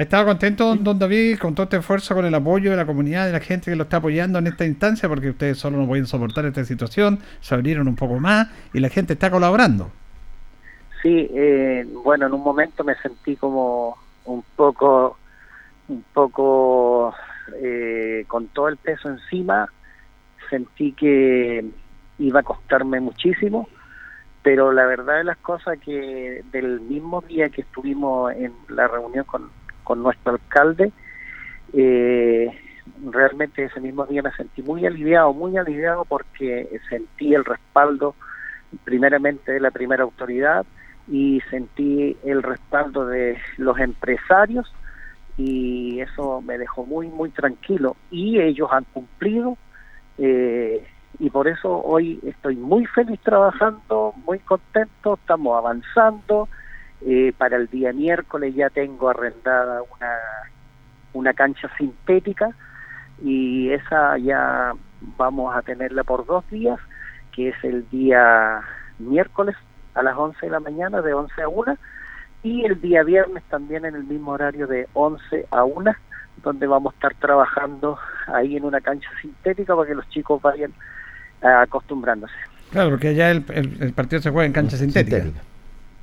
¿Ha 0.02 0.04
estado 0.04 0.26
contento, 0.26 0.74
don 0.74 0.98
David, 0.98 1.38
con 1.38 1.54
todo 1.54 1.62
este 1.62 1.76
esfuerzo, 1.76 2.16
con 2.16 2.24
el 2.24 2.34
apoyo 2.34 2.72
de 2.72 2.76
la 2.76 2.84
comunidad, 2.84 3.26
de 3.26 3.30
la 3.30 3.38
gente 3.38 3.70
que 3.70 3.76
lo 3.76 3.84
está 3.84 3.98
apoyando 3.98 4.40
en 4.40 4.48
esta 4.48 4.66
instancia? 4.66 5.08
Porque 5.08 5.30
ustedes 5.30 5.58
solo 5.58 5.78
no 5.78 5.86
pueden 5.86 6.06
soportar 6.06 6.44
esta 6.44 6.64
situación, 6.64 7.20
se 7.40 7.54
abrieron 7.54 7.86
un 7.86 7.94
poco 7.94 8.18
más 8.18 8.48
y 8.74 8.80
la 8.80 8.88
gente 8.88 9.12
está 9.12 9.30
colaborando. 9.30 9.92
Sí, 11.04 11.30
eh, 11.32 11.86
bueno, 12.02 12.26
en 12.26 12.32
un 12.32 12.42
momento 12.42 12.82
me 12.82 12.96
sentí 12.96 13.36
como 13.36 13.96
un 14.24 14.42
poco, 14.56 15.18
un 15.86 16.04
poco 16.12 17.14
eh, 17.62 18.24
con 18.26 18.48
todo 18.48 18.66
el 18.70 18.78
peso 18.78 19.08
encima. 19.08 19.68
Sentí 20.50 20.94
que 20.94 21.64
iba 22.18 22.40
a 22.40 22.42
costarme 22.42 22.98
muchísimo, 22.98 23.68
pero 24.42 24.72
la 24.72 24.84
verdad 24.84 25.18
de 25.18 25.24
las 25.24 25.38
cosas 25.38 25.78
que 25.78 26.42
del 26.50 26.80
mismo 26.80 27.20
día 27.20 27.50
que 27.50 27.60
estuvimos 27.60 28.32
en 28.32 28.52
la 28.68 28.88
reunión 28.88 29.24
con, 29.26 29.61
con 29.84 30.02
nuestro 30.02 30.32
alcalde, 30.32 30.92
eh, 31.72 32.48
realmente 33.04 33.64
ese 33.64 33.80
mismo 33.80 34.06
día 34.06 34.22
me 34.22 34.32
sentí 34.32 34.62
muy 34.62 34.86
aliviado, 34.86 35.32
muy 35.32 35.56
aliviado 35.56 36.04
porque 36.04 36.68
sentí 36.88 37.34
el 37.34 37.44
respaldo 37.44 38.14
primeramente 38.84 39.52
de 39.52 39.60
la 39.60 39.70
primera 39.70 40.02
autoridad 40.02 40.64
y 41.08 41.40
sentí 41.50 42.16
el 42.24 42.42
respaldo 42.42 43.06
de 43.06 43.38
los 43.56 43.78
empresarios 43.78 44.72
y 45.36 46.00
eso 46.00 46.42
me 46.42 46.58
dejó 46.58 46.84
muy 46.84 47.08
muy 47.08 47.30
tranquilo 47.30 47.96
y 48.10 48.38
ellos 48.40 48.68
han 48.70 48.84
cumplido 48.84 49.56
eh, 50.18 50.86
y 51.18 51.30
por 51.30 51.48
eso 51.48 51.82
hoy 51.82 52.20
estoy 52.24 52.56
muy 52.56 52.86
feliz 52.86 53.20
trabajando, 53.20 54.14
muy 54.26 54.38
contento, 54.40 55.14
estamos 55.14 55.56
avanzando. 55.56 56.48
Eh, 57.06 57.32
para 57.36 57.56
el 57.56 57.66
día 57.68 57.92
miércoles 57.92 58.54
ya 58.54 58.70
tengo 58.70 59.08
arrendada 59.10 59.82
una, 59.82 60.16
una 61.14 61.32
cancha 61.34 61.68
sintética 61.76 62.50
y 63.22 63.70
esa 63.70 64.18
ya 64.18 64.72
vamos 65.18 65.54
a 65.56 65.62
tenerla 65.62 66.04
por 66.04 66.24
dos 66.26 66.48
días, 66.50 66.78
que 67.34 67.48
es 67.48 67.56
el 67.64 67.88
día 67.90 68.60
miércoles 68.98 69.56
a 69.94 70.02
las 70.02 70.16
11 70.16 70.38
de 70.46 70.50
la 70.52 70.60
mañana, 70.60 71.02
de 71.02 71.12
11 71.12 71.42
a 71.42 71.48
1, 71.48 71.76
y 72.44 72.64
el 72.64 72.80
día 72.80 73.02
viernes 73.02 73.42
también 73.50 73.84
en 73.84 73.94
el 73.94 74.04
mismo 74.04 74.32
horario 74.32 74.66
de 74.66 74.88
11 74.94 75.46
a 75.50 75.64
1, 75.64 75.92
donde 76.42 76.66
vamos 76.66 76.92
a 76.92 76.96
estar 76.96 77.14
trabajando 77.14 77.98
ahí 78.28 78.56
en 78.56 78.64
una 78.64 78.80
cancha 78.80 79.08
sintética 79.20 79.74
para 79.76 79.88
que 79.88 79.94
los 79.94 80.08
chicos 80.08 80.40
vayan 80.40 80.72
ah, 81.42 81.62
acostumbrándose. 81.62 82.34
Claro, 82.70 82.90
porque 82.90 83.08
allá 83.08 83.30
el, 83.30 83.44
el- 83.52 83.82
el 83.82 83.92
partido 83.92 84.22
se 84.22 84.30
juega 84.30 84.46
en 84.46 84.52
cancha 84.52 84.76
sintética. 84.76 85.16
Sintética. 85.18 85.44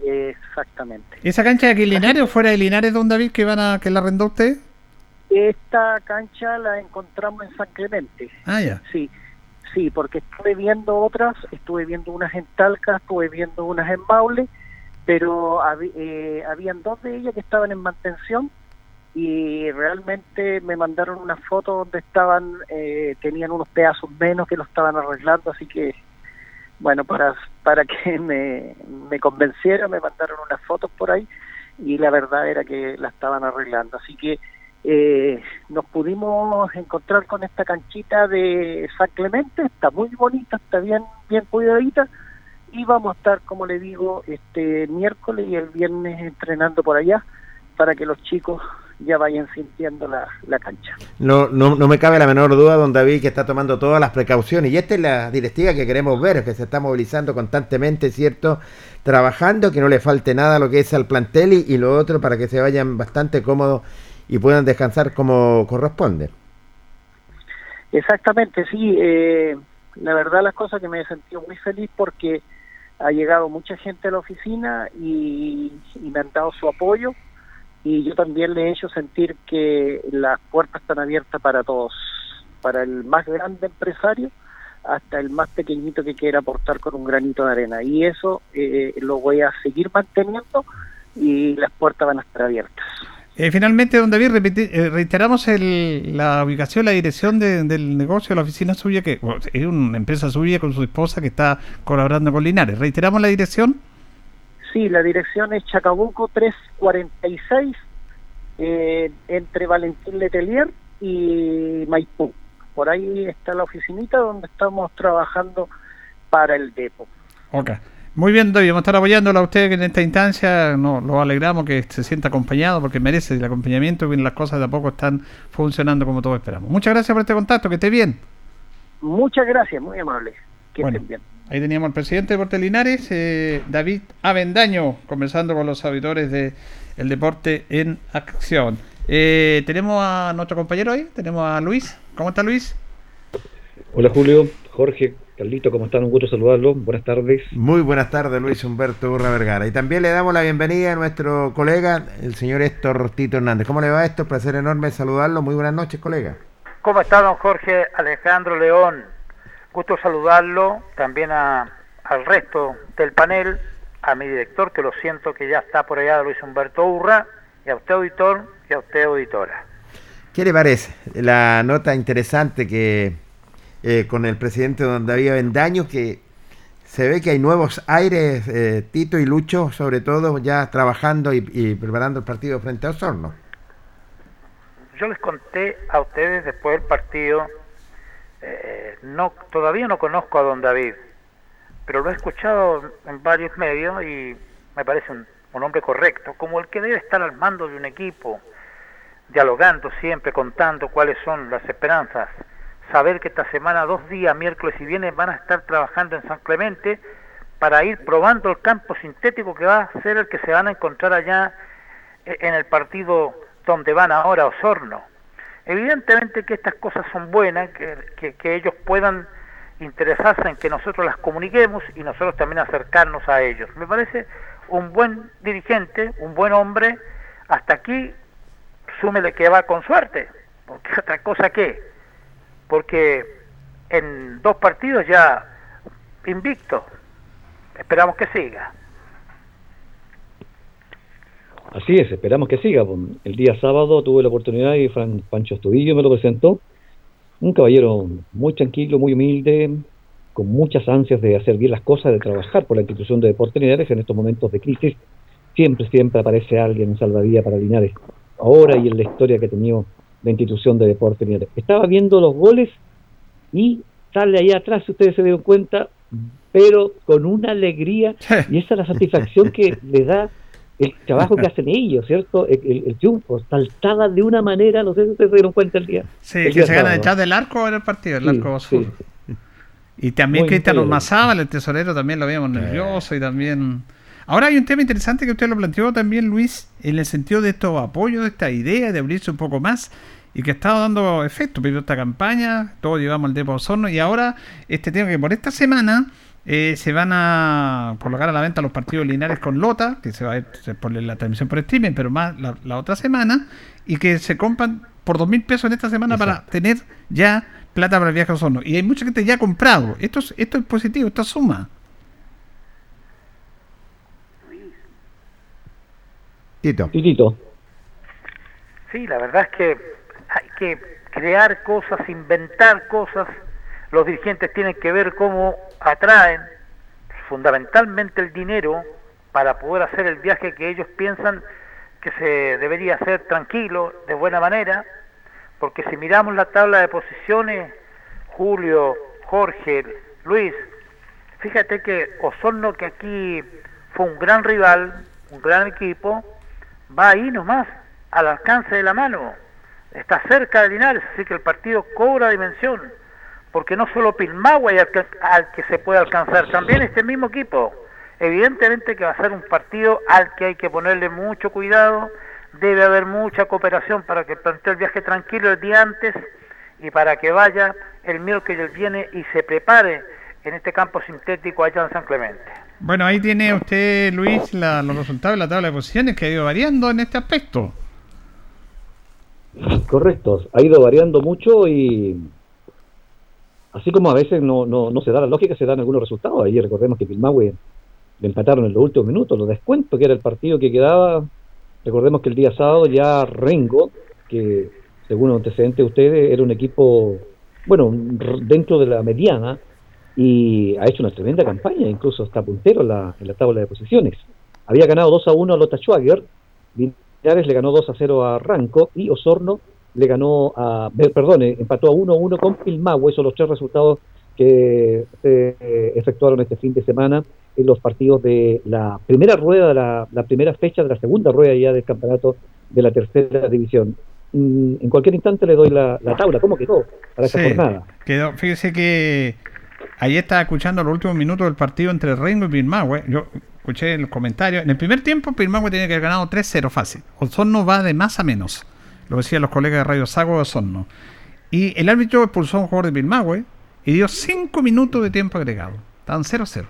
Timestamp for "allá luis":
166.00-166.42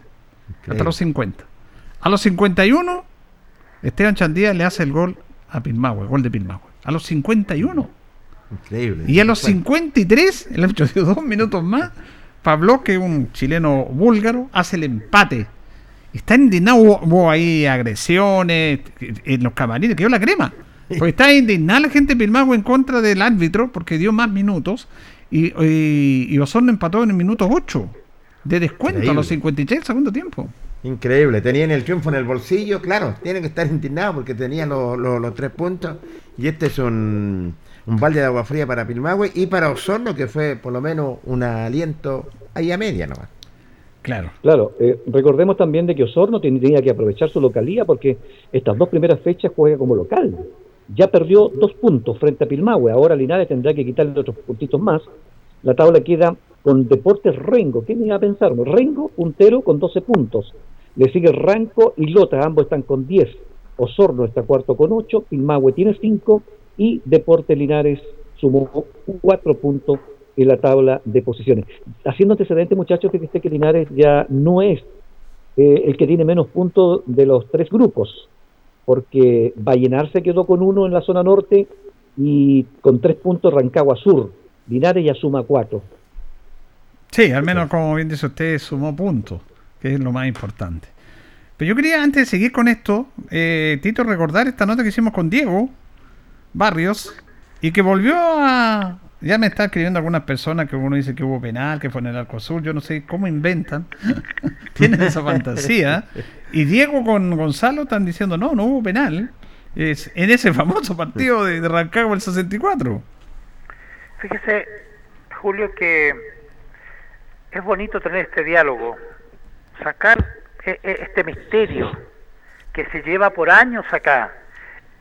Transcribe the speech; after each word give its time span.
Hasta 0.67 0.83
los 0.83 0.95
50. 0.95 1.43
A 2.01 2.09
los 2.09 2.21
51, 2.21 3.03
Esteban 3.83 4.15
Chandía 4.15 4.53
le 4.53 4.63
hace 4.63 4.83
el 4.83 4.91
gol 4.91 5.17
a 5.49 5.61
Pilmahue, 5.61 6.07
gol 6.07 6.23
de 6.23 6.31
Pilmahue. 6.31 6.61
A 6.83 6.91
los 6.91 7.03
51. 7.05 7.89
Increíble. 8.51 9.03
Y 9.07 9.19
a 9.19 9.25
los 9.25 9.39
53, 9.39 10.49
el 10.53 10.63
árbitro 10.63 10.87
dio 10.87 11.03
dos 11.03 11.21
minutos 11.21 11.63
más, 11.63 11.91
Pablo, 12.41 12.83
que 12.83 12.93
es 12.93 12.99
un 12.99 13.31
chileno 13.33 13.85
búlgaro, 13.85 14.49
hace 14.53 14.77
el 14.77 14.85
empate. 14.85 15.45
Está 16.13 16.35
indignado, 16.35 16.77
hubo, 16.77 16.99
hubo 17.03 17.29
ahí 17.29 17.65
agresiones 17.65 18.79
en 18.99 19.43
los 19.43 19.53
camarines, 19.53 19.95
quedó 19.95 20.09
la 20.09 20.19
crema. 20.19 20.53
Pues 20.97 21.11
está 21.11 21.31
indignada 21.33 21.81
la 21.81 21.89
gente 21.89 22.13
de 22.13 22.19
Pilmagua 22.19 22.55
en 22.55 22.63
contra 22.63 23.01
del 23.01 23.21
árbitro 23.21 23.71
porque 23.71 23.97
dio 23.97 24.11
más 24.11 24.29
minutos 24.29 24.87
y, 25.29 25.53
y, 25.63 26.27
y 26.29 26.39
Osorno 26.39 26.71
empató 26.71 27.03
en 27.03 27.11
el 27.11 27.15
minuto 27.15 27.47
8 27.49 27.89
de 28.43 28.59
descuento 28.59 29.11
a 29.11 29.13
los 29.13 29.27
56 29.27 29.85
segundo 29.85 30.11
tiempo. 30.11 30.49
Increíble, 30.83 31.41
tenían 31.41 31.71
el 31.71 31.83
triunfo 31.83 32.09
en 32.09 32.15
el 32.15 32.23
bolsillo, 32.23 32.81
claro, 32.81 33.13
tienen 33.21 33.41
que 33.41 33.49
estar 33.49 33.67
indignados 33.67 34.15
porque 34.15 34.33
tenían 34.33 34.69
los, 34.69 34.97
los, 34.97 35.19
los 35.19 35.35
tres 35.35 35.51
puntos 35.51 35.97
y 36.37 36.47
este 36.47 36.67
es 36.67 36.79
un, 36.79 37.53
un 37.85 37.97
balde 37.97 38.21
de 38.21 38.25
agua 38.27 38.45
fría 38.45 38.65
para 38.65 38.87
Pilmahue 38.87 39.29
y 39.35 39.47
para 39.47 39.69
Osorno 39.69 40.15
que 40.15 40.27
fue 40.27 40.55
por 40.55 40.71
lo 40.71 40.79
menos 40.79 41.17
un 41.25 41.43
aliento 41.43 42.29
ahí 42.53 42.71
a 42.71 42.77
media 42.77 43.07
nomás. 43.07 43.27
Claro. 44.01 44.31
Claro, 44.41 44.71
eh, 44.79 44.97
recordemos 45.07 45.57
también 45.57 45.85
de 45.85 45.95
que 45.95 46.03
Osorno 46.03 46.39
tenía 46.39 46.81
que 46.81 46.89
aprovechar 46.89 47.29
su 47.29 47.41
localía 47.41 47.83
porque 47.83 48.17
estas 48.51 48.77
dos 48.77 48.87
primeras 48.87 49.19
fechas 49.19 49.51
juega 49.53 49.77
como 49.77 49.95
local. 49.95 50.37
Ya 50.95 51.07
perdió 51.07 51.49
dos 51.49 51.73
puntos 51.73 52.17
frente 52.17 52.43
a 52.43 52.47
Pilmahue, 52.47 52.91
ahora 52.91 53.15
Linares 53.15 53.47
tendrá 53.47 53.73
que 53.73 53.85
quitarle 53.85 54.19
otros 54.19 54.37
puntitos 54.37 54.81
más. 54.81 55.01
La 55.61 55.75
tabla 55.75 56.01
queda 56.01 56.35
con 56.63 56.87
Deportes 56.87 57.35
Rengo. 57.35 57.83
¿Quién 57.83 58.05
iba 58.05 58.15
a 58.15 58.19
pensar? 58.19 58.55
Rengo, 58.55 59.09
puntero, 59.09 59.61
con 59.61 59.79
12 59.79 60.01
puntos. 60.01 60.53
Le 60.95 61.11
sigue 61.11 61.31
Ranco 61.31 61.93
y 61.97 62.07
Lota, 62.07 62.41
ambos 62.41 62.63
están 62.63 62.81
con 62.81 63.07
10. 63.07 63.29
Osorno 63.77 64.25
está 64.25 64.43
cuarto 64.43 64.75
con 64.75 64.91
8, 64.91 65.25
Pilmahue 65.29 65.71
tiene 65.71 65.95
5 65.99 66.41
y 66.77 67.01
Deportes 67.05 67.57
Linares 67.57 67.99
sumó 68.35 68.69
4 69.21 69.53
puntos 69.55 69.99
en 70.35 70.47
la 70.47 70.57
tabla 70.57 71.01
de 71.05 71.21
posiciones. 71.21 71.65
Haciendo 72.05 72.33
antecedente, 72.33 72.75
muchachos, 72.75 73.11
que 73.11 73.17
este 73.17 73.41
que 73.41 73.49
Linares 73.49 73.87
ya 73.95 74.25
no 74.29 74.61
es 74.61 74.79
eh, 75.57 75.83
el 75.85 75.97
que 75.97 76.07
tiene 76.07 76.25
menos 76.25 76.47
puntos 76.47 77.03
de 77.05 77.25
los 77.25 77.49
tres 77.51 77.69
grupos, 77.69 78.29
porque 78.89 79.53
Vallenar 79.55 80.11
se 80.11 80.23
quedó 80.23 80.47
con 80.47 80.63
uno 80.63 80.87
en 80.87 80.93
la 80.93 81.01
zona 81.01 81.21
norte 81.21 81.67
y 82.17 82.63
con 82.81 82.99
tres 82.99 83.17
puntos 83.17 83.53
Rancagua 83.53 83.95
Sur. 83.95 84.33
Linares 84.67 85.05
ya 85.05 85.13
suma 85.13 85.43
cuatro. 85.43 85.83
Sí, 87.11 87.31
al 87.31 87.43
menos 87.43 87.69
como 87.69 87.93
bien 87.93 88.09
dice 88.09 88.25
usted, 88.25 88.57
sumó 88.57 88.95
puntos, 88.95 89.41
que 89.79 89.93
es 89.93 89.99
lo 89.99 90.11
más 90.11 90.27
importante. 90.27 90.87
Pero 91.55 91.69
yo 91.69 91.75
quería, 91.75 92.01
antes 92.01 92.23
de 92.23 92.25
seguir 92.25 92.51
con 92.51 92.67
esto, 92.67 93.05
eh, 93.29 93.77
Tito, 93.83 94.03
recordar 94.03 94.47
esta 94.47 94.65
nota 94.65 94.81
que 94.81 94.89
hicimos 94.89 95.13
con 95.13 95.29
Diego 95.29 95.69
Barrios 96.53 97.13
y 97.61 97.69
que 97.69 97.83
volvió 97.83 98.15
a... 98.17 98.97
Ya 99.21 99.37
me 99.37 99.47
está 99.47 99.65
escribiendo 99.65 99.99
algunas 99.99 100.23
personas 100.23 100.69
que 100.69 100.75
uno 100.77 100.95
dice 100.95 101.13
que 101.13 101.23
hubo 101.23 101.41
penal, 101.41 101.79
que 101.79 101.89
fue 101.89 101.99
en 102.01 102.07
el 102.07 102.15
Arco 102.17 102.37
Azul, 102.37 102.63
yo 102.63 102.73
no 102.73 102.79
sé 102.79 103.05
cómo 103.05 103.27
inventan, 103.27 103.85
tienen 104.73 105.01
esa 105.01 105.21
fantasía. 105.21 106.05
Y 106.53 106.63
Diego 106.63 107.03
con 107.03 107.35
Gonzalo 107.35 107.81
están 107.83 108.05
diciendo, 108.05 108.37
no, 108.37 108.55
no 108.55 108.63
hubo 108.63 108.83
penal. 108.83 109.31
Es 109.75 110.09
en 110.15 110.31
ese 110.31 110.53
famoso 110.53 110.95
partido 110.97 111.45
de, 111.45 111.59
de 111.61 111.67
Rancagua 111.67 112.15
el 112.15 112.21
64. 112.21 113.03
Fíjese, 114.19 114.65
Julio, 115.41 115.73
que 115.75 116.13
es 117.51 117.63
bonito 117.63 117.99
tener 118.01 118.25
este 118.25 118.43
diálogo, 118.43 118.97
sacar 119.83 120.25
e- 120.65 120.79
e- 120.83 120.97
este 121.03 121.23
misterio 121.23 121.91
que 122.73 122.85
se 122.87 123.01
lleva 123.03 123.29
por 123.31 123.49
años 123.49 123.85
acá. 123.91 124.31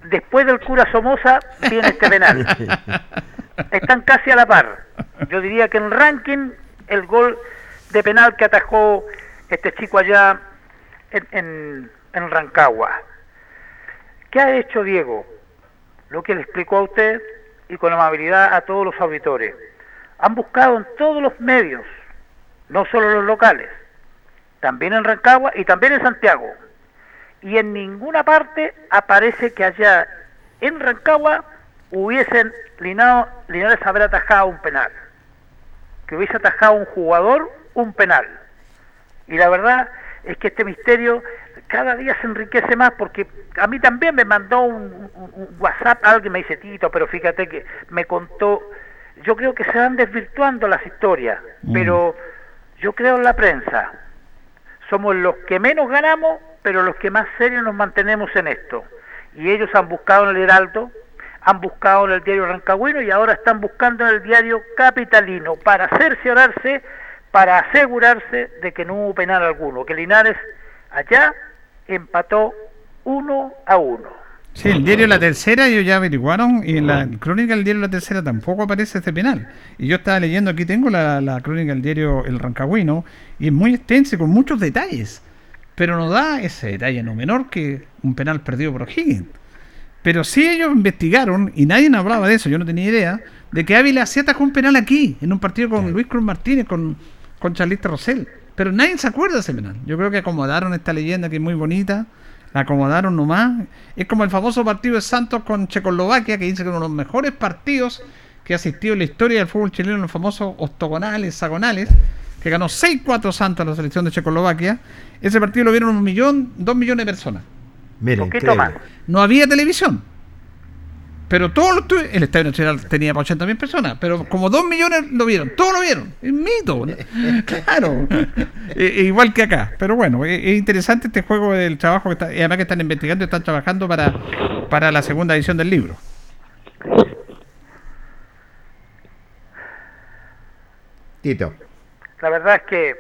Después 0.05 0.47
del 0.47 0.61
cura 0.61 0.91
Somoza 0.91 1.41
viene 1.69 1.89
este 1.89 2.09
penal. 2.09 2.47
Están 3.71 4.03
casi 4.03 4.31
a 4.31 4.37
la 4.37 4.47
par. 4.47 4.85
Yo 5.29 5.41
diría 5.41 5.69
que 5.69 5.79
en 5.79 5.91
ranking 5.91 6.51
el 6.87 7.07
gol 7.07 7.39
de 7.91 8.03
penal 8.03 8.37
que 8.37 8.45
atajó 8.45 9.05
este 9.49 9.73
chico 9.75 9.99
allá 9.99 10.41
en, 11.11 11.27
en, 11.33 11.91
en 12.13 12.31
Rancagua. 12.31 12.93
¿Qué 14.31 14.41
ha 14.41 14.57
hecho 14.57 14.83
Diego? 14.83 15.27
Lo 16.11 16.23
que 16.23 16.35
le 16.35 16.43
explicó 16.43 16.79
a 16.79 16.83
usted 16.83 17.21
y 17.69 17.77
con 17.77 17.93
amabilidad 17.93 18.55
a 18.55 18.61
todos 18.63 18.85
los 18.85 19.01
auditores. 19.01 19.55
Han 20.19 20.35
buscado 20.35 20.79
en 20.79 20.87
todos 20.97 21.23
los 21.23 21.39
medios 21.41 21.85
no 22.69 22.85
solo 22.87 23.11
los 23.11 23.25
locales, 23.25 23.69
también 24.61 24.93
en 24.93 25.05
Rancagua 25.05 25.53
y 25.55 25.65
también 25.65 25.95
en 25.95 26.03
Santiago. 26.03 26.53
Y 27.43 27.57
en 27.59 27.73
ninguna 27.73 28.25
parte 28.25 28.75
aparece 28.91 29.53
que 29.53 29.65
allá 29.65 30.07
en 30.61 30.81
Rancagua 30.81 31.45
hubiesen 31.91 32.53
Linao, 32.81 33.29
Linares 33.49 33.79
haber 33.87 34.03
atajado 34.03 34.47
un 34.47 34.59
penal, 34.59 34.91
que 36.07 36.17
hubiese 36.17 36.37
atajado 36.37 36.75
un 36.75 36.85
jugador 36.87 37.51
un 37.75 37.93
penal. 37.93 38.27
Y 39.29 39.37
la 39.37 39.49
verdad 39.49 39.89
es 40.25 40.37
que 40.39 40.49
este 40.49 40.65
misterio 40.65 41.23
cada 41.69 41.95
día 41.97 42.17
se 42.21 42.27
enriquece 42.27 42.75
más 42.77 42.93
porque 42.93 43.27
a 43.61 43.67
mí 43.67 43.79
también 43.79 44.15
me 44.15 44.25
mandó 44.25 44.61
un, 44.63 45.11
un- 45.15 45.33
un 45.35 45.57
WhatsApp 45.59 46.01
alguien 46.03 46.33
me 46.33 46.39
dice 46.41 46.57
Tito, 46.57 46.91
pero 46.91 47.07
fíjate 47.07 47.47
que 47.49 47.65
me 47.91 48.05
contó, 48.07 48.63
yo 49.23 49.37
creo 49.37 49.55
que 49.55 49.65
se 49.65 49.79
van 49.79 49.97
desvirtuando 49.97 50.67
las 50.67 50.85
historias, 50.87 51.39
pero 51.73 52.17
yo 52.79 52.93
creo 52.95 53.17
en 53.17 53.23
la 53.25 53.35
prensa. 53.37 53.93
Somos 54.89 55.15
los 55.17 55.37
que 55.47 55.59
menos 55.61 55.89
ganamos, 55.91 56.41
pero 56.69 56.83
los 56.83 56.97
que 56.97 57.11
más 57.11 57.27
serios 57.39 57.65
nos 57.65 57.75
mantenemos 57.75 58.29
en 58.37 58.47
esto. 58.47 58.85
Y 59.35 59.49
ellos 59.49 59.71
han 59.73 59.89
buscado 59.89 60.29
en 60.29 60.37
el 60.37 60.43
Heraldo, 60.43 60.91
han 61.41 61.63
buscado 61.63 62.05
en 62.05 62.13
el 62.13 62.23
diario 62.23 62.45
Rancagüino 62.45 63.01
y 63.01 63.11
ahora 63.11 63.33
están 63.33 63.63
buscando 63.63 64.07
en 64.07 64.17
el 64.17 64.23
diario 64.23 64.61
Capitalino 64.77 65.55
para 65.57 65.89
cerciorarse, 65.97 66.83
para 67.31 67.61
asegurarse 67.61 68.51
de 68.61 68.73
que 68.73 68.85
no 68.85 68.97
hubo 68.97 69.15
penal 69.15 69.43
alguno, 69.45 69.87
que 69.87 69.95
Linares 69.95 70.37
allá 70.91 71.33
empató 71.87 72.53
uno 73.05 73.55
a 73.65 73.79
uno. 73.79 74.11
Sí, 74.53 74.69
el 74.69 74.85
diario 74.85 75.07
La 75.07 75.19
Tercera 75.19 75.69
ellos 75.69 75.87
ya 75.87 75.97
averiguaron 75.97 76.61
y 76.67 76.77
en 76.77 76.87
la 76.87 77.09
crónica 77.19 77.55
del 77.55 77.65
diario 77.65 77.81
La 77.81 77.89
Tercera 77.89 78.23
tampoco 78.23 78.65
aparece 78.65 78.99
este 78.99 79.15
penal. 79.15 79.49
Y 79.79 79.87
yo 79.87 79.97
estaba 79.97 80.21
leyendo, 80.21 80.51
aquí 80.51 80.67
tengo 80.67 80.91
la, 80.91 81.41
crónica 81.43 81.73
del 81.73 81.81
diario 81.81 82.27
El 82.27 82.39
Rancagüino 82.39 83.07
y 83.39 83.47
es 83.47 83.53
muy 83.55 83.73
extensa 83.73 84.19
con 84.19 84.29
muchos 84.29 84.61
detalles. 84.61 85.23
Pero 85.79 85.97
no 85.97 86.11
da 86.11 86.41
ese 86.43 86.73
detalle 86.73 87.05
no 87.05 87.15
menor 87.15 87.51
que 87.51 87.87
un 88.03 88.17
penal 88.17 88.41
perdido 88.41 88.73
por 88.73 88.91
Higgins. 88.91 89.29
Pero 90.03 90.25
sí 90.25 90.45
ellos 90.45 90.73
investigaron 90.73 91.53
y 91.55 91.67
nadie 91.67 91.89
hablaba 91.95 92.27
de 92.27 92.35
eso, 92.35 92.49
yo 92.49 92.59
no 92.59 92.67
tenía 92.67 92.87
idea, 92.87 93.21
de 93.53 93.65
que 93.65 93.77
Ávila 93.77 94.03
hacía 94.03 94.23
atajó 94.23 94.43
un 94.43 94.53
penal 94.53 94.75
aquí, 94.75 95.17
en 95.21 95.33
un 95.33 95.39
partido 95.39 95.71
con 95.71 95.93
Luis 95.93 96.09
Cruz 96.09 96.25
Martínez, 96.25 96.67
con, 96.67 96.97
con 97.39 97.55
Charlista 97.55 97.89
Rosell. 97.89 98.27
Pero 98.57 98.73
nadie 98.73 98.99
se 98.99 99.07
acuerda 99.07 99.35
de 99.35 99.41
ese 99.41 99.55
penal. 99.55 99.77
Yo 99.87 99.97
creo 99.97 100.11
que 100.11 100.19
acomodaron 100.19 100.75
esta 100.75 100.93
leyenda 100.93 101.29
que 101.29 101.37
es 101.37 101.43
muy 101.43 101.55
bonita, 101.55 102.07
la 102.53 102.63
acomodaron 102.63 103.15
nomás. 103.15 103.69
Es 103.95 104.07
como 104.07 104.25
el 104.25 104.31
famoso 104.31 104.65
partido 104.65 104.97
de 104.97 105.01
Santos 105.01 105.45
con 105.45 105.69
Checoslovaquia, 105.69 106.39
que 106.39 106.47
dice 106.47 106.65
que 106.65 106.71
uno 106.71 106.81
de 106.81 106.87
los 106.87 106.91
mejores 106.91 107.31
partidos 107.31 108.03
que 108.49 108.55
ha 108.55 108.57
asistido 108.57 108.95
en 108.95 109.01
la 109.01 109.05
historia 109.05 109.41
del 109.41 109.47
fútbol 109.47 109.71
chileno, 109.71 109.99
los 109.99 110.11
famosos 110.11 110.55
octogonales, 110.57 111.35
hexagonales, 111.35 111.91
que 112.43 112.49
ganó 112.49 112.65
6-4 112.65 113.31
Santos 113.31 113.67
a 113.67 113.69
la 113.69 113.77
selección 113.77 114.07
de 114.07 114.11
Checoslovaquia. 114.11 114.79
Ese 115.21 115.39
partido 115.39 115.67
lo 115.67 115.71
vieron 115.71 115.91
un 115.91 116.03
millón, 116.03 116.53
dos 116.57 116.75
millones 116.75 117.05
de 117.05 117.13
personas. 117.13 117.43
Mira, 118.01 118.25
Poquito 118.25 118.55
más. 118.55 118.73
No 119.07 119.21
había 119.21 119.47
televisión. 119.47 120.01
Pero 121.29 121.53
todos 121.53 121.85
los 121.91 122.03
el 122.11 122.23
Estadio 122.23 122.45
Nacional 122.45 122.81
tenía 122.87 123.13
para 123.13 123.21
80 123.21 123.45
mil 123.45 123.59
personas, 123.59 123.99
pero 124.01 124.27
como 124.27 124.49
2 124.49 124.65
millones 124.65 125.13
lo 125.13 125.27
vieron, 125.27 125.53
todos 125.55 125.75
lo 125.75 125.81
vieron. 125.83 126.15
Es 126.23 126.33
mito. 126.33 126.87
Claro. 127.45 128.09
E- 128.75 128.95
e 128.97 129.03
igual 129.03 129.35
que 129.35 129.43
acá. 129.43 129.73
Pero 129.79 129.95
bueno, 129.95 130.25
e- 130.25 130.53
es, 130.53 130.59
interesante 130.59 131.09
este 131.09 131.21
juego 131.21 131.53
del 131.53 131.77
trabajo 131.77 132.09
que 132.09 132.15
está, 132.15 132.33
y 132.33 132.39
además 132.39 132.57
que 132.57 132.63
están 132.63 132.81
investigando 132.81 133.25
y 133.25 133.27
están 133.27 133.43
trabajando 133.43 133.87
para, 133.87 134.15
para 134.71 134.91
la 134.91 135.03
segunda 135.03 135.37
edición 135.37 135.59
del 135.59 135.69
libro. 135.69 135.97
La 142.21 142.31
verdad 142.31 142.57
es 142.57 142.63
que 142.63 142.97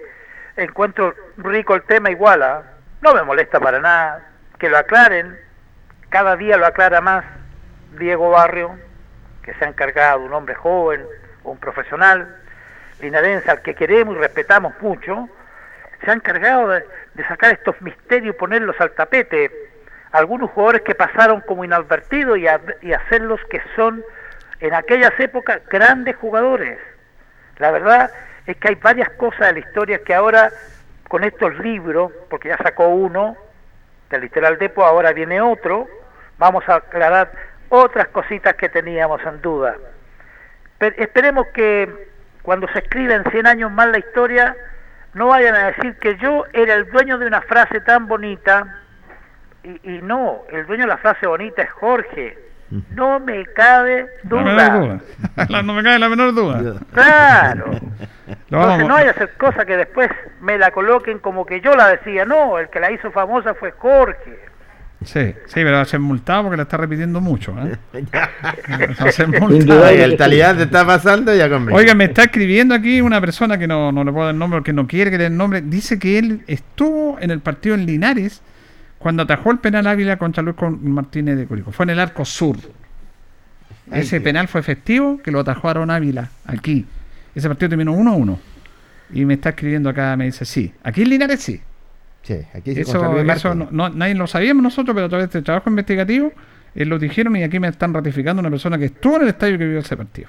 encuentro 0.57 1.15
rico 1.37 1.75
el 1.75 1.83
tema 1.83 2.11
igual, 2.11 2.43
¿ah? 2.43 2.63
no 3.01 3.15
me 3.15 3.23
molesta 3.23 3.61
para 3.61 3.79
nada 3.79 4.25
que 4.59 4.69
lo 4.69 4.77
aclaren, 4.77 5.39
cada 6.09 6.37
día 6.37 6.57
lo 6.57 6.67
aclara 6.67 7.01
más 7.01 7.25
Diego 7.99 8.31
Barrio, 8.31 8.77
que 9.43 9.55
se 9.55 9.65
ha 9.65 9.69
encargado 9.69 10.21
un 10.21 10.33
hombre 10.33 10.55
joven, 10.55 11.05
un 11.45 11.59
profesional, 11.59 12.37
linarense 13.01 13.51
al 13.51 13.63
que 13.63 13.75
queremos 13.75 14.17
y 14.17 14.19
respetamos 14.19 14.75
mucho, 14.81 15.29
se 16.05 16.11
ha 16.11 16.15
encargado 16.15 16.69
de, 16.69 16.85
sacar 17.27 17.53
estos 17.53 17.81
misterios 17.83 18.35
y 18.35 18.39
ponerlos 18.39 18.81
al 18.81 18.93
tapete, 18.93 19.51
algunos 20.13 20.51
jugadores 20.51 20.83
que 20.83 20.95
pasaron 20.95 21.41
como 21.43 21.65
inadvertidos 21.65 22.39
y 22.39 22.93
hacerlos 22.93 23.41
que 23.51 23.61
son 23.77 24.05
en 24.61 24.75
aquellas 24.75 25.19
épocas 25.19 25.61
grandes 25.69 26.17
jugadores. 26.17 26.79
La 27.59 27.71
verdad 27.71 28.11
es 28.47 28.57
que 28.57 28.69
hay 28.69 28.75
varias 28.77 29.11
cosas 29.11 29.49
de 29.49 29.53
la 29.55 29.59
historia 29.59 29.99
que 30.05 30.15
ahora, 30.15 30.51
con 31.09 31.25
estos 31.25 31.59
libros, 31.59 32.13
porque 32.31 32.49
ya 32.49 32.57
sacó 32.59 32.89
uno, 32.89 33.37
del 34.11 34.23
Literal 34.23 34.59
Depo, 34.59 34.85
ahora 34.85 35.13
viene 35.13 35.41
otro, 35.41 35.87
vamos 36.39 36.67
a 36.69 36.77
aclarar 36.77 37.31
otras 37.69 38.09
cositas 38.09 38.55
que 38.55 38.69
teníamos 38.69 39.21
en 39.25 39.43
duda. 39.43 39.77
Pero 40.79 40.97
esperemos 40.99 41.47
que 41.49 42.09
cuando 42.43 42.69
se 42.69 42.79
escriba 42.79 43.15
en 43.15 43.25
100 43.25 43.47
años 43.47 43.71
más 43.71 43.89
la 43.89 43.99
historia, 43.99 44.57
no 45.15 45.29
vayan 45.29 45.55
a 45.55 45.67
decir 45.67 45.97
que 45.99 46.17
yo 46.17 46.45
era 46.53 46.75
el 46.75 46.91
dueño 46.91 47.19
de 47.19 47.27
una 47.27 47.43
frase 47.43 47.81
tan 47.81 48.07
bonita, 48.07 48.83
y, 49.65 49.97
y 49.97 50.03
no, 50.03 50.45
el 50.51 50.67
dueño 50.67 50.85
de 50.85 50.89
la 50.89 50.99
frase 50.99 51.27
bonita 51.27 51.63
es 51.63 51.71
Jorge, 51.73 52.48
No 52.71 53.19
me 53.21 53.45
cabe 53.47 54.07
duda. 54.25 54.79
duda. 54.79 55.63
no 55.63 55.75
me 55.75 55.83
cabe 55.83 55.99
la 55.99 56.09
menor 56.09 56.35
duda. 56.35 56.75
Claro. 56.93 57.71
Entonces 58.27 58.89
no 58.89 58.95
hay 58.97 59.05
que 59.05 59.11
hacer 59.11 59.33
cosas 59.39 59.65
que 59.65 59.77
después 59.77 60.11
me 60.41 60.59
la 60.59 60.71
coloquen 60.71 61.19
como 61.19 61.47
que 61.47 61.61
yo 61.61 61.75
la 61.75 61.89
decía. 61.89 62.25
No, 62.25 62.59
el 62.59 62.69
que 62.69 62.81
la 62.81 62.91
hizo 62.93 63.11
famosa 63.11 63.55
fue 63.55 63.73
Jorge. 63.73 64.39
Sí, 65.05 65.33
sí, 65.47 65.55
pero 65.55 65.75
va 65.75 65.83
a 65.83 65.85
ser 65.85 66.01
multado 66.01 66.43
porque 66.43 66.57
la 66.57 66.65
está 66.65 66.77
repitiendo 66.77 67.21
mucho. 67.21 67.55
¿eh? 67.63 67.77
Va 67.95 69.09
a 69.09 69.13
ser 69.13 69.27
Sin 69.31 69.41
multado. 69.41 69.89
el 69.89 70.17
talidad 70.17 70.57
te 70.57 70.65
está 70.65 70.85
pasando 70.85 71.33
ya 71.35 71.49
conmigo. 71.49 71.79
Oiga, 71.79 71.95
me 71.95 72.05
está 72.05 72.25
escribiendo 72.25 72.75
aquí 72.75 73.01
una 73.01 73.21
persona 73.21 73.57
que 73.59 73.69
no, 73.69 73.93
no 73.93 74.03
le 74.03 74.11
puedo 74.11 74.27
dar 74.27 74.35
el 74.35 74.39
nombre 74.39 74.59
porque 74.59 74.73
no 74.73 74.89
quiere 74.89 75.11
que 75.13 75.17
le 75.19 75.25
dé 75.25 75.29
el 75.29 75.37
nombre. 75.37 75.63
Dice 75.63 75.99
que 76.01 76.19
él 76.19 76.43
estuvo 76.49 77.17
en 77.21 77.31
el 77.31 77.41
partido 77.41 77.77
en 77.77 77.87
Linares 77.87 78.43
cuando 78.99 79.23
atajó 79.23 79.51
el 79.53 79.59
penal 79.59 79.87
Ávila 79.87 80.17
contra 80.17 80.43
Luis 80.43 80.57
Con- 80.57 80.87
Martínez 80.93 81.37
de 81.37 81.47
Curicó. 81.47 81.71
Fue 81.73 81.85
en 81.85 81.91
el 81.91 82.01
arco 82.01 82.25
sur. 82.25 82.57
Ese 83.93 84.21
penal 84.21 84.49
fue 84.49 84.61
efectivo 84.61 85.19
que 85.23 85.31
lo 85.31 85.41
atajó 85.41 85.69
Aaron 85.69 85.91
Ávila 85.91 86.29
aquí. 86.47 86.85
Ese 87.35 87.49
partido 87.49 87.71
terminó 87.71 87.95
1-1. 87.95 88.39
Y 89.15 89.25
me 89.25 89.35
está 89.35 89.51
escribiendo 89.51 89.89
acá, 89.89 90.15
me 90.17 90.27
dice, 90.27 90.45
sí. 90.45 90.75
Aquí 90.83 91.03
en 91.03 91.09
Linares 91.11 91.41
sí. 91.41 91.61
Sí, 92.23 92.35
aquí 92.53 92.75
se 92.75 92.83
Eso, 92.83 92.99
eso 93.33 93.55
no, 93.55 93.69
no- 93.71 93.89
nadie 93.89 94.15
lo 94.15 94.27
sabíamos 94.27 94.63
nosotros, 94.63 94.95
pero 94.95 95.07
a 95.07 95.09
través 95.09 95.31
de 95.31 95.39
este 95.39 95.43
trabajo 95.47 95.71
investigativo 95.71 96.33
eh, 96.75 96.85
lo 96.85 96.99
dijeron 96.99 97.35
y 97.37 97.43
aquí 97.45 97.59
me 97.59 97.69
están 97.69 97.95
ratificando 97.95 98.41
una 98.41 98.51
persona 98.51 98.77
que 98.77 98.87
estuvo 98.87 99.17
en 99.17 99.23
el 99.23 99.29
estadio 99.29 99.57
que 99.57 99.67
vio 99.67 99.79
ese 99.79 99.97
partido. 99.97 100.29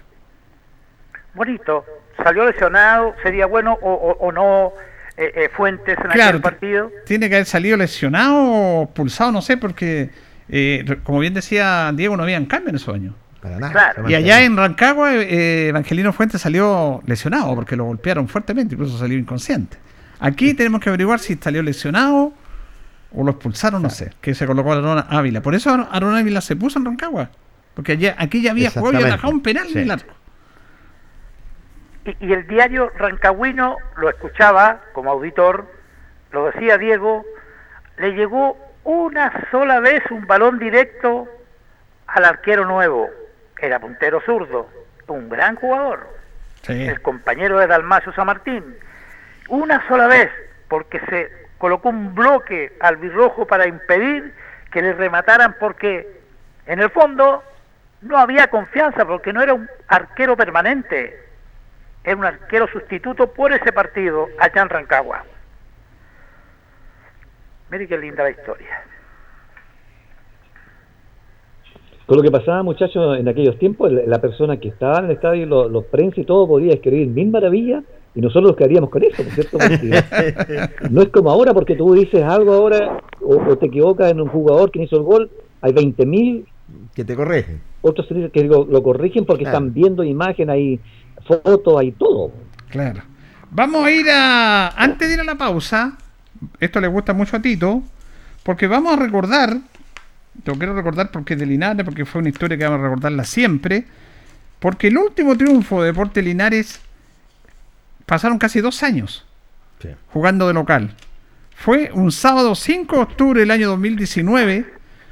Bonito. 1.34 1.84
Salió 2.24 2.46
lesionado. 2.46 3.14
Sería 3.24 3.46
bueno 3.46 3.78
o, 3.82 3.92
o- 3.92 4.18
o 4.28 4.32
no 4.32 4.72
eh, 5.20 5.32
eh, 5.36 5.50
Fuentes 5.56 5.98
en 5.98 6.10
Claro, 6.12 6.30
aquel 6.38 6.42
partido. 6.42 6.92
Tiene 7.06 7.30
que 7.30 7.36
haber 7.36 7.46
salido 7.46 7.78
lesionado 7.78 8.36
o 8.82 8.90
pulsado, 8.94 9.32
no 9.32 9.42
sé, 9.42 9.58
porque 9.58 10.10
eh, 10.50 10.84
como 11.04 11.20
bien 11.20 11.34
decía 11.34 11.92
Diego, 11.94 12.18
no 12.18 12.24
habían 12.24 12.46
cambio 12.46 12.70
en 12.70 12.76
esos 12.78 12.94
años. 12.96 13.14
Para 13.42 13.58
nada. 13.60 13.72
Claro. 13.72 14.10
Y 14.10 14.16
allá 14.16 14.44
en 14.44 14.58
Rancagua, 14.58 15.16
eh, 15.16 15.68
Evangelino 15.70 16.12
Fuentes 16.12 16.42
salió 16.42 17.02
lesionado 17.06 17.56
porque 17.56 17.76
lo 17.76 17.86
golpearon 17.86 18.28
fuertemente, 18.28 18.76
incluso 18.76 18.98
salió 18.98 19.18
inconsciente. 19.18 19.78
Aquí 20.20 20.54
tenemos 20.54 20.82
que 20.82 20.90
averiguar 20.90 21.20
si 21.20 21.36
salió 21.36 21.64
lesionado 21.64 22.34
o 23.14 23.24
lo 23.24 23.32
expulsaron, 23.32 23.82
no 23.82 23.90
sé, 23.90 24.12
que 24.22 24.36
se 24.36 24.46
colocó 24.46 24.74
a 24.74 24.76
Aaron 24.76 25.06
Ávila. 25.10 25.42
Por 25.42 25.56
eso 25.56 25.70
Aaron 25.90 26.16
Ávila 26.16 26.42
se 26.42 26.56
puso 26.58 26.80
en 26.80 26.86
Rancagua, 26.86 27.30
porque 27.74 27.94
allá, 27.94 28.16
aquí 28.18 28.42
ya 28.42 28.52
había 28.52 28.70
jugado 28.72 29.00
y 29.00 29.04
atajado 29.04 29.34
un 29.34 29.42
penal 29.42 29.68
Sí. 29.68 29.78
en 29.78 29.84
el 29.86 29.92
arco. 29.92 30.14
Y, 32.06 32.16
y 32.28 32.34
el 32.34 32.48
diario 32.48 32.92
Rancagüino 32.98 33.78
lo 33.98 34.10
escuchaba 34.10 34.80
como 34.94 35.12
auditor, 35.12 35.66
lo 36.32 36.46
decía 36.46 36.78
Diego, 36.78 37.26
le 37.98 38.12
llegó 38.14 38.58
una 38.84 39.46
sola 39.52 39.80
vez 39.80 40.02
un 40.10 40.26
balón 40.26 40.60
directo 40.60 41.28
al 42.08 42.26
arquero 42.26 42.66
nuevo. 42.66 43.10
Era 43.60 43.80
puntero 43.80 44.22
zurdo, 44.22 44.70
un 45.08 45.30
gran 45.30 45.56
jugador, 45.56 46.08
Sí. 46.62 46.88
el 46.88 47.02
compañero 47.02 47.60
de 47.60 47.68
Dalmacio 47.68 48.14
San 48.14 48.28
Martín. 48.28 48.64
Una 49.50 49.86
sola 49.88 50.08
vez, 50.08 50.30
porque 50.68 51.00
se 51.10 51.30
colocó 51.58 51.90
un 51.90 52.14
bloque 52.16 52.74
al 52.80 52.98
birrojo 52.98 53.46
para 53.48 53.68
impedir 53.68 54.34
que 54.72 54.82
le 54.82 54.94
remataran, 54.94 55.56
porque 55.60 56.08
en 56.68 56.80
el 56.80 56.90
fondo 56.92 57.44
no 58.02 58.18
había 58.18 58.48
confianza, 58.48 59.06
porque 59.06 59.34
no 59.34 59.42
era 59.42 59.54
un 59.54 59.68
arquero 59.88 60.38
permanente 60.38 61.18
era 62.10 62.18
un 62.18 62.26
arquero 62.26 62.68
sustituto 62.68 63.28
por 63.32 63.54
ese 63.54 63.72
partido 63.72 64.28
allá 64.40 64.64
en 64.64 64.70
Rancagua. 64.70 65.24
Mire 67.70 67.88
qué 67.88 67.98
linda 68.00 68.24
la 68.24 68.32
historia. 68.32 68.84
Con 72.08 72.18
lo 72.18 72.24
que 72.24 72.32
pasaba, 72.32 72.64
muchachos, 72.64 73.20
en 73.20 73.28
aquellos 73.28 73.60
tiempos, 73.60 73.92
la 73.92 74.20
persona 74.20 74.58
que 74.60 74.70
estaba 74.70 74.98
en 75.00 75.06
el 75.06 75.12
estadio, 75.12 75.46
los, 75.46 75.72
los 75.72 75.86
prensa 75.86 76.20
y 76.20 76.26
todo, 76.26 76.48
podía 76.48 76.74
escribir 76.74 77.08
mil 77.10 77.30
maravillas 77.30 77.84
y 78.16 78.22
nosotros 78.22 78.46
nos 78.52 78.56
quedaríamos 78.58 78.90
con 78.90 79.04
eso, 79.04 79.22
¿no 79.22 79.30
es 79.30 79.36
cierto? 79.36 79.58
Porque 79.60 80.68
no 80.90 81.02
es 81.04 81.10
como 81.10 81.30
ahora, 81.30 81.54
porque 81.54 81.76
tú 81.76 81.94
dices 81.94 82.24
algo 82.24 82.54
ahora 82.54 83.00
o, 83.22 83.36
o 83.36 83.56
te 83.60 83.68
equivocas 83.68 84.12
en 84.12 84.22
un 84.22 84.30
jugador 84.30 84.72
que 84.72 84.82
hizo 84.82 84.96
el 84.98 85.04
gol, 85.04 85.30
hay 85.62 85.74
20 85.74 86.06
mil 86.08 86.48
Que 86.96 87.06
te 87.06 87.16
corrige. 87.16 87.60
otros 87.82 88.08
que 88.34 88.44
lo, 88.46 88.66
lo 88.66 88.82
corrigen 88.82 89.26
porque 89.26 89.44
Claro. 89.44 89.58
están 89.60 89.74
viendo 89.76 90.04
imagen, 90.04 90.50
hay 90.50 90.80
fotos, 91.30 91.80
hay 91.80 91.92
todo. 91.94 92.32
Claro. 92.70 93.02
Vamos 93.52 93.86
a 93.86 93.92
ir 93.92 94.06
a. 94.12 94.70
Antes 94.70 95.08
de 95.08 95.14
ir 95.16 95.20
a 95.22 95.24
la 95.24 95.36
pausa, 95.36 95.98
esto 96.60 96.82
le 96.82 96.88
gusta 96.88 97.14
mucho 97.14 97.38
a 97.38 97.42
Tito, 97.42 97.82
porque 98.44 98.68
vamos 98.68 98.94
a 98.94 98.96
recordar. 98.98 99.58
Lo 100.46 100.56
quiero 100.56 100.76
recordar 100.76 101.12
porque 101.12 101.34
es 101.34 101.40
de 101.40 101.46
Linares, 101.46 101.84
porque 101.86 102.06
fue 102.06 102.20
una 102.20 102.30
historia 102.30 102.58
que 102.58 102.64
vamos 102.64 102.80
a 102.80 102.84
recordarla 102.84 103.24
siempre. 103.24 103.86
Porque 104.60 104.88
el 104.88 104.98
último 104.98 105.38
triunfo 105.38 105.82
de 105.82 105.88
Deporte 105.88 106.22
Linares 106.22 106.80
pasaron 108.06 108.38
casi 108.38 108.60
dos 108.62 108.84
años 108.84 109.26
Sí. 109.82 109.90
jugando 110.12 110.48
de 110.48 110.54
local. 110.54 110.94
Fue 111.56 111.92
un 111.94 112.12
sábado 112.12 112.56
5 112.56 112.96
de 112.96 113.02
octubre 113.02 113.40
del 113.42 113.52
año 113.52 113.68
2019, 113.70 114.66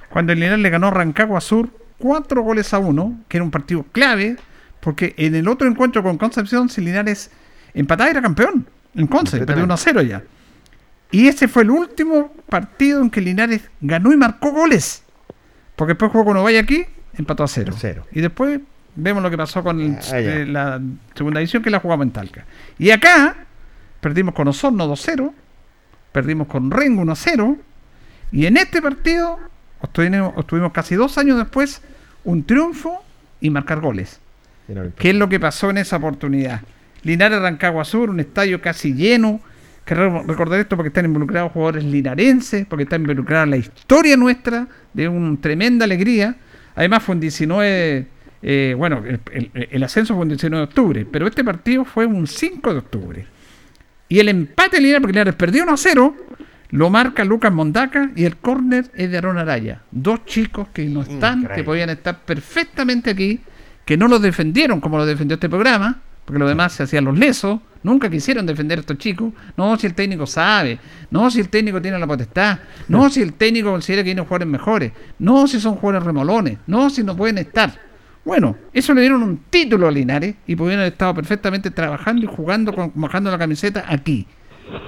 cuando 0.09 0.33
el 0.33 0.39
Linares 0.39 0.59
le 0.59 0.69
ganó 0.69 0.87
a 0.87 0.91
Rancagua 0.91 1.41
Sur 1.41 1.69
4 1.97 2.41
goles 2.41 2.73
a 2.73 2.79
1, 2.79 3.19
que 3.27 3.37
era 3.37 3.43
un 3.43 3.51
partido 3.51 3.83
clave, 3.91 4.37
porque 4.79 5.13
en 5.17 5.35
el 5.35 5.47
otro 5.47 5.67
encuentro 5.67 6.03
con 6.03 6.17
Concepción, 6.17 6.69
si 6.69 6.81
Linares 6.81 7.31
empataba 7.73 8.09
era 8.09 8.21
campeón 8.21 8.67
en 8.95 9.07
Conce, 9.07 9.37
perdió 9.45 9.63
1 9.65 9.73
a 9.73 9.77
0 9.77 10.01
ya. 10.03 10.23
Y 11.11 11.27
ese 11.27 11.47
fue 11.47 11.63
el 11.63 11.71
último 11.71 12.33
partido 12.49 13.01
en 13.01 13.09
que 13.09 13.21
Linares 13.21 13.69
ganó 13.81 14.11
y 14.11 14.17
marcó 14.17 14.51
goles. 14.51 15.03
Porque 15.75 15.93
después 15.93 16.11
jugó 16.11 16.25
con 16.25 16.37
Ovalle 16.37 16.59
aquí, 16.59 16.85
empató 17.17 17.43
a 17.43 17.47
0. 17.47 17.73
Cero. 17.77 18.05
Y 18.11 18.21
después 18.21 18.59
vemos 18.95 19.21
lo 19.23 19.29
que 19.29 19.37
pasó 19.37 19.63
con 19.63 19.79
el- 19.79 19.95
Ah, 19.95 20.19
eh, 20.19 20.45
la 20.47 20.81
segunda 21.15 21.39
edición 21.39 21.61
que 21.63 21.69
la 21.69 21.79
jugamos 21.79 22.05
en 22.07 22.11
Talca. 22.11 22.45
Y 22.79 22.89
acá 22.91 23.35
perdimos 24.01 24.33
con 24.33 24.47
Osorno 24.47 24.85
2-0, 24.87 25.33
perdimos 26.11 26.47
con 26.47 26.71
Rengo 26.71 27.01
1-0, 27.03 27.57
y 28.31 28.45
en 28.45 28.57
este 28.57 28.81
partido 28.81 29.37
obtuvimos, 29.79 30.33
obtuvimos 30.35 30.71
casi 30.71 30.95
dos 30.95 31.17
años 31.17 31.37
después 31.37 31.81
un 32.23 32.43
triunfo 32.43 33.03
y 33.39 33.49
marcar 33.49 33.79
goles. 33.79 34.19
¿Qué 34.97 35.09
es 35.11 35.15
lo 35.15 35.29
que 35.29 35.39
pasó 35.39 35.69
en 35.69 35.77
esa 35.77 35.97
oportunidad? 35.97 36.61
Linares 37.03 37.39
Rancagua 37.39 37.85
Sur, 37.85 38.09
un 38.09 38.19
estadio 38.19 38.61
casi 38.61 38.93
lleno. 38.93 39.39
Que 39.85 39.95
re- 39.95 40.23
recordar 40.27 40.59
esto 40.59 40.75
porque 40.75 40.89
están 40.89 41.05
involucrados 41.05 41.53
jugadores 41.53 41.85
linarenses, 41.85 42.65
porque 42.65 42.83
está 42.83 42.97
involucrada 42.97 43.45
la 43.45 43.55
historia 43.55 44.17
nuestra 44.17 44.67
de 44.93 45.07
una 45.07 45.39
tremenda 45.39 45.85
alegría. 45.85 46.35
Además 46.75 47.03
fue 47.03 47.15
un 47.15 47.21
19, 47.21 48.07
eh, 48.41 48.75
bueno, 48.77 49.01
el, 49.05 49.21
el- 49.53 49.67
el 49.71 49.83
ascenso 49.83 50.13
fue 50.13 50.23
un 50.23 50.27
19 50.29 50.57
de 50.57 50.63
octubre, 50.69 51.07
pero 51.09 51.25
este 51.25 51.41
partido 51.43 51.85
fue 51.85 52.05
un 52.05 52.27
5 52.27 52.73
de 52.73 52.79
octubre. 52.79 53.25
Y 54.09 54.19
el 54.19 54.27
empate 54.27 54.75
de 54.77 54.81
Linares, 54.81 55.01
porque 55.01 55.13
Linares 55.13 55.35
perdió 55.35 55.63
1 55.63 55.71
a 55.71 55.77
0, 55.77 56.15
lo 56.71 56.89
marca 56.89 57.23
Lucas 57.23 57.53
Mondaca 57.53 58.11
y 58.13 58.25
el 58.25 58.35
córner 58.35 58.91
es 58.93 59.09
de 59.09 59.17
Aaron 59.17 59.37
Araya. 59.37 59.83
Dos 59.91 60.25
chicos 60.25 60.67
que 60.73 60.83
no 60.85 61.01
están, 61.03 61.43
que 61.55 61.63
podían 61.63 61.89
estar 61.91 62.19
perfectamente 62.25 63.11
aquí, 63.11 63.39
que 63.87 63.95
no 63.95 64.09
los 64.09 64.21
defendieron 64.21 64.81
como 64.81 64.97
lo 64.97 65.05
defendió 65.05 65.35
este 65.35 65.47
programa, 65.47 66.01
porque 66.25 66.39
los 66.39 66.49
demás 66.49 66.73
se 66.73 66.83
hacían 66.83 67.05
los 67.05 67.17
lesos, 67.17 67.61
nunca 67.83 68.09
quisieron 68.09 68.45
defender 68.45 68.79
a 68.79 68.81
estos 68.81 68.97
chicos. 68.97 69.31
No, 69.55 69.77
si 69.77 69.87
el 69.87 69.93
técnico 69.93 70.27
sabe, 70.27 70.77
no, 71.09 71.31
si 71.31 71.39
el 71.39 71.47
técnico 71.47 71.81
tiene 71.81 71.97
la 71.97 72.05
potestad, 72.05 72.59
no, 72.89 73.09
si 73.09 73.21
el 73.21 73.35
técnico 73.35 73.71
considera 73.71 74.03
que 74.03 74.11
unos 74.11 74.27
jugadores 74.27 74.47
mejores, 74.49 74.91
no, 75.19 75.47
si 75.47 75.61
son 75.61 75.75
jugadores 75.75 76.05
remolones, 76.05 76.57
no, 76.67 76.89
si 76.89 77.01
no 77.01 77.15
pueden 77.15 77.37
estar. 77.37 77.79
Bueno, 78.25 78.57
eso 78.73 78.93
le 78.93 78.99
dieron 78.99 79.23
un 79.23 79.37
título 79.49 79.87
a 79.87 79.91
Linares 79.91 80.35
y 80.45 80.57
pudieron 80.57 80.81
haber 80.81 80.91
estado 80.91 81.13
perfectamente 81.13 81.71
trabajando 81.71 82.25
y 82.25 82.27
jugando, 82.27 82.91
bajando 82.93 83.31
la 83.31 83.37
camiseta 83.37 83.85
aquí. 83.87 84.27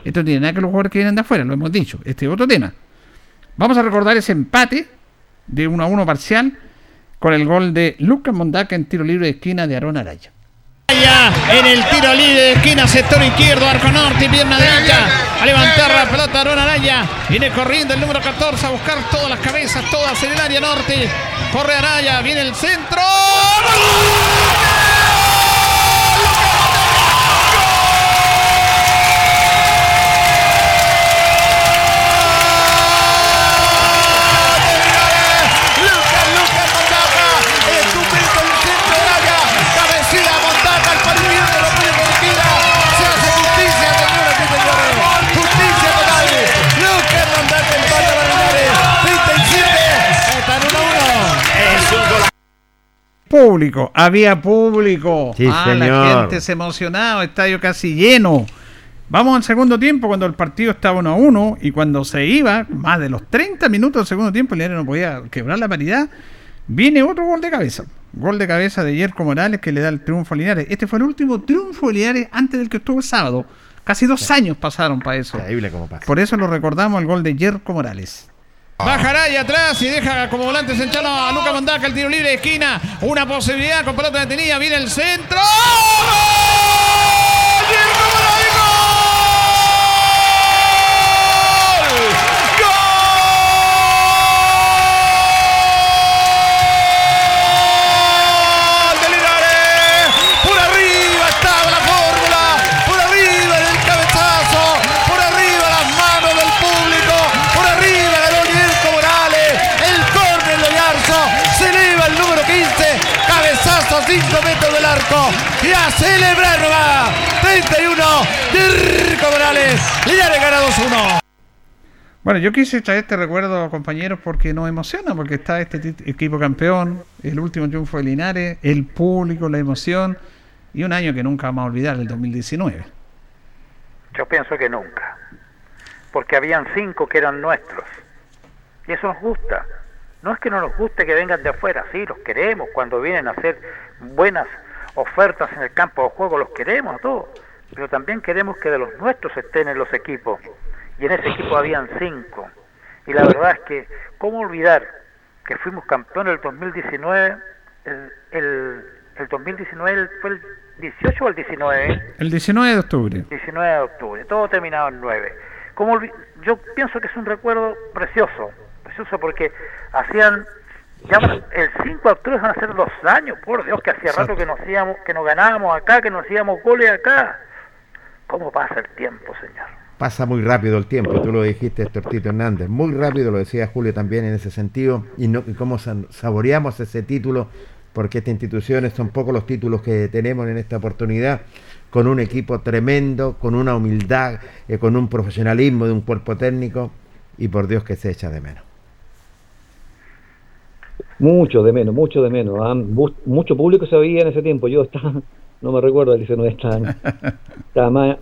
Esto 0.03 0.19
no 0.19 0.25
tiene 0.25 0.41
nada 0.41 0.51
que 0.51 0.59
los 0.59 0.67
jugadores 0.67 0.91
que 0.91 0.99
vienen 0.99 1.15
de 1.15 1.21
afuera, 1.21 1.45
lo 1.45 1.53
hemos 1.53 1.71
dicho. 1.71 1.99
Este 2.03 2.25
es 2.25 2.31
otro 2.33 2.45
tema. 2.45 2.73
Vamos 3.55 3.77
a 3.77 3.81
recordar 3.81 4.17
ese 4.17 4.33
empate 4.33 4.89
de 5.47 5.67
1 5.69 5.81
a 5.81 5.87
1 5.87 6.05
parcial 6.05 6.51
con 7.19 7.33
el 7.33 7.45
gol 7.45 7.73
de 7.73 7.95
Lucas 7.99 8.33
Mondaca 8.33 8.75
en 8.75 8.85
tiro 8.85 9.03
libre 9.03 9.27
de 9.27 9.31
esquina 9.33 9.67
de 9.67 9.75
Aaron 9.75 9.97
Araya. 9.97 10.31
En 11.51 11.65
el 11.65 11.83
tiro 11.89 12.13
libre 12.13 12.41
de 12.41 12.51
esquina, 12.53 12.87
sector 12.87 13.21
izquierdo, 13.21 13.67
arco 13.67 13.89
norte 13.89 14.25
y 14.25 14.29
pierna 14.29 14.57
derecha. 14.57 15.07
A 15.41 15.45
levantar 15.45 15.91
la 15.91 16.09
pelota 16.09 16.41
Aaron 16.41 16.59
Araya. 16.59 17.05
Viene 17.29 17.49
corriendo 17.51 17.93
el 17.93 17.99
número 17.99 18.21
14 18.21 18.65
a 18.65 18.69
buscar 18.69 18.97
todas 19.11 19.29
las 19.29 19.39
cabezas, 19.39 19.83
todas 19.91 20.21
en 20.23 20.31
el 20.31 20.39
área 20.39 20.59
norte. 20.59 21.09
Corre 21.51 21.73
Araya, 21.73 22.21
viene 22.21 22.41
el 22.41 22.55
centro. 22.55 23.01
Lucas, 23.61 24.38
Público, 53.29 53.91
había 53.93 54.41
público. 54.41 55.33
Sí, 55.37 55.45
ah, 55.45 55.73
la 55.75 55.85
señor. 55.85 56.21
gente 56.21 56.41
se 56.41 56.51
emocionaba, 56.51 57.23
estadio 57.23 57.61
casi 57.61 57.93
lleno. 57.93 58.45
Vamos 59.07 59.35
al 59.37 59.43
segundo 59.43 59.79
tiempo 59.79 60.07
cuando 60.07 60.25
el 60.25 60.33
partido 60.33 60.71
estaba 60.71 60.99
1 60.99 61.09
a 61.09 61.13
1 61.13 61.57
y 61.61 61.71
cuando 61.71 62.03
se 62.05 62.25
iba, 62.25 62.65
más 62.69 62.99
de 62.99 63.09
los 63.09 63.27
30 63.29 63.69
minutos 63.69 64.01
del 64.01 64.07
segundo 64.07 64.31
tiempo, 64.31 64.55
el 64.55 64.73
no 64.73 64.85
podía 64.85 65.21
quebrar 65.29 65.59
la 65.59 65.67
paridad. 65.67 66.09
Viene 66.67 67.01
otro 67.03 67.25
gol 67.25 67.39
de 67.41 67.49
cabeza. 67.49 67.85
Gol 68.13 68.37
de 68.37 68.47
cabeza 68.47 68.83
de 68.83 68.95
Yerko 68.95 69.23
Morales 69.23 69.59
que 69.61 69.71
le 69.71 69.81
da 69.81 69.89
el 69.89 70.01
triunfo 70.01 70.33
a 70.33 70.37
Linares. 70.37 70.67
Este 70.69 70.87
fue 70.87 70.97
el 70.97 71.03
último 71.03 71.41
triunfo 71.41 71.87
de 71.87 71.93
Linares 71.93 72.27
antes 72.31 72.59
del 72.59 72.69
que 72.69 72.77
estuvo 72.77 72.97
el 72.97 73.03
sábado. 73.03 73.45
Casi 73.83 74.05
dos 74.05 74.29
años 74.29 74.57
pasaron 74.57 74.99
para 74.99 75.17
eso. 75.17 75.37
Increíble 75.37 75.71
cómo 75.71 75.87
pasa. 75.87 76.05
Por 76.05 76.19
eso 76.19 76.37
lo 76.37 76.47
recordamos 76.47 77.01
el 77.01 77.07
gol 77.07 77.23
de 77.23 77.35
Yerko 77.35 77.73
Morales. 77.73 78.28
Bajará 78.79 79.23
ahí 79.23 79.35
atrás 79.35 79.81
y 79.81 79.89
deja 79.89 80.29
como 80.29 80.45
volante 80.45 80.73
central 80.73 81.05
a 81.05 81.31
Luca 81.33 81.51
Mondaca, 81.51 81.85
el 81.85 81.93
tiro 81.93 82.07
libre 82.07 82.29
de 82.29 82.35
esquina. 82.35 82.79
Una 83.01 83.27
posibilidad 83.27 83.83
con 83.83 83.93
pelota 83.93 84.19
detenida. 84.19 84.57
Viene 84.57 84.77
el 84.77 84.89
centro. 84.89 85.37
¡Gol! 85.37 86.58
A 115.89 115.91
celebrar 115.91 116.61
nomás. 116.61 117.41
31. 117.41 118.03
Yerko 118.53 119.31
Morales. 119.31 119.81
Linares 120.05 120.39
gana 120.39 120.57
2-1. 120.61 121.19
Bueno, 122.21 122.39
yo 122.39 122.51
quise 122.51 122.81
traer 122.81 122.99
este 122.99 123.17
recuerdo, 123.17 123.69
compañeros, 123.71 124.19
porque 124.23 124.53
nos 124.53 124.69
emociona, 124.69 125.15
porque 125.15 125.35
está 125.35 125.59
este 125.61 125.95
equipo 126.05 126.37
campeón, 126.37 127.03
el 127.23 127.39
último 127.39 127.67
triunfo 127.67 127.97
de 127.97 128.03
Linares, 128.03 128.57
el 128.61 128.85
público, 128.85 129.49
la 129.49 129.57
emoción, 129.57 130.17
y 130.73 130.83
un 130.83 130.93
año 130.93 131.13
que 131.13 131.23
nunca 131.23 131.47
vamos 131.47 131.63
a 131.63 131.65
olvidar, 131.65 131.95
el 131.95 132.07
2019. 132.07 132.85
Yo 134.15 134.25
pienso 134.27 134.57
que 134.57 134.69
nunca. 134.69 135.17
Porque 136.11 136.35
habían 136.35 136.67
cinco 136.75 137.07
que 137.07 137.17
eran 137.17 137.41
nuestros. 137.41 137.85
Y 138.87 138.91
eso 138.91 139.07
nos 139.07 139.19
gusta. 139.21 139.65
No 140.21 140.33
es 140.33 140.39
que 140.39 140.51
no 140.51 140.61
nos 140.61 140.75
guste 140.77 141.05
que 141.05 141.15
vengan 141.15 141.41
de 141.41 141.49
afuera, 141.49 141.85
sí, 141.91 142.05
los 142.05 142.19
queremos. 142.19 142.67
Cuando 142.73 143.01
vienen 143.01 143.27
a 143.27 143.31
hacer 143.31 143.59
buenas 144.01 144.45
ofertas 145.01 145.51
en 145.53 145.63
el 145.63 145.73
campo 145.73 146.03
de 146.03 146.09
juego, 146.09 146.37
los 146.37 146.49
queremos 146.49 146.95
a 146.95 146.99
todos. 146.99 147.25
Pero 147.73 147.87
también 147.87 148.21
queremos 148.21 148.57
que 148.57 148.69
de 148.69 148.77
los 148.77 148.95
nuestros 148.97 149.35
estén 149.37 149.67
en 149.67 149.77
los 149.77 149.91
equipos. 149.93 150.39
Y 150.99 151.05
en 151.05 151.11
ese 151.11 151.29
equipo 151.29 151.55
habían 151.55 151.89
cinco. 151.99 152.49
Y 153.07 153.13
la 153.13 153.23
verdad 153.23 153.51
es 153.51 153.59
que, 153.61 153.87
¿cómo 154.17 154.39
olvidar 154.39 154.87
que 155.45 155.55
fuimos 155.57 155.85
campeones 155.85 156.33
el 156.33 156.41
2019? 156.41 157.37
El, 157.85 158.11
el, 158.31 158.83
el 159.15 159.27
2019 159.27 160.09
fue 160.21 160.31
el 160.31 160.41
18 160.79 161.23
o 161.23 161.27
el 161.27 161.35
19? 161.35 162.13
El 162.19 162.29
19 162.29 162.73
de 162.73 162.79
octubre. 162.79 163.25
19 163.29 163.71
de 163.71 163.79
octubre, 163.79 164.25
todo 164.25 164.47
terminado 164.47 164.89
en 164.89 165.01
9. 165.01 165.35
Como 165.75 165.99
yo 166.43 166.57
pienso 166.75 166.99
que 166.99 167.07
es 167.07 167.15
un 167.15 167.25
recuerdo 167.25 167.75
precioso, 167.93 168.51
precioso 168.83 169.19
porque 169.19 169.51
hacían, 169.93 170.45
ya 171.07 171.17
el 171.53 171.69
5 171.83 172.01
de 172.03 172.11
octubre 172.11 172.37
van 172.39 172.51
a 172.51 172.53
ser 172.55 172.75
dos 172.75 172.89
años, 173.03 173.37
por 173.45 173.65
Dios, 173.65 173.79
que 173.81 173.91
hacía 173.91 174.11
rato 174.11 174.35
que 174.35 174.45
nos, 174.45 174.59
hacíamos, 174.59 174.97
que 175.05 175.13
nos 175.13 175.25
ganábamos 175.25 175.75
acá, 175.75 176.01
que 176.01 176.09
nos 176.09 176.25
hacíamos 176.25 176.61
goles 176.63 176.91
acá. 176.91 177.39
¿Cómo 178.27 178.51
pasa 178.51 178.75
el 178.79 178.89
tiempo, 178.95 179.33
señor? 179.39 179.67
Pasa 179.97 180.25
muy 180.25 180.41
rápido 180.41 180.77
el 180.77 180.85
tiempo, 180.85 181.21
tú 181.21 181.31
lo 181.31 181.43
dijiste, 181.43 181.85
Tortito 181.85 182.29
Hernández. 182.29 182.69
Muy 182.69 182.93
rápido, 182.93 183.31
lo 183.31 183.37
decía 183.37 183.67
Julio 183.67 183.93
también 183.93 184.23
en 184.25 184.33
ese 184.33 184.51
sentido. 184.51 185.05
Y, 185.17 185.27
no, 185.27 185.43
y 185.45 185.53
cómo 185.53 185.77
saboreamos 185.77 186.79
ese 186.79 187.03
título, 187.03 187.49
porque 187.93 188.19
estas 188.19 188.33
instituciones 188.33 188.93
son 188.93 189.09
pocos 189.09 189.33
los 189.33 189.45
títulos 189.45 189.81
que 189.81 190.07
tenemos 190.09 190.47
en 190.47 190.57
esta 190.57 190.77
oportunidad, 190.77 191.41
con 191.89 192.07
un 192.07 192.19
equipo 192.19 192.61
tremendo, 192.61 193.37
con 193.39 193.55
una 193.55 193.75
humildad, 193.75 194.39
eh, 194.67 194.77
con 194.77 194.95
un 194.95 195.09
profesionalismo 195.09 195.85
de 195.85 195.91
un 195.91 196.01
cuerpo 196.01 196.37
técnico, 196.37 196.91
y 197.37 197.47
por 197.47 197.67
Dios 197.67 197.83
que 197.83 197.95
se 197.95 198.11
echa 198.11 198.29
de 198.29 198.41
menos. 198.41 198.68
Mucho 201.19 201.63
de 201.63 201.73
menos, 201.73 201.93
mucho 201.93 202.21
de 202.21 202.29
menos. 202.29 202.57
ah, 202.61 202.73
Mucho 202.73 203.55
público 203.55 203.85
se 203.85 203.95
veía 203.97 204.21
en 204.21 204.29
ese 204.29 204.41
tiempo. 204.41 204.67
Yo 204.67 204.83
estaba, 204.83 205.13
no 205.61 205.71
me 205.71 205.81
recuerdo, 205.81 206.13
el 206.13 206.19
19 206.19 206.51
estaba, 206.51 206.79
estaba 207.67 207.89
más 207.89 208.17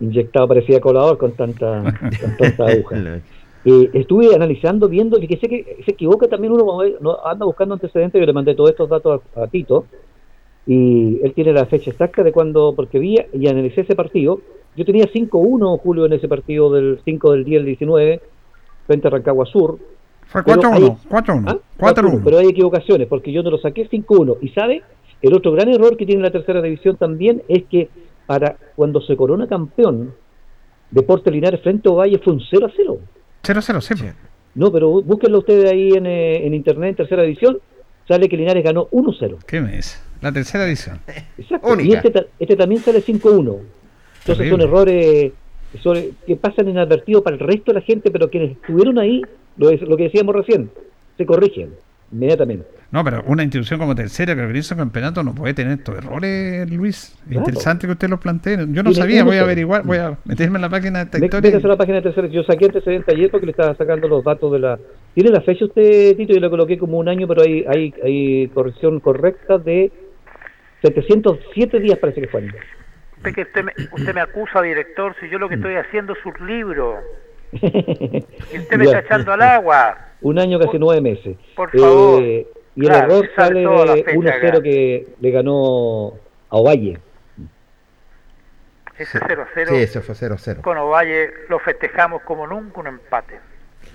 inyectado, 0.00 0.48
parecía 0.48 0.80
colador 0.80 1.18
con 1.18 1.32
tanta, 1.34 1.82
con 2.20 2.36
tanta 2.36 2.66
aguja. 2.68 2.96
Eh, 3.64 3.90
estuve 3.92 4.34
analizando, 4.34 4.88
viendo, 4.88 5.18
y 5.18 5.26
que 5.26 5.36
sé 5.36 5.48
que 5.48 5.82
se 5.84 5.90
equivoca 5.90 6.28
también 6.28 6.52
uno 6.52 6.64
cuando 6.64 7.00
no- 7.00 7.26
anda 7.26 7.44
buscando 7.44 7.74
antecedentes. 7.74 8.18
Yo 8.18 8.24
le 8.24 8.32
mandé 8.32 8.54
todos 8.54 8.70
estos 8.70 8.88
datos 8.88 9.20
a, 9.34 9.42
a 9.42 9.48
Tito, 9.48 9.88
y 10.64 11.18
él 11.22 11.34
tiene 11.34 11.52
la 11.52 11.66
fecha 11.66 11.90
exacta 11.90 12.22
de 12.22 12.30
cuando, 12.32 12.72
porque 12.74 12.98
vi 13.00 13.16
y 13.34 13.48
analicé 13.48 13.80
ese 13.80 13.96
partido. 13.96 14.40
Yo 14.76 14.84
tenía 14.84 15.06
5-1, 15.12 15.76
Julio, 15.78 16.06
en 16.06 16.12
ese 16.12 16.28
partido 16.28 16.70
del 16.72 17.00
5 17.04 17.32
del 17.32 17.44
día 17.44 17.58
del 17.58 17.66
19, 17.66 18.22
frente 18.86 19.08
a 19.08 19.10
Rancagua 19.10 19.44
Sur. 19.44 19.78
Fue 20.28 20.42
Pero 20.44 20.60
4-1, 20.60 20.74
hay- 20.74 21.08
4-1, 21.08 21.44
¿Ah? 21.48 21.58
4-1. 21.78 22.20
Pero 22.24 22.38
hay 22.38 22.46
equivocaciones, 22.48 23.08
porque 23.08 23.32
yo 23.32 23.42
no 23.42 23.50
lo 23.50 23.58
saqué 23.58 23.88
5-1. 23.88 24.36
Y 24.42 24.48
sabe, 24.50 24.82
el 25.22 25.34
otro 25.34 25.52
gran 25.52 25.68
error 25.68 25.96
que 25.96 26.06
tiene 26.06 26.22
la 26.22 26.30
tercera 26.30 26.60
división 26.62 26.96
también 26.96 27.42
es 27.48 27.64
que 27.64 27.88
para 28.26 28.56
cuando 28.76 29.00
se 29.00 29.16
corona 29.16 29.46
campeón, 29.48 30.12
Deporte 30.90 31.30
Linares 31.30 31.60
frente 31.62 31.88
a 31.88 31.92
Ovalle 31.92 32.18
fue 32.18 32.32
un 32.34 32.40
0-0. 32.40 32.98
0-0, 33.42 33.80
sí. 33.80 33.94
No, 34.54 34.72
pero 34.72 34.90
bú- 34.90 35.04
búsquenlo 35.04 35.38
ustedes 35.38 35.70
ahí 35.70 35.90
en, 35.92 36.06
eh, 36.06 36.46
en 36.46 36.54
internet, 36.54 36.90
en 36.90 36.96
tercera 36.96 37.22
división, 37.22 37.58
sale 38.06 38.28
que 38.28 38.36
Linares 38.36 38.64
ganó 38.64 38.88
1-0. 38.90 39.38
¿Qué 39.46 39.60
mes? 39.60 40.02
La 40.20 40.32
tercera 40.32 40.66
edición. 40.66 40.98
Exacto. 41.38 41.80
Y 41.80 41.92
este, 41.92 42.10
ta- 42.10 42.24
este 42.38 42.56
también 42.56 42.80
sale 42.82 43.00
5-1. 43.02 43.60
Entonces 44.20 44.50
son 44.50 44.60
errores 44.60 45.32
son- 45.82 46.02
que 46.26 46.36
pasan 46.36 46.68
inadvertidos 46.68 47.22
para 47.22 47.36
el 47.36 47.40
resto 47.40 47.72
de 47.72 47.80
la 47.80 47.84
gente, 47.84 48.10
pero 48.10 48.28
quienes 48.28 48.52
estuvieron 48.52 48.98
ahí, 48.98 49.22
lo, 49.58 49.70
es- 49.70 49.82
lo 49.82 49.96
que 49.96 50.04
decíamos 50.04 50.34
recién, 50.34 50.70
se 51.16 51.26
corrigen 51.26 51.70
inmediatamente. 52.12 52.64
No, 52.90 53.04
pero 53.04 53.22
una 53.26 53.42
institución 53.42 53.78
como 53.78 53.94
tercera 53.94 54.34
que 54.34 54.40
organiza 54.40 54.74
un 54.74 54.78
campeonato 54.80 55.22
no 55.22 55.34
puede 55.34 55.52
tener 55.52 55.78
estos 55.78 55.98
errores, 55.98 56.70
Luis. 56.70 57.14
Claro. 57.26 57.40
Interesante 57.40 57.86
que 57.86 57.92
usted 57.92 58.08
los 58.08 58.18
plantee. 58.18 58.56
Yo 58.70 58.82
no 58.82 58.94
sabía, 58.94 59.24
voy 59.24 59.36
a 59.36 59.42
averiguar, 59.42 59.82
voy 59.84 59.98
a 59.98 60.16
meterme 60.24 60.56
en 60.56 60.62
la 60.62 60.70
página 60.70 61.00
de 61.00 61.04
esta 61.04 61.22
historia. 61.22 61.54
A 61.62 61.68
la 61.68 61.76
página 61.76 61.96
de 61.96 62.02
tercera. 62.04 62.28
Yo 62.28 62.42
saqué 62.44 62.64
antecedente 62.64 63.12
ayer 63.14 63.30
porque 63.30 63.44
le 63.44 63.50
estaba 63.52 63.74
sacando 63.74 64.08
los 64.08 64.24
datos 64.24 64.50
de 64.52 64.58
la. 64.60 64.78
¿Tiene 65.12 65.28
la 65.30 65.42
fecha 65.42 65.66
usted, 65.66 66.16
Tito? 66.16 66.32
Yo 66.32 66.40
le 66.40 66.48
coloqué 66.48 66.78
como 66.78 66.96
un 66.96 67.10
año, 67.10 67.28
pero 67.28 67.42
hay, 67.42 67.62
hay, 67.68 67.92
hay 68.02 68.48
corrección 68.54 69.00
correcta 69.00 69.58
de 69.58 69.92
707 70.82 71.80
días, 71.80 71.98
parece 71.98 72.20
que 72.22 72.28
fue. 72.28 72.46
Usted, 73.18 73.34
que 73.34 73.42
usted, 73.42 73.64
me, 73.64 73.72
usted 73.92 74.14
me 74.14 74.20
acusa, 74.20 74.62
director, 74.62 75.14
si 75.20 75.28
yo 75.28 75.38
lo 75.38 75.48
que 75.48 75.56
estoy 75.56 75.74
haciendo 75.74 76.12
es 76.14 76.18
un 76.24 76.46
libro. 76.46 76.96
Y 77.52 78.58
usted 78.58 78.76
me 78.76 78.84
está 78.84 78.98
echando 79.00 79.32
al 79.32 79.42
agua. 79.42 79.98
Un 80.20 80.38
año, 80.38 80.58
casi 80.58 80.78
nueve 80.78 81.00
meses. 81.00 81.36
por 81.56 81.70
favor. 81.70 82.22
Eh, 82.22 82.46
y 82.76 82.82
Claro, 82.82 82.98
el 83.06 83.10
error 83.10 83.28
se 83.28 83.34
sabe 83.34 83.48
sale 83.48 83.64
toda 83.64 83.86
la 83.86 83.94
de 83.94 84.04
fecha 84.04 84.18
1-0 84.18 84.48
acá. 84.48 84.62
que 84.62 85.08
le 85.20 85.30
ganó 85.30 86.08
a 86.50 86.56
Ovalle. 86.56 86.98
Ese 88.96 89.18
0-0 89.20 89.68
Sí, 89.68 89.76
eso 89.76 90.02
fue 90.02 90.14
0-0. 90.14 90.60
con 90.60 90.76
Ovalle 90.78 91.32
lo 91.48 91.58
festejamos 91.60 92.22
como 92.22 92.46
nunca 92.46 92.80
un 92.80 92.88
empate. 92.88 93.38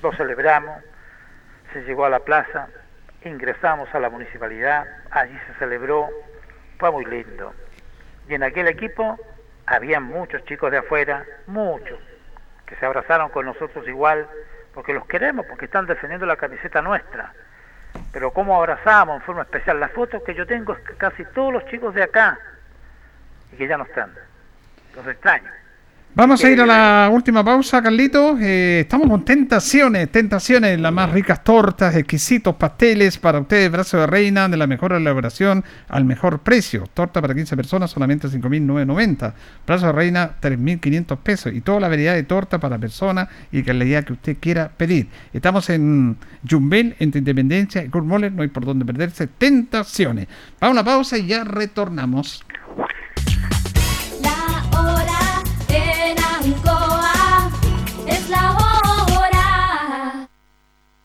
Lo 0.01 0.11
celebramos, 0.13 0.77
se 1.73 1.81
llegó 1.83 2.05
a 2.05 2.09
la 2.09 2.19
plaza, 2.19 2.67
ingresamos 3.25 3.87
a 3.93 3.99
la 3.99 4.09
municipalidad, 4.09 4.85
allí 5.11 5.37
se 5.47 5.59
celebró, 5.59 6.09
fue 6.77 6.91
muy 6.91 7.05
lindo. 7.05 7.53
Y 8.29 8.33
en 8.35 8.43
aquel 8.43 8.67
equipo 8.67 9.17
había 9.65 9.99
muchos 9.99 10.43
chicos 10.45 10.71
de 10.71 10.77
afuera, 10.77 11.25
muchos, 11.47 11.99
que 12.73 12.79
se 12.79 12.85
abrazaron 12.87 13.29
con 13.29 13.45
nosotros 13.45 13.87
igual, 13.87 14.27
porque 14.73 14.93
los 14.93 15.05
queremos, 15.05 15.45
porque 15.45 15.65
están 15.65 15.85
defendiendo 15.85 16.25
la 16.25 16.35
camiseta 16.35 16.81
nuestra. 16.81 17.31
Pero 18.11 18.31
cómo 18.31 18.55
abrazamos 18.57 19.17
en 19.17 19.21
forma 19.21 19.43
especial. 19.43 19.79
Las 19.79 19.91
fotos 19.91 20.23
que 20.23 20.33
yo 20.33 20.47
tengo 20.47 20.73
es 20.73 20.79
casi 20.97 21.23
todos 21.25 21.53
los 21.53 21.65
chicos 21.67 21.93
de 21.93 22.01
acá, 22.01 22.39
y 23.51 23.57
que 23.57 23.67
ya 23.67 23.77
no 23.77 23.83
están. 23.83 24.11
Los 24.95 25.05
extraño. 25.07 25.49
Vamos 26.15 26.43
a 26.43 26.51
ir 26.51 26.61
a 26.61 26.67
la 26.67 27.09
última 27.11 27.43
pausa, 27.43 27.81
Carlitos. 27.81 28.39
Eh, 28.39 28.81
estamos 28.81 29.09
con 29.09 29.25
tentaciones, 29.25 30.11
tentaciones, 30.11 30.79
las 30.79 30.93
más 30.93 31.11
ricas 31.11 31.43
tortas, 31.43 31.95
exquisitos 31.95 32.53
pasteles 32.53 33.17
para 33.17 33.39
ustedes, 33.39 33.71
brazo 33.71 33.97
de 33.97 34.05
reina, 34.05 34.47
de 34.47 34.55
la 34.55 34.67
mejor 34.67 34.93
elaboración 34.93 35.63
al 35.87 36.05
mejor 36.05 36.41
precio. 36.41 36.83
Torta 36.93 37.19
para 37.19 37.33
15 37.33 37.55
personas, 37.55 37.89
solamente 37.89 38.27
5.990. 38.27 39.33
Brazo 39.65 39.87
de 39.87 39.91
reina, 39.91 40.33
3.500 40.39 41.17
pesos. 41.17 41.51
Y 41.51 41.61
toda 41.61 41.79
la 41.79 41.87
variedad 41.87 42.13
de 42.13 42.21
torta 42.21 42.59
para 42.59 42.77
personas 42.77 43.27
y 43.51 43.63
calidad 43.63 44.03
que 44.03 44.13
usted 44.13 44.37
quiera 44.39 44.69
pedir. 44.69 45.07
Estamos 45.33 45.67
en 45.71 46.17
Jumbel, 46.47 46.95
entre 46.99 47.17
Independencia 47.17 47.83
y 47.83 47.89
Kurt 47.89 48.05
Moller, 48.05 48.31
no 48.31 48.43
hay 48.43 48.49
por 48.49 48.65
dónde 48.65 48.85
perderse. 48.85 49.25
Tentaciones. 49.25 50.27
Vamos 50.59 50.77
a 50.77 50.79
una 50.79 50.83
pausa 50.83 51.17
y 51.17 51.25
ya 51.25 51.43
retornamos. 51.43 52.45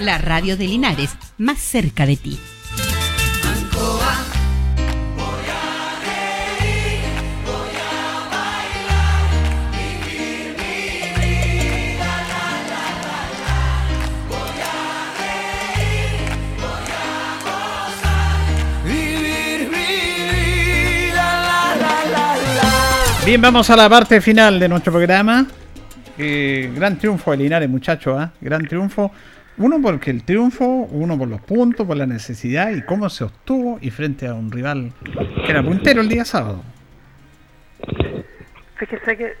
La 0.00 0.16
radio 0.16 0.56
de 0.56 0.66
Linares, 0.66 1.10
más 1.36 1.58
cerca 1.58 2.06
de 2.06 2.16
ti. 2.16 2.38
Bien, 23.26 23.42
vamos 23.42 23.68
a 23.68 23.76
la 23.76 23.88
parte 23.90 24.22
final 24.22 24.58
de 24.58 24.66
nuestro 24.66 24.94
programa. 24.94 25.46
Eh, 26.16 26.72
gran 26.74 26.98
triunfo 26.98 27.32
de 27.32 27.36
Linares, 27.36 27.68
muchachos, 27.68 28.16
¿ah? 28.18 28.32
gran 28.40 28.66
triunfo. 28.66 29.12
Uno 29.60 29.78
porque 29.82 30.10
el 30.10 30.24
triunfo, 30.24 30.64
uno 30.64 31.18
por 31.18 31.28
los 31.28 31.42
puntos, 31.42 31.86
por 31.86 31.94
la 31.94 32.06
necesidad 32.06 32.70
y 32.70 32.80
cómo 32.80 33.10
se 33.10 33.24
obtuvo 33.24 33.78
y 33.82 33.90
frente 33.90 34.26
a 34.26 34.32
un 34.32 34.50
rival 34.50 34.90
que 35.44 35.52
era 35.52 35.62
puntero 35.62 36.00
el 36.00 36.08
día 36.08 36.24
sábado. 36.24 36.62
Fíjese 38.76 39.18
que 39.18 39.34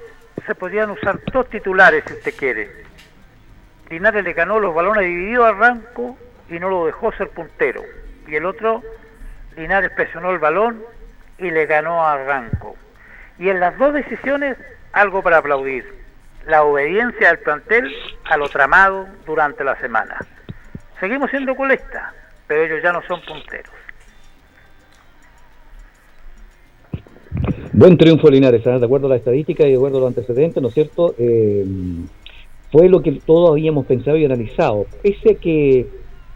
se 0.46 0.54
podrían 0.54 0.90
usar 0.90 1.18
dos 1.32 1.48
titulares 1.48 2.04
si 2.06 2.12
usted 2.12 2.34
quiere. 2.36 2.70
Linares 3.88 4.22
le 4.22 4.34
ganó 4.34 4.60
los 4.60 4.74
balones 4.74 5.06
divididos 5.06 5.46
a 5.46 5.52
Ranco 5.52 6.18
y 6.50 6.58
no 6.58 6.68
lo 6.68 6.84
dejó 6.84 7.12
ser 7.12 7.30
puntero. 7.30 7.82
Y 8.28 8.34
el 8.34 8.44
otro, 8.44 8.82
Linares 9.56 9.90
presionó 9.96 10.32
el 10.32 10.38
balón 10.38 10.82
y 11.38 11.50
le 11.50 11.64
ganó 11.64 12.06
a 12.06 12.22
Ranco. 12.22 12.76
Y 13.38 13.48
en 13.48 13.58
las 13.58 13.78
dos 13.78 13.94
decisiones, 13.94 14.58
algo 14.92 15.22
para 15.22 15.38
aplaudir. 15.38 15.99
La 16.46 16.64
obediencia 16.64 17.28
del 17.28 17.38
plantel 17.40 17.92
a 18.24 18.36
lo 18.36 18.48
tramado 18.48 19.06
durante 19.26 19.62
la 19.62 19.78
semana. 19.80 20.16
Seguimos 20.98 21.30
siendo 21.30 21.54
colecta, 21.54 22.12
pero 22.46 22.62
ellos 22.62 22.82
ya 22.82 22.92
no 22.92 23.02
son 23.06 23.20
punteros. 23.22 23.72
Buen 27.72 27.96
triunfo 27.96 28.28
Linares, 28.28 28.66
¿ah? 28.66 28.78
de 28.78 28.84
acuerdo 28.84 29.06
a 29.06 29.10
la 29.10 29.16
estadística 29.16 29.66
y 29.66 29.70
de 29.70 29.76
acuerdo 29.76 29.98
a 29.98 30.00
los 30.00 30.08
antecedentes, 30.08 30.60
¿no 30.60 30.68
es 30.68 30.74
cierto? 30.74 31.14
Eh, 31.18 31.64
fue 32.72 32.88
lo 32.88 33.02
que 33.02 33.12
todos 33.24 33.50
habíamos 33.50 33.86
pensado 33.86 34.16
y 34.16 34.24
analizado. 34.24 34.86
Pese 35.02 35.32
a 35.32 35.34
que 35.36 35.86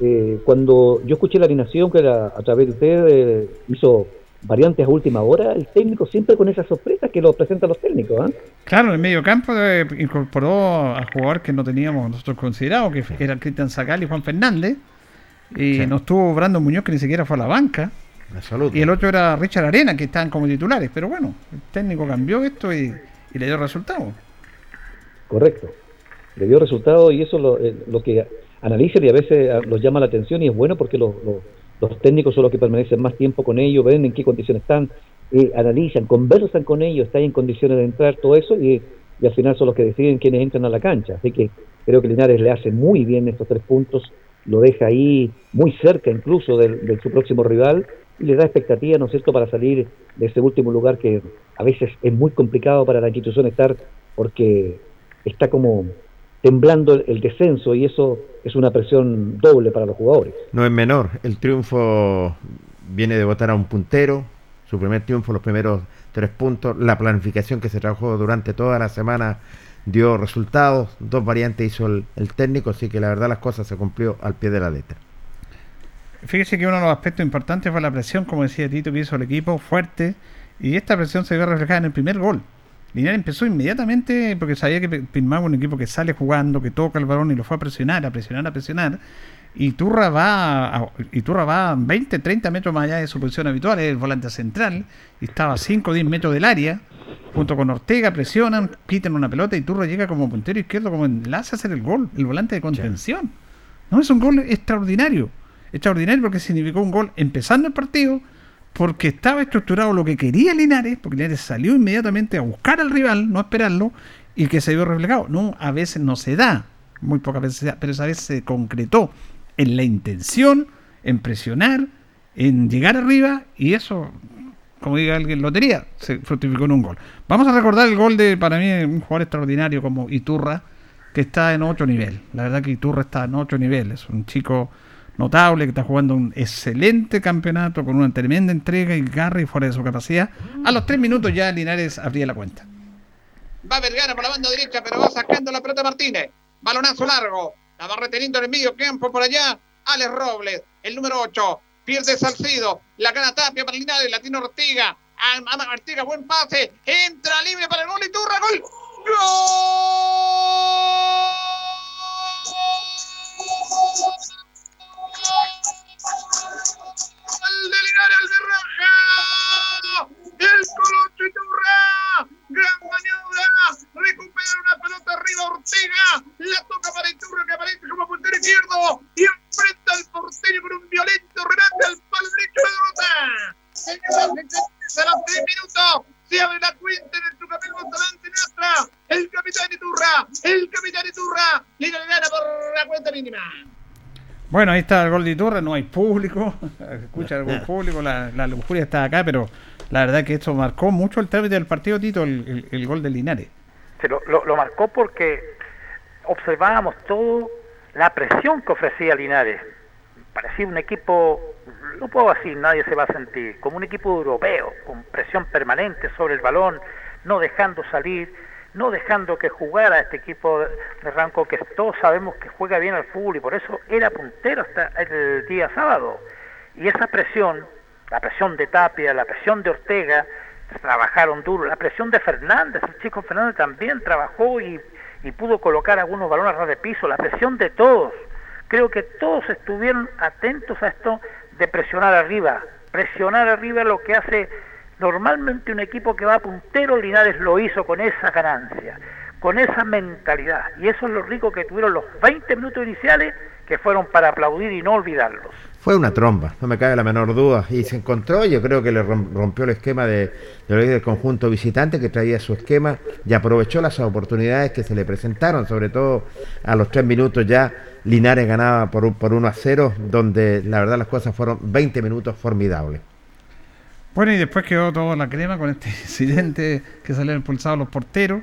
eh, 0.01 0.39
cuando 0.45 1.01
yo 1.05 1.15
escuché 1.15 1.39
la 1.39 1.47
alineación 1.47 1.91
que 1.91 1.99
era 1.99 2.27
a 2.27 2.43
través 2.43 2.67
de 2.67 2.73
usted 2.73 3.07
eh, 3.09 3.49
hizo 3.69 4.07
variantes 4.45 4.85
a 4.87 4.89
última 4.89 5.23
hora, 5.23 5.53
el 5.53 5.67
técnico 5.69 6.07
siempre 6.07 6.37
con 6.37 6.49
esas 6.49 6.67
sorpresas 6.67 7.11
que 7.11 7.21
lo 7.21 7.33
presentan 7.33 7.69
los 7.69 7.79
técnicos. 7.79 8.21
¿ah? 8.21 8.31
Claro, 8.65 8.89
en 8.89 8.95
el 8.95 9.01
medio 9.01 9.23
campo 9.23 9.53
eh, 9.57 9.87
incorporó 9.99 10.95
a 10.97 11.07
jugador 11.13 11.41
que 11.43 11.53
no 11.53 11.65
teníamos 11.65 12.11
nosotros 12.11 12.37
considerado, 12.37 12.91
que 12.91 13.05
era 13.19 13.37
Cristian 13.39 13.71
Zagal 13.71 14.03
y 14.03 14.07
Juan 14.07 14.23
Fernández. 14.23 14.77
Y 15.57 15.75
Sí. 15.75 15.87
no 15.87 15.97
estuvo 15.97 16.35
Brandon 16.35 16.63
Muñoz, 16.63 16.85
que 16.85 16.93
ni 16.93 16.99
siquiera 16.99 17.25
fue 17.25 17.37
a 17.37 17.41
la 17.41 17.47
banca. 17.47 17.91
Y 18.73 18.81
el 18.81 18.91
otro 18.91 19.09
era 19.09 19.37
Richard 19.37 19.67
Arena, 19.67 19.97
que 19.97 20.05
estaban 20.05 20.29
como 20.31 20.47
titulares. 20.49 20.91
Pero 20.93 21.09
bueno, 21.09 21.35
el 21.53 21.61
técnico 21.73 22.07
cambió 22.07 22.43
esto 22.43 22.73
y, 22.73 22.93
y 23.33 23.39
le 23.39 23.47
dio 23.47 23.57
resultado. 23.57 24.13
Correcto. 25.29 25.69
Le 26.37 26.47
dio 26.47 26.59
resultado 26.59 27.13
y 27.13 27.23
eso 27.23 27.39
lo, 27.39 27.59
eh, 27.59 27.75
lo 27.87 28.03
que 28.03 28.27
analizan 28.63 29.05
y 29.05 29.09
a 29.09 29.13
veces 29.13 29.51
ah, 29.53 29.61
los 29.65 29.81
llama 29.81 30.01
la 30.01 30.07
atención 30.07 30.43
y 30.43 30.49
es 30.49 30.55
bueno 30.55 30.77
porque 30.77 30.99
los, 30.99 31.15
los, 31.25 31.37
los 31.81 32.01
técnicos 32.01 32.35
son 32.35 32.43
los 32.43 32.53
que 32.53 32.59
permanecen 32.59 33.01
más 33.01 33.17
tiempo 33.17 33.43
con 33.43 33.59
ellos, 33.59 33.85
ven 33.85 34.05
en 34.05 34.13
qué 34.13 34.25
condiciones 34.25 34.63
están, 34.63 34.91
eh, 35.33 35.51
analizan, 35.55 36.07
conversan 36.07 36.65
con 36.65 36.83
ellos, 36.83 37.07
están 37.07 37.23
en 37.23 37.33
condiciones 37.33 37.79
de 37.79 37.85
entrar, 37.85 38.17
todo 38.23 38.37
eso 38.37 38.57
y, 38.57 38.83
al 39.23 39.35
final 39.35 39.57
son 39.57 39.69
los 39.69 39.77
que 39.77 39.85
deciden 39.85 40.19
quiénes 40.19 40.43
entran 40.43 40.65
a 40.65 40.69
la 40.69 40.81
cancha. 40.81 41.15
Así 41.15 41.33
que 41.33 41.51
creo 41.87 42.03
que 42.03 42.09
Linares 42.09 42.41
le 42.41 42.51
hace 42.51 42.71
muy 42.71 43.05
bien 43.05 43.29
estos 43.29 43.49
tres 43.49 43.63
puntos, 43.63 44.13
lo 44.45 44.61
deja 44.61 44.87
ahí 44.87 45.31
muy 45.53 45.73
cerca 45.83 46.11
incluso 46.11 46.57
del- 46.59 46.87
de 46.87 46.99
su 47.01 47.11
próximo 47.11 47.43
rival 47.43 47.87
y 48.19 48.25
le 48.25 48.37
da 48.37 48.45
expectativa, 48.45 48.99
¿no 48.99 49.07
es 49.07 49.13
cierto?, 49.13 49.33
para 49.33 49.49
salir 49.51 49.87
de 50.17 50.27
ese 50.27 50.41
último 50.41 50.71
lugar 50.71 50.99
que 50.99 51.23
a 51.57 51.65
veces 51.65 51.91
es 52.03 52.13
muy 52.13 52.33
complicado 52.33 52.85
para 52.85 53.01
la 53.01 53.09
institución 53.09 53.47
estar 53.47 53.77
porque 54.15 54.79
está 55.25 55.49
como 55.49 55.87
temblando 56.45 56.93
el, 57.07 57.21
descenso 57.23 57.75
y 57.75 57.87
eso 57.87 58.19
es 58.45 58.55
una 58.55 58.71
presión 58.71 59.39
doble 59.39 59.71
para 59.71 59.87
los 59.87 59.97
jugadores. 59.97 60.35
No 60.53 60.67
es 60.67 60.71
menor. 60.71 61.09
El 61.23 61.39
triunfo 61.39 62.37
viene 62.91 63.17
de 63.17 63.25
votar 63.25 63.49
a 63.49 63.55
un 63.55 63.65
puntero. 63.65 64.27
Su 64.69 64.79
primer 64.79 65.07
triunfo, 65.07 65.33
los 65.33 65.41
primeros 65.41 65.81
tres 66.13 66.29
puntos. 66.29 66.77
La 66.77 66.99
planificación 66.99 67.63
que 67.63 67.71
se 67.71 67.81
trabajó 67.81 68.19
durante 68.19 68.53
toda 68.53 68.79
la 68.79 68.91
semana 68.91 69.39
dio 69.87 70.19
resultados. 70.19 70.95
Dos 71.01 71.25
variantes 71.25 71.67
hizo 71.67 71.87
el, 71.87 72.05
el 72.15 72.35
técnico, 72.35 72.69
así 72.69 72.91
que 72.91 73.01
la 73.01 73.09
verdad 73.09 73.31
las 73.31 73.39
cosas 73.39 73.67
se 73.67 73.79
cumplió 73.79 74.19
al 74.21 74.35
pie 74.35 74.51
de 74.51 74.61
la 74.61 74.69
letra. 74.69 74.99
Fíjese 76.27 76.59
que 76.59 76.67
uno 76.67 76.77
de 76.77 76.83
los 76.83 76.93
aspectos 76.93 77.25
importantes 77.25 77.73
fue 77.73 77.81
la 77.81 77.91
presión, 77.91 78.27
como 78.27 78.43
decía 78.43 78.69
Tito, 78.69 78.93
que 78.93 78.99
hizo 78.99 79.17
el 79.17 79.23
equipo 79.23 79.57
fuerte. 79.57 80.15
Y 80.61 80.77
esta 80.77 80.95
presión 80.95 81.25
se 81.25 81.37
vio 81.37 81.47
reflejada 81.47 81.79
en 81.79 81.85
el 81.87 81.93
primer 81.93 82.19
gol. 82.19 82.43
Linares 82.95 83.19
empezó 83.19 83.45
inmediatamente 83.45 84.37
porque 84.37 84.55
sabía 84.55 84.81
que 84.81 84.87
es 85.13 85.23
un 85.23 85.55
equipo 85.55 85.77
que 85.77 85.87
sale 85.87 86.13
jugando, 86.13 86.63
que 86.63 86.71
toca 86.71 86.99
el 87.01 87.07
balón 87.07 87.31
y 87.33 87.35
lo 87.35 87.43
fue 87.43 87.57
a 87.57 87.61
presionar, 87.61 88.07
a 88.07 88.11
presionar, 88.11 88.47
a 88.47 88.53
presionar. 88.53 88.99
Y 89.57 89.73
Turra 89.73 90.09
va, 90.11 90.77
a, 90.77 90.93
y 91.13 91.23
Turra 91.23 91.45
va 91.45 91.75
20, 91.77 92.21
30 92.21 92.51
metros 92.51 92.75
más 92.75 92.85
allá 92.85 92.97
de 92.97 93.07
su 93.07 93.21
posición 93.21 93.49
habitual, 93.49 93.79
es 93.81 93.91
el 93.91 93.97
volante 93.97 94.31
central, 94.31 94.85
y 95.21 95.27
estaba 95.27 95.55
a 95.55 95.59
5 95.59 95.91
o 95.91 95.95
10 95.95 96.07
metros 96.07 96.35
del 96.35 96.45
área, 96.45 96.81
junto 97.35 97.57
con 97.57 97.69
Ortega, 97.71 98.13
presionan, 98.13 98.71
quitan 98.87 99.15
una 99.15 99.29
pelota 99.29 99.57
y 99.57 99.63
Turra 99.63 99.87
llega 99.87 100.07
como 100.07 100.29
puntero 100.29 100.59
izquierdo, 100.59 100.91
como 100.91 101.05
enlace 101.05 101.55
a 101.55 101.57
hacer 101.57 101.73
el 101.73 101.83
gol, 101.83 102.11
el 102.17 102.27
volante 102.27 102.55
de 102.55 102.61
contención. 102.61 103.31
No, 103.91 104.01
es 104.01 104.11
un 104.11 104.21
gol 104.21 104.39
extraordinario. 104.39 105.31
Extraordinario 105.73 106.23
porque 106.23 106.39
significó 106.39 106.81
un 106.81 106.93
gol 106.93 107.11
empezando 107.17 107.67
el 107.67 107.75
partido, 107.75 108.21
porque 108.75 109.09
estaba 109.09 109.41
estructurado 109.41 109.93
lo 109.93 110.05
que 110.05 110.17
quería 110.17 110.53
Linares, 110.53 110.99
porque 111.01 111.17
Linares 111.17 111.41
salió 111.41 111.75
inmediatamente 111.75 112.37
a 112.37 112.43
buscar 112.43 112.81
al 112.81 112.91
rival, 112.91 113.33
no 113.33 113.39
a 113.39 113.43
esperarlo, 113.43 113.93
y 114.35 114.49
que 114.49 114.61
se 114.61 114.75
vio 114.75 114.85
reflejado. 114.85 115.27
No, 115.29 115.57
a 115.59 115.71
veces 115.71 116.03
no 116.03 116.17
se 116.17 116.37
da, 116.37 116.67
muy 117.01 117.21
pocas 117.21 117.41
veces 117.41 117.75
pero 117.79 117.93
esa 117.93 118.07
vez 118.07 118.19
se 118.19 118.43
concretó 118.43 119.11
en 119.57 119.77
la 119.77 119.85
intención, 119.85 120.67
en 121.05 121.21
presionar, 121.21 121.87
en 122.35 122.69
llegar 122.69 122.97
arriba, 122.97 123.45
y 123.57 123.75
eso, 123.75 124.11
como 124.81 124.97
diga 124.97 125.15
alguien, 125.15 125.41
lotería, 125.41 125.87
se 125.97 126.19
fructificó 126.19 126.65
en 126.65 126.73
un 126.73 126.83
gol. 126.83 126.99
Vamos 127.29 127.47
a 127.47 127.55
recordar 127.55 127.87
el 127.87 127.95
gol 127.95 128.17
de, 128.17 128.37
para 128.37 128.59
mí, 128.59 128.69
un 128.83 129.01
jugador 129.01 129.23
extraordinario 129.23 129.83
como 129.83 130.11
Iturra, 130.11 130.65
que 131.13 131.21
está 131.21 131.55
en 131.55 131.63
otro 131.63 131.87
nivel. 131.87 132.23
La 132.33 132.43
verdad 132.43 132.61
que 132.61 132.73
Iturra 132.73 133.03
está 133.03 133.23
en 133.23 133.37
otro 133.37 133.57
nivel, 133.57 133.93
es 133.93 134.09
un 134.09 134.27
chico 134.27 134.69
notable 135.17 135.65
que 135.65 135.71
está 135.71 135.85
jugando 135.85 136.15
un 136.15 136.33
excelente 136.37 137.21
campeonato 137.21 137.85
con 137.85 137.97
una 137.97 138.13
tremenda 138.13 138.53
entrega 138.53 138.95
y 138.95 139.03
garra 139.03 139.41
y 139.41 139.47
fuera 139.47 139.67
de 139.67 139.73
su 139.73 139.83
capacidad. 139.83 140.31
A 140.65 140.73
los 140.73 140.87
tres 140.87 140.99
minutos 140.99 141.33
ya 141.33 141.51
Linares 141.53 141.99
abría 141.99 142.27
la 142.27 142.35
cuenta. 142.35 142.67
Va 143.71 143.81
Vergara 143.81 144.15
por 144.15 144.23
la 144.23 144.31
banda 144.31 144.51
derecha, 144.51 144.83
pero 144.83 145.01
va 145.01 145.11
sacando 145.11 145.51
la 145.51 145.61
pelota 145.61 145.83
Martínez. 145.83 146.31
Balonazo 146.61 147.07
largo. 147.07 147.55
La 147.79 147.87
va 147.87 147.97
reteniendo 147.97 148.39
en 148.39 148.45
el 148.45 148.51
medio 148.51 148.77
campo 148.77 149.11
por 149.11 149.23
allá. 149.23 149.59
Alex 149.87 150.11
Robles, 150.11 150.63
el 150.83 150.95
número 150.95 151.21
8. 151.21 151.61
Pierde 151.85 152.17
Salcido. 152.17 152.81
La 152.99 153.13
gana 153.13 153.35
Tapia 153.35 153.65
para 153.65 153.77
Linares. 153.77 154.11
La 154.11 154.21
tiene 154.21 154.39
Ortiga. 154.39 154.97
Ama 155.17 155.67
Ortiga, 155.73 156.03
buen 156.03 156.27
pase. 156.27 156.73
Entra 156.85 157.43
libre 157.43 157.67
para 157.69 157.83
el 157.83 157.89
gol 157.89 158.01
y 158.07 158.13
turra. 158.13 158.39
Gol. 158.41 158.61
¡Gol 158.61 160.74
de 167.71 167.83
Linares 167.83 168.31
de 168.31 168.39
Raja! 168.47 168.93
¡El 170.39 170.61
Colocho 170.77 171.25
Iturra! 171.25 172.29
¡Gran 172.49 172.81
maniobra! 172.81 173.49
Recupera 173.95 174.61
una 174.65 174.77
pelota 174.83 175.13
arriba 175.13 175.43
Ortega. 175.45 176.25
La 176.39 176.65
toca 176.69 176.93
para 176.93 177.09
Iturra 177.11 177.47
que 177.47 177.53
aparece 177.53 177.89
como 177.89 178.07
puntero 178.09 178.37
izquierdo. 178.37 179.03
Y 179.17 179.25
enfrenta 179.25 179.93
al 179.95 180.05
porteño 180.11 180.63
con 180.63 180.73
un 180.73 180.91
violento 180.91 181.45
remate 181.45 181.87
al 181.87 181.97
palo 182.11 182.29
derecho 182.37 182.61
de 182.61 182.71
derrota. 182.71 183.57
Señoras 183.73 184.31
y 184.97 185.01
a 185.01 185.05
los 185.05 185.25
tres 185.27 185.45
minutos 185.47 186.07
se 186.29 186.41
abre 186.41 186.61
la 186.61 186.75
cuenta 186.77 187.19
en 187.19 187.25
el 187.25 187.39
Tucapel 187.39 187.73
Montalante 187.73 188.31
Nastra. 188.31 188.89
El 189.09 189.31
capitán 189.31 189.73
Iturra. 189.73 190.29
El 190.43 190.71
capitán 190.71 191.07
Iturra. 191.07 191.65
Linares 191.79 192.09
gana 192.09 192.29
por 192.29 192.75
la 192.75 192.87
cuenta 192.87 193.11
mínima. 193.11 193.39
Bueno, 194.55 194.71
ahí 194.71 194.79
está 194.83 195.03
el 195.03 195.11
gol 195.11 195.25
de 195.25 195.33
Iturra, 195.33 195.61
no 195.61 195.75
hay 195.75 195.83
público, 195.83 196.55
escucha 197.05 197.35
algún 197.35 197.61
público, 197.67 198.01
la, 198.01 198.31
la 198.37 198.47
lujuria 198.47 198.85
está 198.85 199.03
acá, 199.03 199.25
pero 199.25 199.47
la 199.91 200.07
verdad 200.07 200.23
que 200.23 200.35
esto 200.35 200.55
marcó 200.55 200.93
mucho 200.93 201.19
el 201.19 201.27
trámite 201.27 201.57
del 201.57 201.67
partido, 201.67 201.99
Tito, 201.99 202.23
el, 202.23 202.45
el- 202.47 202.69
el 202.71 202.87
gol 202.87 203.03
de 203.03 203.11
Linares. 203.11 203.49
Se 204.01 204.07
lo, 204.09 204.21
lo- 204.29 204.45
lo 204.45 204.55
marcó 204.55 204.87
porque 204.87 205.41
observábamos 206.27 206.95
todo 207.09 207.51
la 207.95 208.11
presión 208.15 208.63
que 208.63 208.71
ofrecía 208.71 209.17
Linares. 209.17 209.61
Parecía 210.33 210.69
un 210.69 210.79
equipo, 210.79 211.41
no 211.99 212.07
puedo 212.07 212.33
decir, 212.33 212.57
nadie 212.57 212.85
se 212.85 212.95
va 212.95 213.03
a 213.03 213.13
sentir, 213.13 213.59
como 213.59 213.79
un 213.79 213.83
equipo 213.83 214.19
europeo, 214.19 214.73
con 214.87 215.03
presión 215.11 215.47
permanente 215.47 216.11
sobre 216.17 216.35
el 216.35 216.41
balón, 216.41 216.79
no 217.25 217.41
dejando 217.41 217.83
salir, 217.91 218.33
no 218.75 218.91
dejando 218.91 219.39
que 219.39 219.49
jugara 219.49 220.01
este 220.01 220.17
equipo 220.17 220.61
de 220.61 221.11
Ranco, 221.11 221.47
que 221.47 221.59
todos 221.77 221.97
sabemos 222.01 222.35
que 222.37 222.49
juega 222.49 222.79
bien 222.79 222.95
al 222.95 223.05
fútbol 223.05 223.37
y 223.37 223.41
por 223.41 223.55
eso 223.55 223.81
era 223.89 224.11
puntero 224.11 224.63
hasta 224.63 224.91
el 225.01 225.47
día 225.47 225.71
sábado. 225.75 226.21
Y 226.75 226.89
esa 226.89 227.07
presión, 227.07 227.67
la 228.11 228.21
presión 228.21 228.57
de 228.57 228.67
Tapia, 228.67 229.15
la 229.15 229.25
presión 229.25 229.63
de 229.63 229.71
Ortega, 229.71 230.27
trabajaron 230.83 231.43
duro. 231.45 231.65
La 231.65 231.77
presión 231.77 232.11
de 232.11 232.19
Fernández, 232.21 232.83
el 232.83 232.99
chico 232.99 233.23
Fernández 233.23 233.57
también 233.57 234.01
trabajó 234.01 234.61
y, 234.61 234.81
y 235.23 235.33
pudo 235.33 235.59
colocar 235.59 235.99
algunos 235.99 236.29
balones 236.29 236.55
a 236.59 236.67
de 236.67 236.77
piso. 236.77 237.07
La 237.07 237.17
presión 237.17 237.57
de 237.59 237.71
todos. 237.71 238.13
Creo 238.69 238.89
que 238.91 239.03
todos 239.03 239.49
estuvieron 239.49 240.11
atentos 240.19 240.83
a 240.83 240.89
esto 240.89 241.21
de 241.59 241.69
presionar 241.69 242.13
arriba. 242.13 242.63
Presionar 242.91 243.47
arriba 243.49 243.85
lo 243.85 244.03
que 244.03 244.15
hace 244.15 244.49
normalmente 244.99 245.73
un 245.73 245.81
equipo 245.81 246.15
que 246.17 246.25
va 246.25 246.39
puntero. 246.39 246.97
Linares 247.01 247.41
lo 247.41 247.59
hizo 247.59 247.85
con 247.85 248.01
esa 248.01 248.31
ganancia, 248.31 248.99
con 249.41 249.59
esa 249.59 249.85
mentalidad. 249.85 250.63
Y 250.81 250.89
eso 250.89 251.07
es 251.07 251.13
lo 251.13 251.23
rico 251.23 251.51
que 251.53 251.65
tuvieron 251.65 251.93
los 251.95 252.05
20 252.23 252.57
minutos 252.57 252.85
iniciales 252.87 253.35
que 253.67 253.79
fueron 253.79 254.07
para 254.13 254.29
aplaudir 254.29 254.71
y 254.73 254.83
no 254.83 254.93
olvidarlos. 254.93 255.47
Fue 255.81 255.97
una 255.97 256.13
tromba, 256.13 256.55
no 256.61 256.69
me 256.69 256.77
cabe 256.79 256.97
la 256.97 257.05
menor 257.05 257.35
duda. 257.35 257.65
Y 257.71 257.83
se 257.85 257.97
encontró, 257.97 258.45
yo 258.45 258.61
creo 258.63 258.83
que 258.83 258.93
le 258.93 259.03
rom- 259.03 259.33
rompió 259.35 259.65
el 259.65 259.71
esquema 259.71 260.07
de, 260.07 260.31
de 260.69 260.77
del 260.87 261.03
conjunto 261.03 261.49
visitante 261.51 261.99
que 262.01 262.09
traía 262.11 262.39
su 262.41 262.53
esquema 262.55 262.99
y 263.25 263.33
aprovechó 263.35 263.81
las 263.83 263.99
oportunidades 264.01 264.73
que 264.73 264.83
se 264.83 264.95
le 264.95 265.05
presentaron, 265.07 265.67
sobre 265.67 265.89
todo 265.91 266.25
a 266.63 266.77
los 266.77 266.91
tres 266.91 267.05
minutos 267.05 267.47
ya. 267.47 267.73
Linares 268.05 268.47
ganaba 268.47 268.91
por, 268.91 269.15
por 269.15 269.33
1 269.33 269.49
a 269.49 269.53
0, 269.55 269.95
donde 269.99 270.63
la 270.65 270.81
verdad 270.81 270.99
las 270.99 271.09
cosas 271.09 271.35
fueron 271.35 271.59
20 271.63 272.03
minutos 272.03 272.37
formidables. 272.37 273.01
Bueno, 274.15 274.33
y 274.33 274.37
después 274.37 274.65
quedó 274.65 274.93
toda 274.93 275.17
la 275.17 275.29
crema 275.29 275.59
con 275.59 275.71
este 275.71 275.89
incidente 276.03 276.83
que 277.03 277.15
salieron 277.15 277.41
expulsados 277.41 277.79
los 277.79 277.89
porteros. 277.89 278.43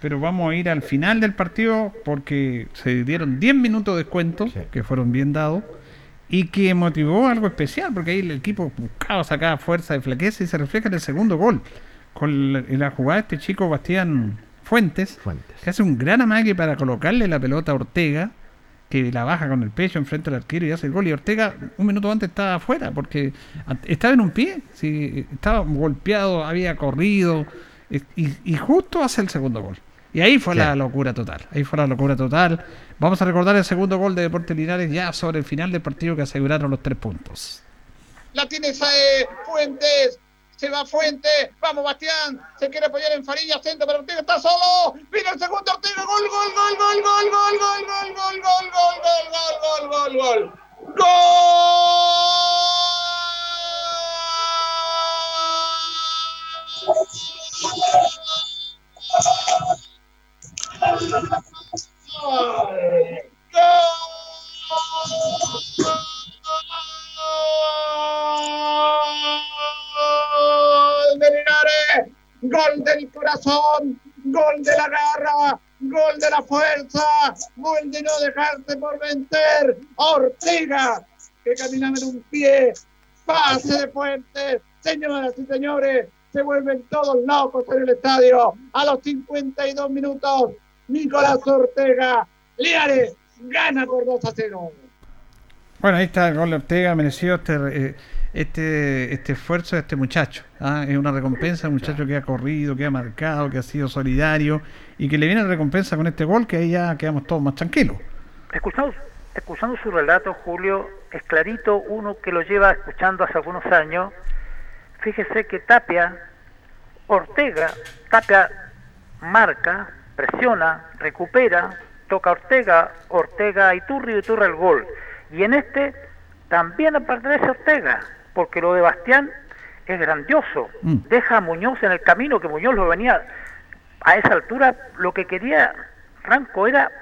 Pero 0.00 0.20
vamos 0.20 0.50
a 0.50 0.54
ir 0.54 0.68
al 0.68 0.82
final 0.82 1.20
del 1.20 1.34
partido 1.34 1.92
porque 2.04 2.68
se 2.74 3.02
dieron 3.04 3.40
10 3.40 3.54
minutos 3.54 3.96
de 3.96 4.04
descuento, 4.04 4.46
que 4.70 4.84
fueron 4.84 5.10
bien 5.10 5.32
dados, 5.32 5.64
y 6.28 6.48
que 6.48 6.74
motivó 6.74 7.26
algo 7.28 7.46
especial, 7.46 7.92
porque 7.94 8.10
ahí 8.10 8.18
el 8.18 8.30
equipo 8.30 8.70
buscaba, 8.76 9.24
sacaba 9.24 9.56
fuerza 9.56 9.94
de 9.94 10.02
flaqueza 10.02 10.44
y 10.44 10.46
se 10.46 10.58
refleja 10.58 10.88
en 10.88 10.94
el 10.94 11.00
segundo 11.00 11.36
gol. 11.36 11.62
Con 12.12 12.52
la, 12.52 12.90
jugada 12.90 13.22
de 13.22 13.22
este 13.22 13.38
chico 13.38 13.68
Bastián 13.68 14.38
Fuentes, 14.62 15.18
que 15.62 15.70
hace 15.70 15.82
un 15.82 15.96
gran 15.96 16.20
amague 16.20 16.54
para 16.54 16.76
colocarle 16.76 17.26
la 17.26 17.40
pelota 17.40 17.72
a 17.72 17.76
Ortega, 17.76 18.30
que 18.88 19.10
la 19.10 19.24
baja 19.24 19.48
con 19.48 19.62
el 19.62 19.70
pecho 19.70 19.98
enfrente 19.98 20.30
al 20.30 20.36
arquero 20.36 20.66
y 20.66 20.72
hace 20.72 20.86
el 20.86 20.92
gol. 20.92 21.08
Y 21.08 21.12
Ortega 21.12 21.54
un 21.78 21.86
minuto 21.86 22.10
antes 22.10 22.28
estaba 22.28 22.54
afuera 22.54 22.90
porque 22.90 23.32
estaba 23.86 24.14
en 24.14 24.20
un 24.20 24.30
pie, 24.30 24.62
sí, 24.74 25.26
estaba 25.32 25.60
golpeado, 25.60 26.44
había 26.44 26.76
corrido 26.76 27.46
y, 27.90 28.02
y 28.44 28.56
justo 28.56 29.02
hace 29.02 29.20
el 29.22 29.28
segundo 29.28 29.62
gol. 29.62 29.78
Y 30.16 30.22
ahí 30.22 30.38
fue 30.38 30.54
la 30.54 30.74
locura 30.74 31.12
total. 31.12 31.46
Ahí 31.52 31.62
fue 31.62 31.76
la 31.76 31.86
locura 31.86 32.16
total. 32.16 32.64
Vamos 32.98 33.20
a 33.20 33.24
recordar 33.26 33.54
el 33.54 33.64
segundo 33.64 33.98
gol 33.98 34.14
de 34.14 34.22
Deportes 34.22 34.56
Linares 34.56 34.90
ya 34.90 35.12
sobre 35.12 35.40
el 35.40 35.44
final 35.44 35.70
del 35.70 35.82
partido 35.82 36.16
que 36.16 36.22
aseguraron 36.22 36.70
los 36.70 36.82
tres 36.82 36.96
puntos. 36.96 37.62
La 38.32 38.48
tiene 38.48 38.72
Sae, 38.72 39.26
Fuentes. 39.44 40.18
Se 40.56 40.68
va 40.70 40.84
Fuentes. 40.86 41.50
Vamos, 41.60 41.84
Bastián. 41.84 42.40
Se 42.58 42.70
quiere 42.70 42.86
apoyar 42.86 43.12
en 43.12 43.24
Farilla. 43.24 43.60
Centro, 43.62 43.86
pero 43.86 44.00
Ortega 44.00 44.20
está 44.20 44.40
solo. 44.40 44.94
Vino 45.10 45.32
el 45.32 45.38
segundo 45.38 45.72
Ortega. 45.72 46.04
Gol, 46.04 46.28
gol, 46.28 46.54
gol, 46.54 46.76
gol, 46.76 47.02
gol, 47.02 47.30
gol, 47.30 47.58
gol, 47.58 48.14
gol, 48.14 48.14
gol, 48.14 48.40
gol, 48.42 48.70
gol, 48.72 49.20
gol, 49.30 49.88
gol, 49.88 49.88
gol, 49.88 50.16
gol. 50.16 50.52
Gol 50.96 51.46
de 71.18 71.26
Linares, 71.30 72.14
gol 72.42 72.84
del 72.84 73.10
corazón, 73.10 74.00
gol 74.24 74.62
de 74.62 74.72
la 74.76 74.88
garra, 74.88 75.60
gol 75.80 76.18
de 76.18 76.30
la 76.30 76.42
fuerza, 76.42 77.34
gol 77.56 77.90
de 77.90 78.02
no 78.02 78.10
dejarse 78.20 78.76
por 78.76 78.98
vencer. 78.98 79.78
Ortega, 79.96 81.06
que 81.44 81.54
caminaba 81.54 81.96
en 82.00 82.04
un 82.08 82.22
pie, 82.30 82.72
pase 83.24 83.78
de 83.78 83.88
Fuentes. 83.88 84.62
Señoras 84.80 85.34
y 85.36 85.44
señores, 85.46 86.08
se 86.32 86.42
vuelven 86.42 86.84
todos 86.90 87.16
locos 87.26 87.64
en 87.74 87.82
el 87.82 87.88
estadio. 87.90 88.54
A 88.72 88.84
los 88.84 89.00
52 89.02 89.90
minutos, 89.90 90.52
Nicolás 90.88 91.38
Ortega, 91.44 92.26
Linares 92.56 93.14
gana 93.40 93.86
por 93.86 94.04
2 94.04 94.24
a 94.24 94.32
0. 94.34 94.72
Bueno, 95.80 95.98
ahí 95.98 96.04
está 96.04 96.28
el 96.28 96.36
gol 96.36 96.50
de 96.50 96.56
Ortega, 96.56 96.94
mereció 96.94 97.34
este, 97.34 97.54
eh, 97.54 97.94
este, 98.36 99.14
este 99.14 99.32
esfuerzo 99.32 99.76
de 99.76 99.80
este 99.80 99.96
muchacho. 99.96 100.44
¿ah? 100.60 100.84
Es 100.86 100.96
una 100.98 101.10
recompensa, 101.10 101.68
un 101.68 101.74
muchacho 101.74 102.06
que 102.06 102.16
ha 102.16 102.22
corrido, 102.22 102.76
que 102.76 102.84
ha 102.84 102.90
marcado, 102.90 103.48
que 103.48 103.56
ha 103.56 103.62
sido 103.62 103.88
solidario 103.88 104.60
y 104.98 105.08
que 105.08 105.16
le 105.16 105.26
viene 105.26 105.42
la 105.42 105.48
recompensa 105.48 105.96
con 105.96 106.06
este 106.06 106.24
gol 106.24 106.46
que 106.46 106.58
ahí 106.58 106.72
ya 106.72 106.96
quedamos 106.98 107.26
todos 107.26 107.40
más 107.40 107.54
tranquilos. 107.54 107.96
Escuchando, 108.52 108.94
escuchando 109.34 109.78
su 109.82 109.90
relato, 109.90 110.34
Julio, 110.44 110.86
es 111.12 111.22
clarito 111.22 111.78
uno 111.78 112.18
que 112.22 112.30
lo 112.30 112.42
lleva 112.42 112.72
escuchando 112.72 113.24
hace 113.24 113.38
algunos 113.38 113.64
años. 113.66 114.12
Fíjese 115.00 115.46
que 115.46 115.60
Tapia, 115.60 116.14
Ortega, 117.06 117.70
Tapia 118.10 118.50
marca, 119.22 119.88
presiona, 120.14 120.84
recupera, 120.98 121.70
toca 122.08 122.32
Ortega, 122.32 122.92
Ortega 123.08 123.74
Iturri 123.74 124.14
y 124.14 124.18
Iturri 124.18 124.44
el 124.44 124.54
gol. 124.56 124.86
Y 125.32 125.42
en 125.42 125.54
este 125.54 125.94
también 126.50 126.96
aparece 126.96 127.48
Ortega, 127.48 128.00
porque 128.36 128.60
lo 128.60 128.74
de 128.74 128.82
Bastián 128.82 129.30
es 129.86 129.98
grandioso. 129.98 130.68
Deja 130.82 131.38
a 131.38 131.40
Muñoz 131.40 131.82
en 131.82 131.92
el 131.92 132.02
camino, 132.02 132.38
que 132.38 132.48
Muñoz 132.48 132.74
lo 132.74 132.86
venía 132.86 133.26
a 134.02 134.16
esa 134.16 134.34
altura, 134.34 134.76
lo 134.98 135.12
que 135.14 135.24
quería 135.24 135.74
Franco 136.22 136.66
era 136.66 136.92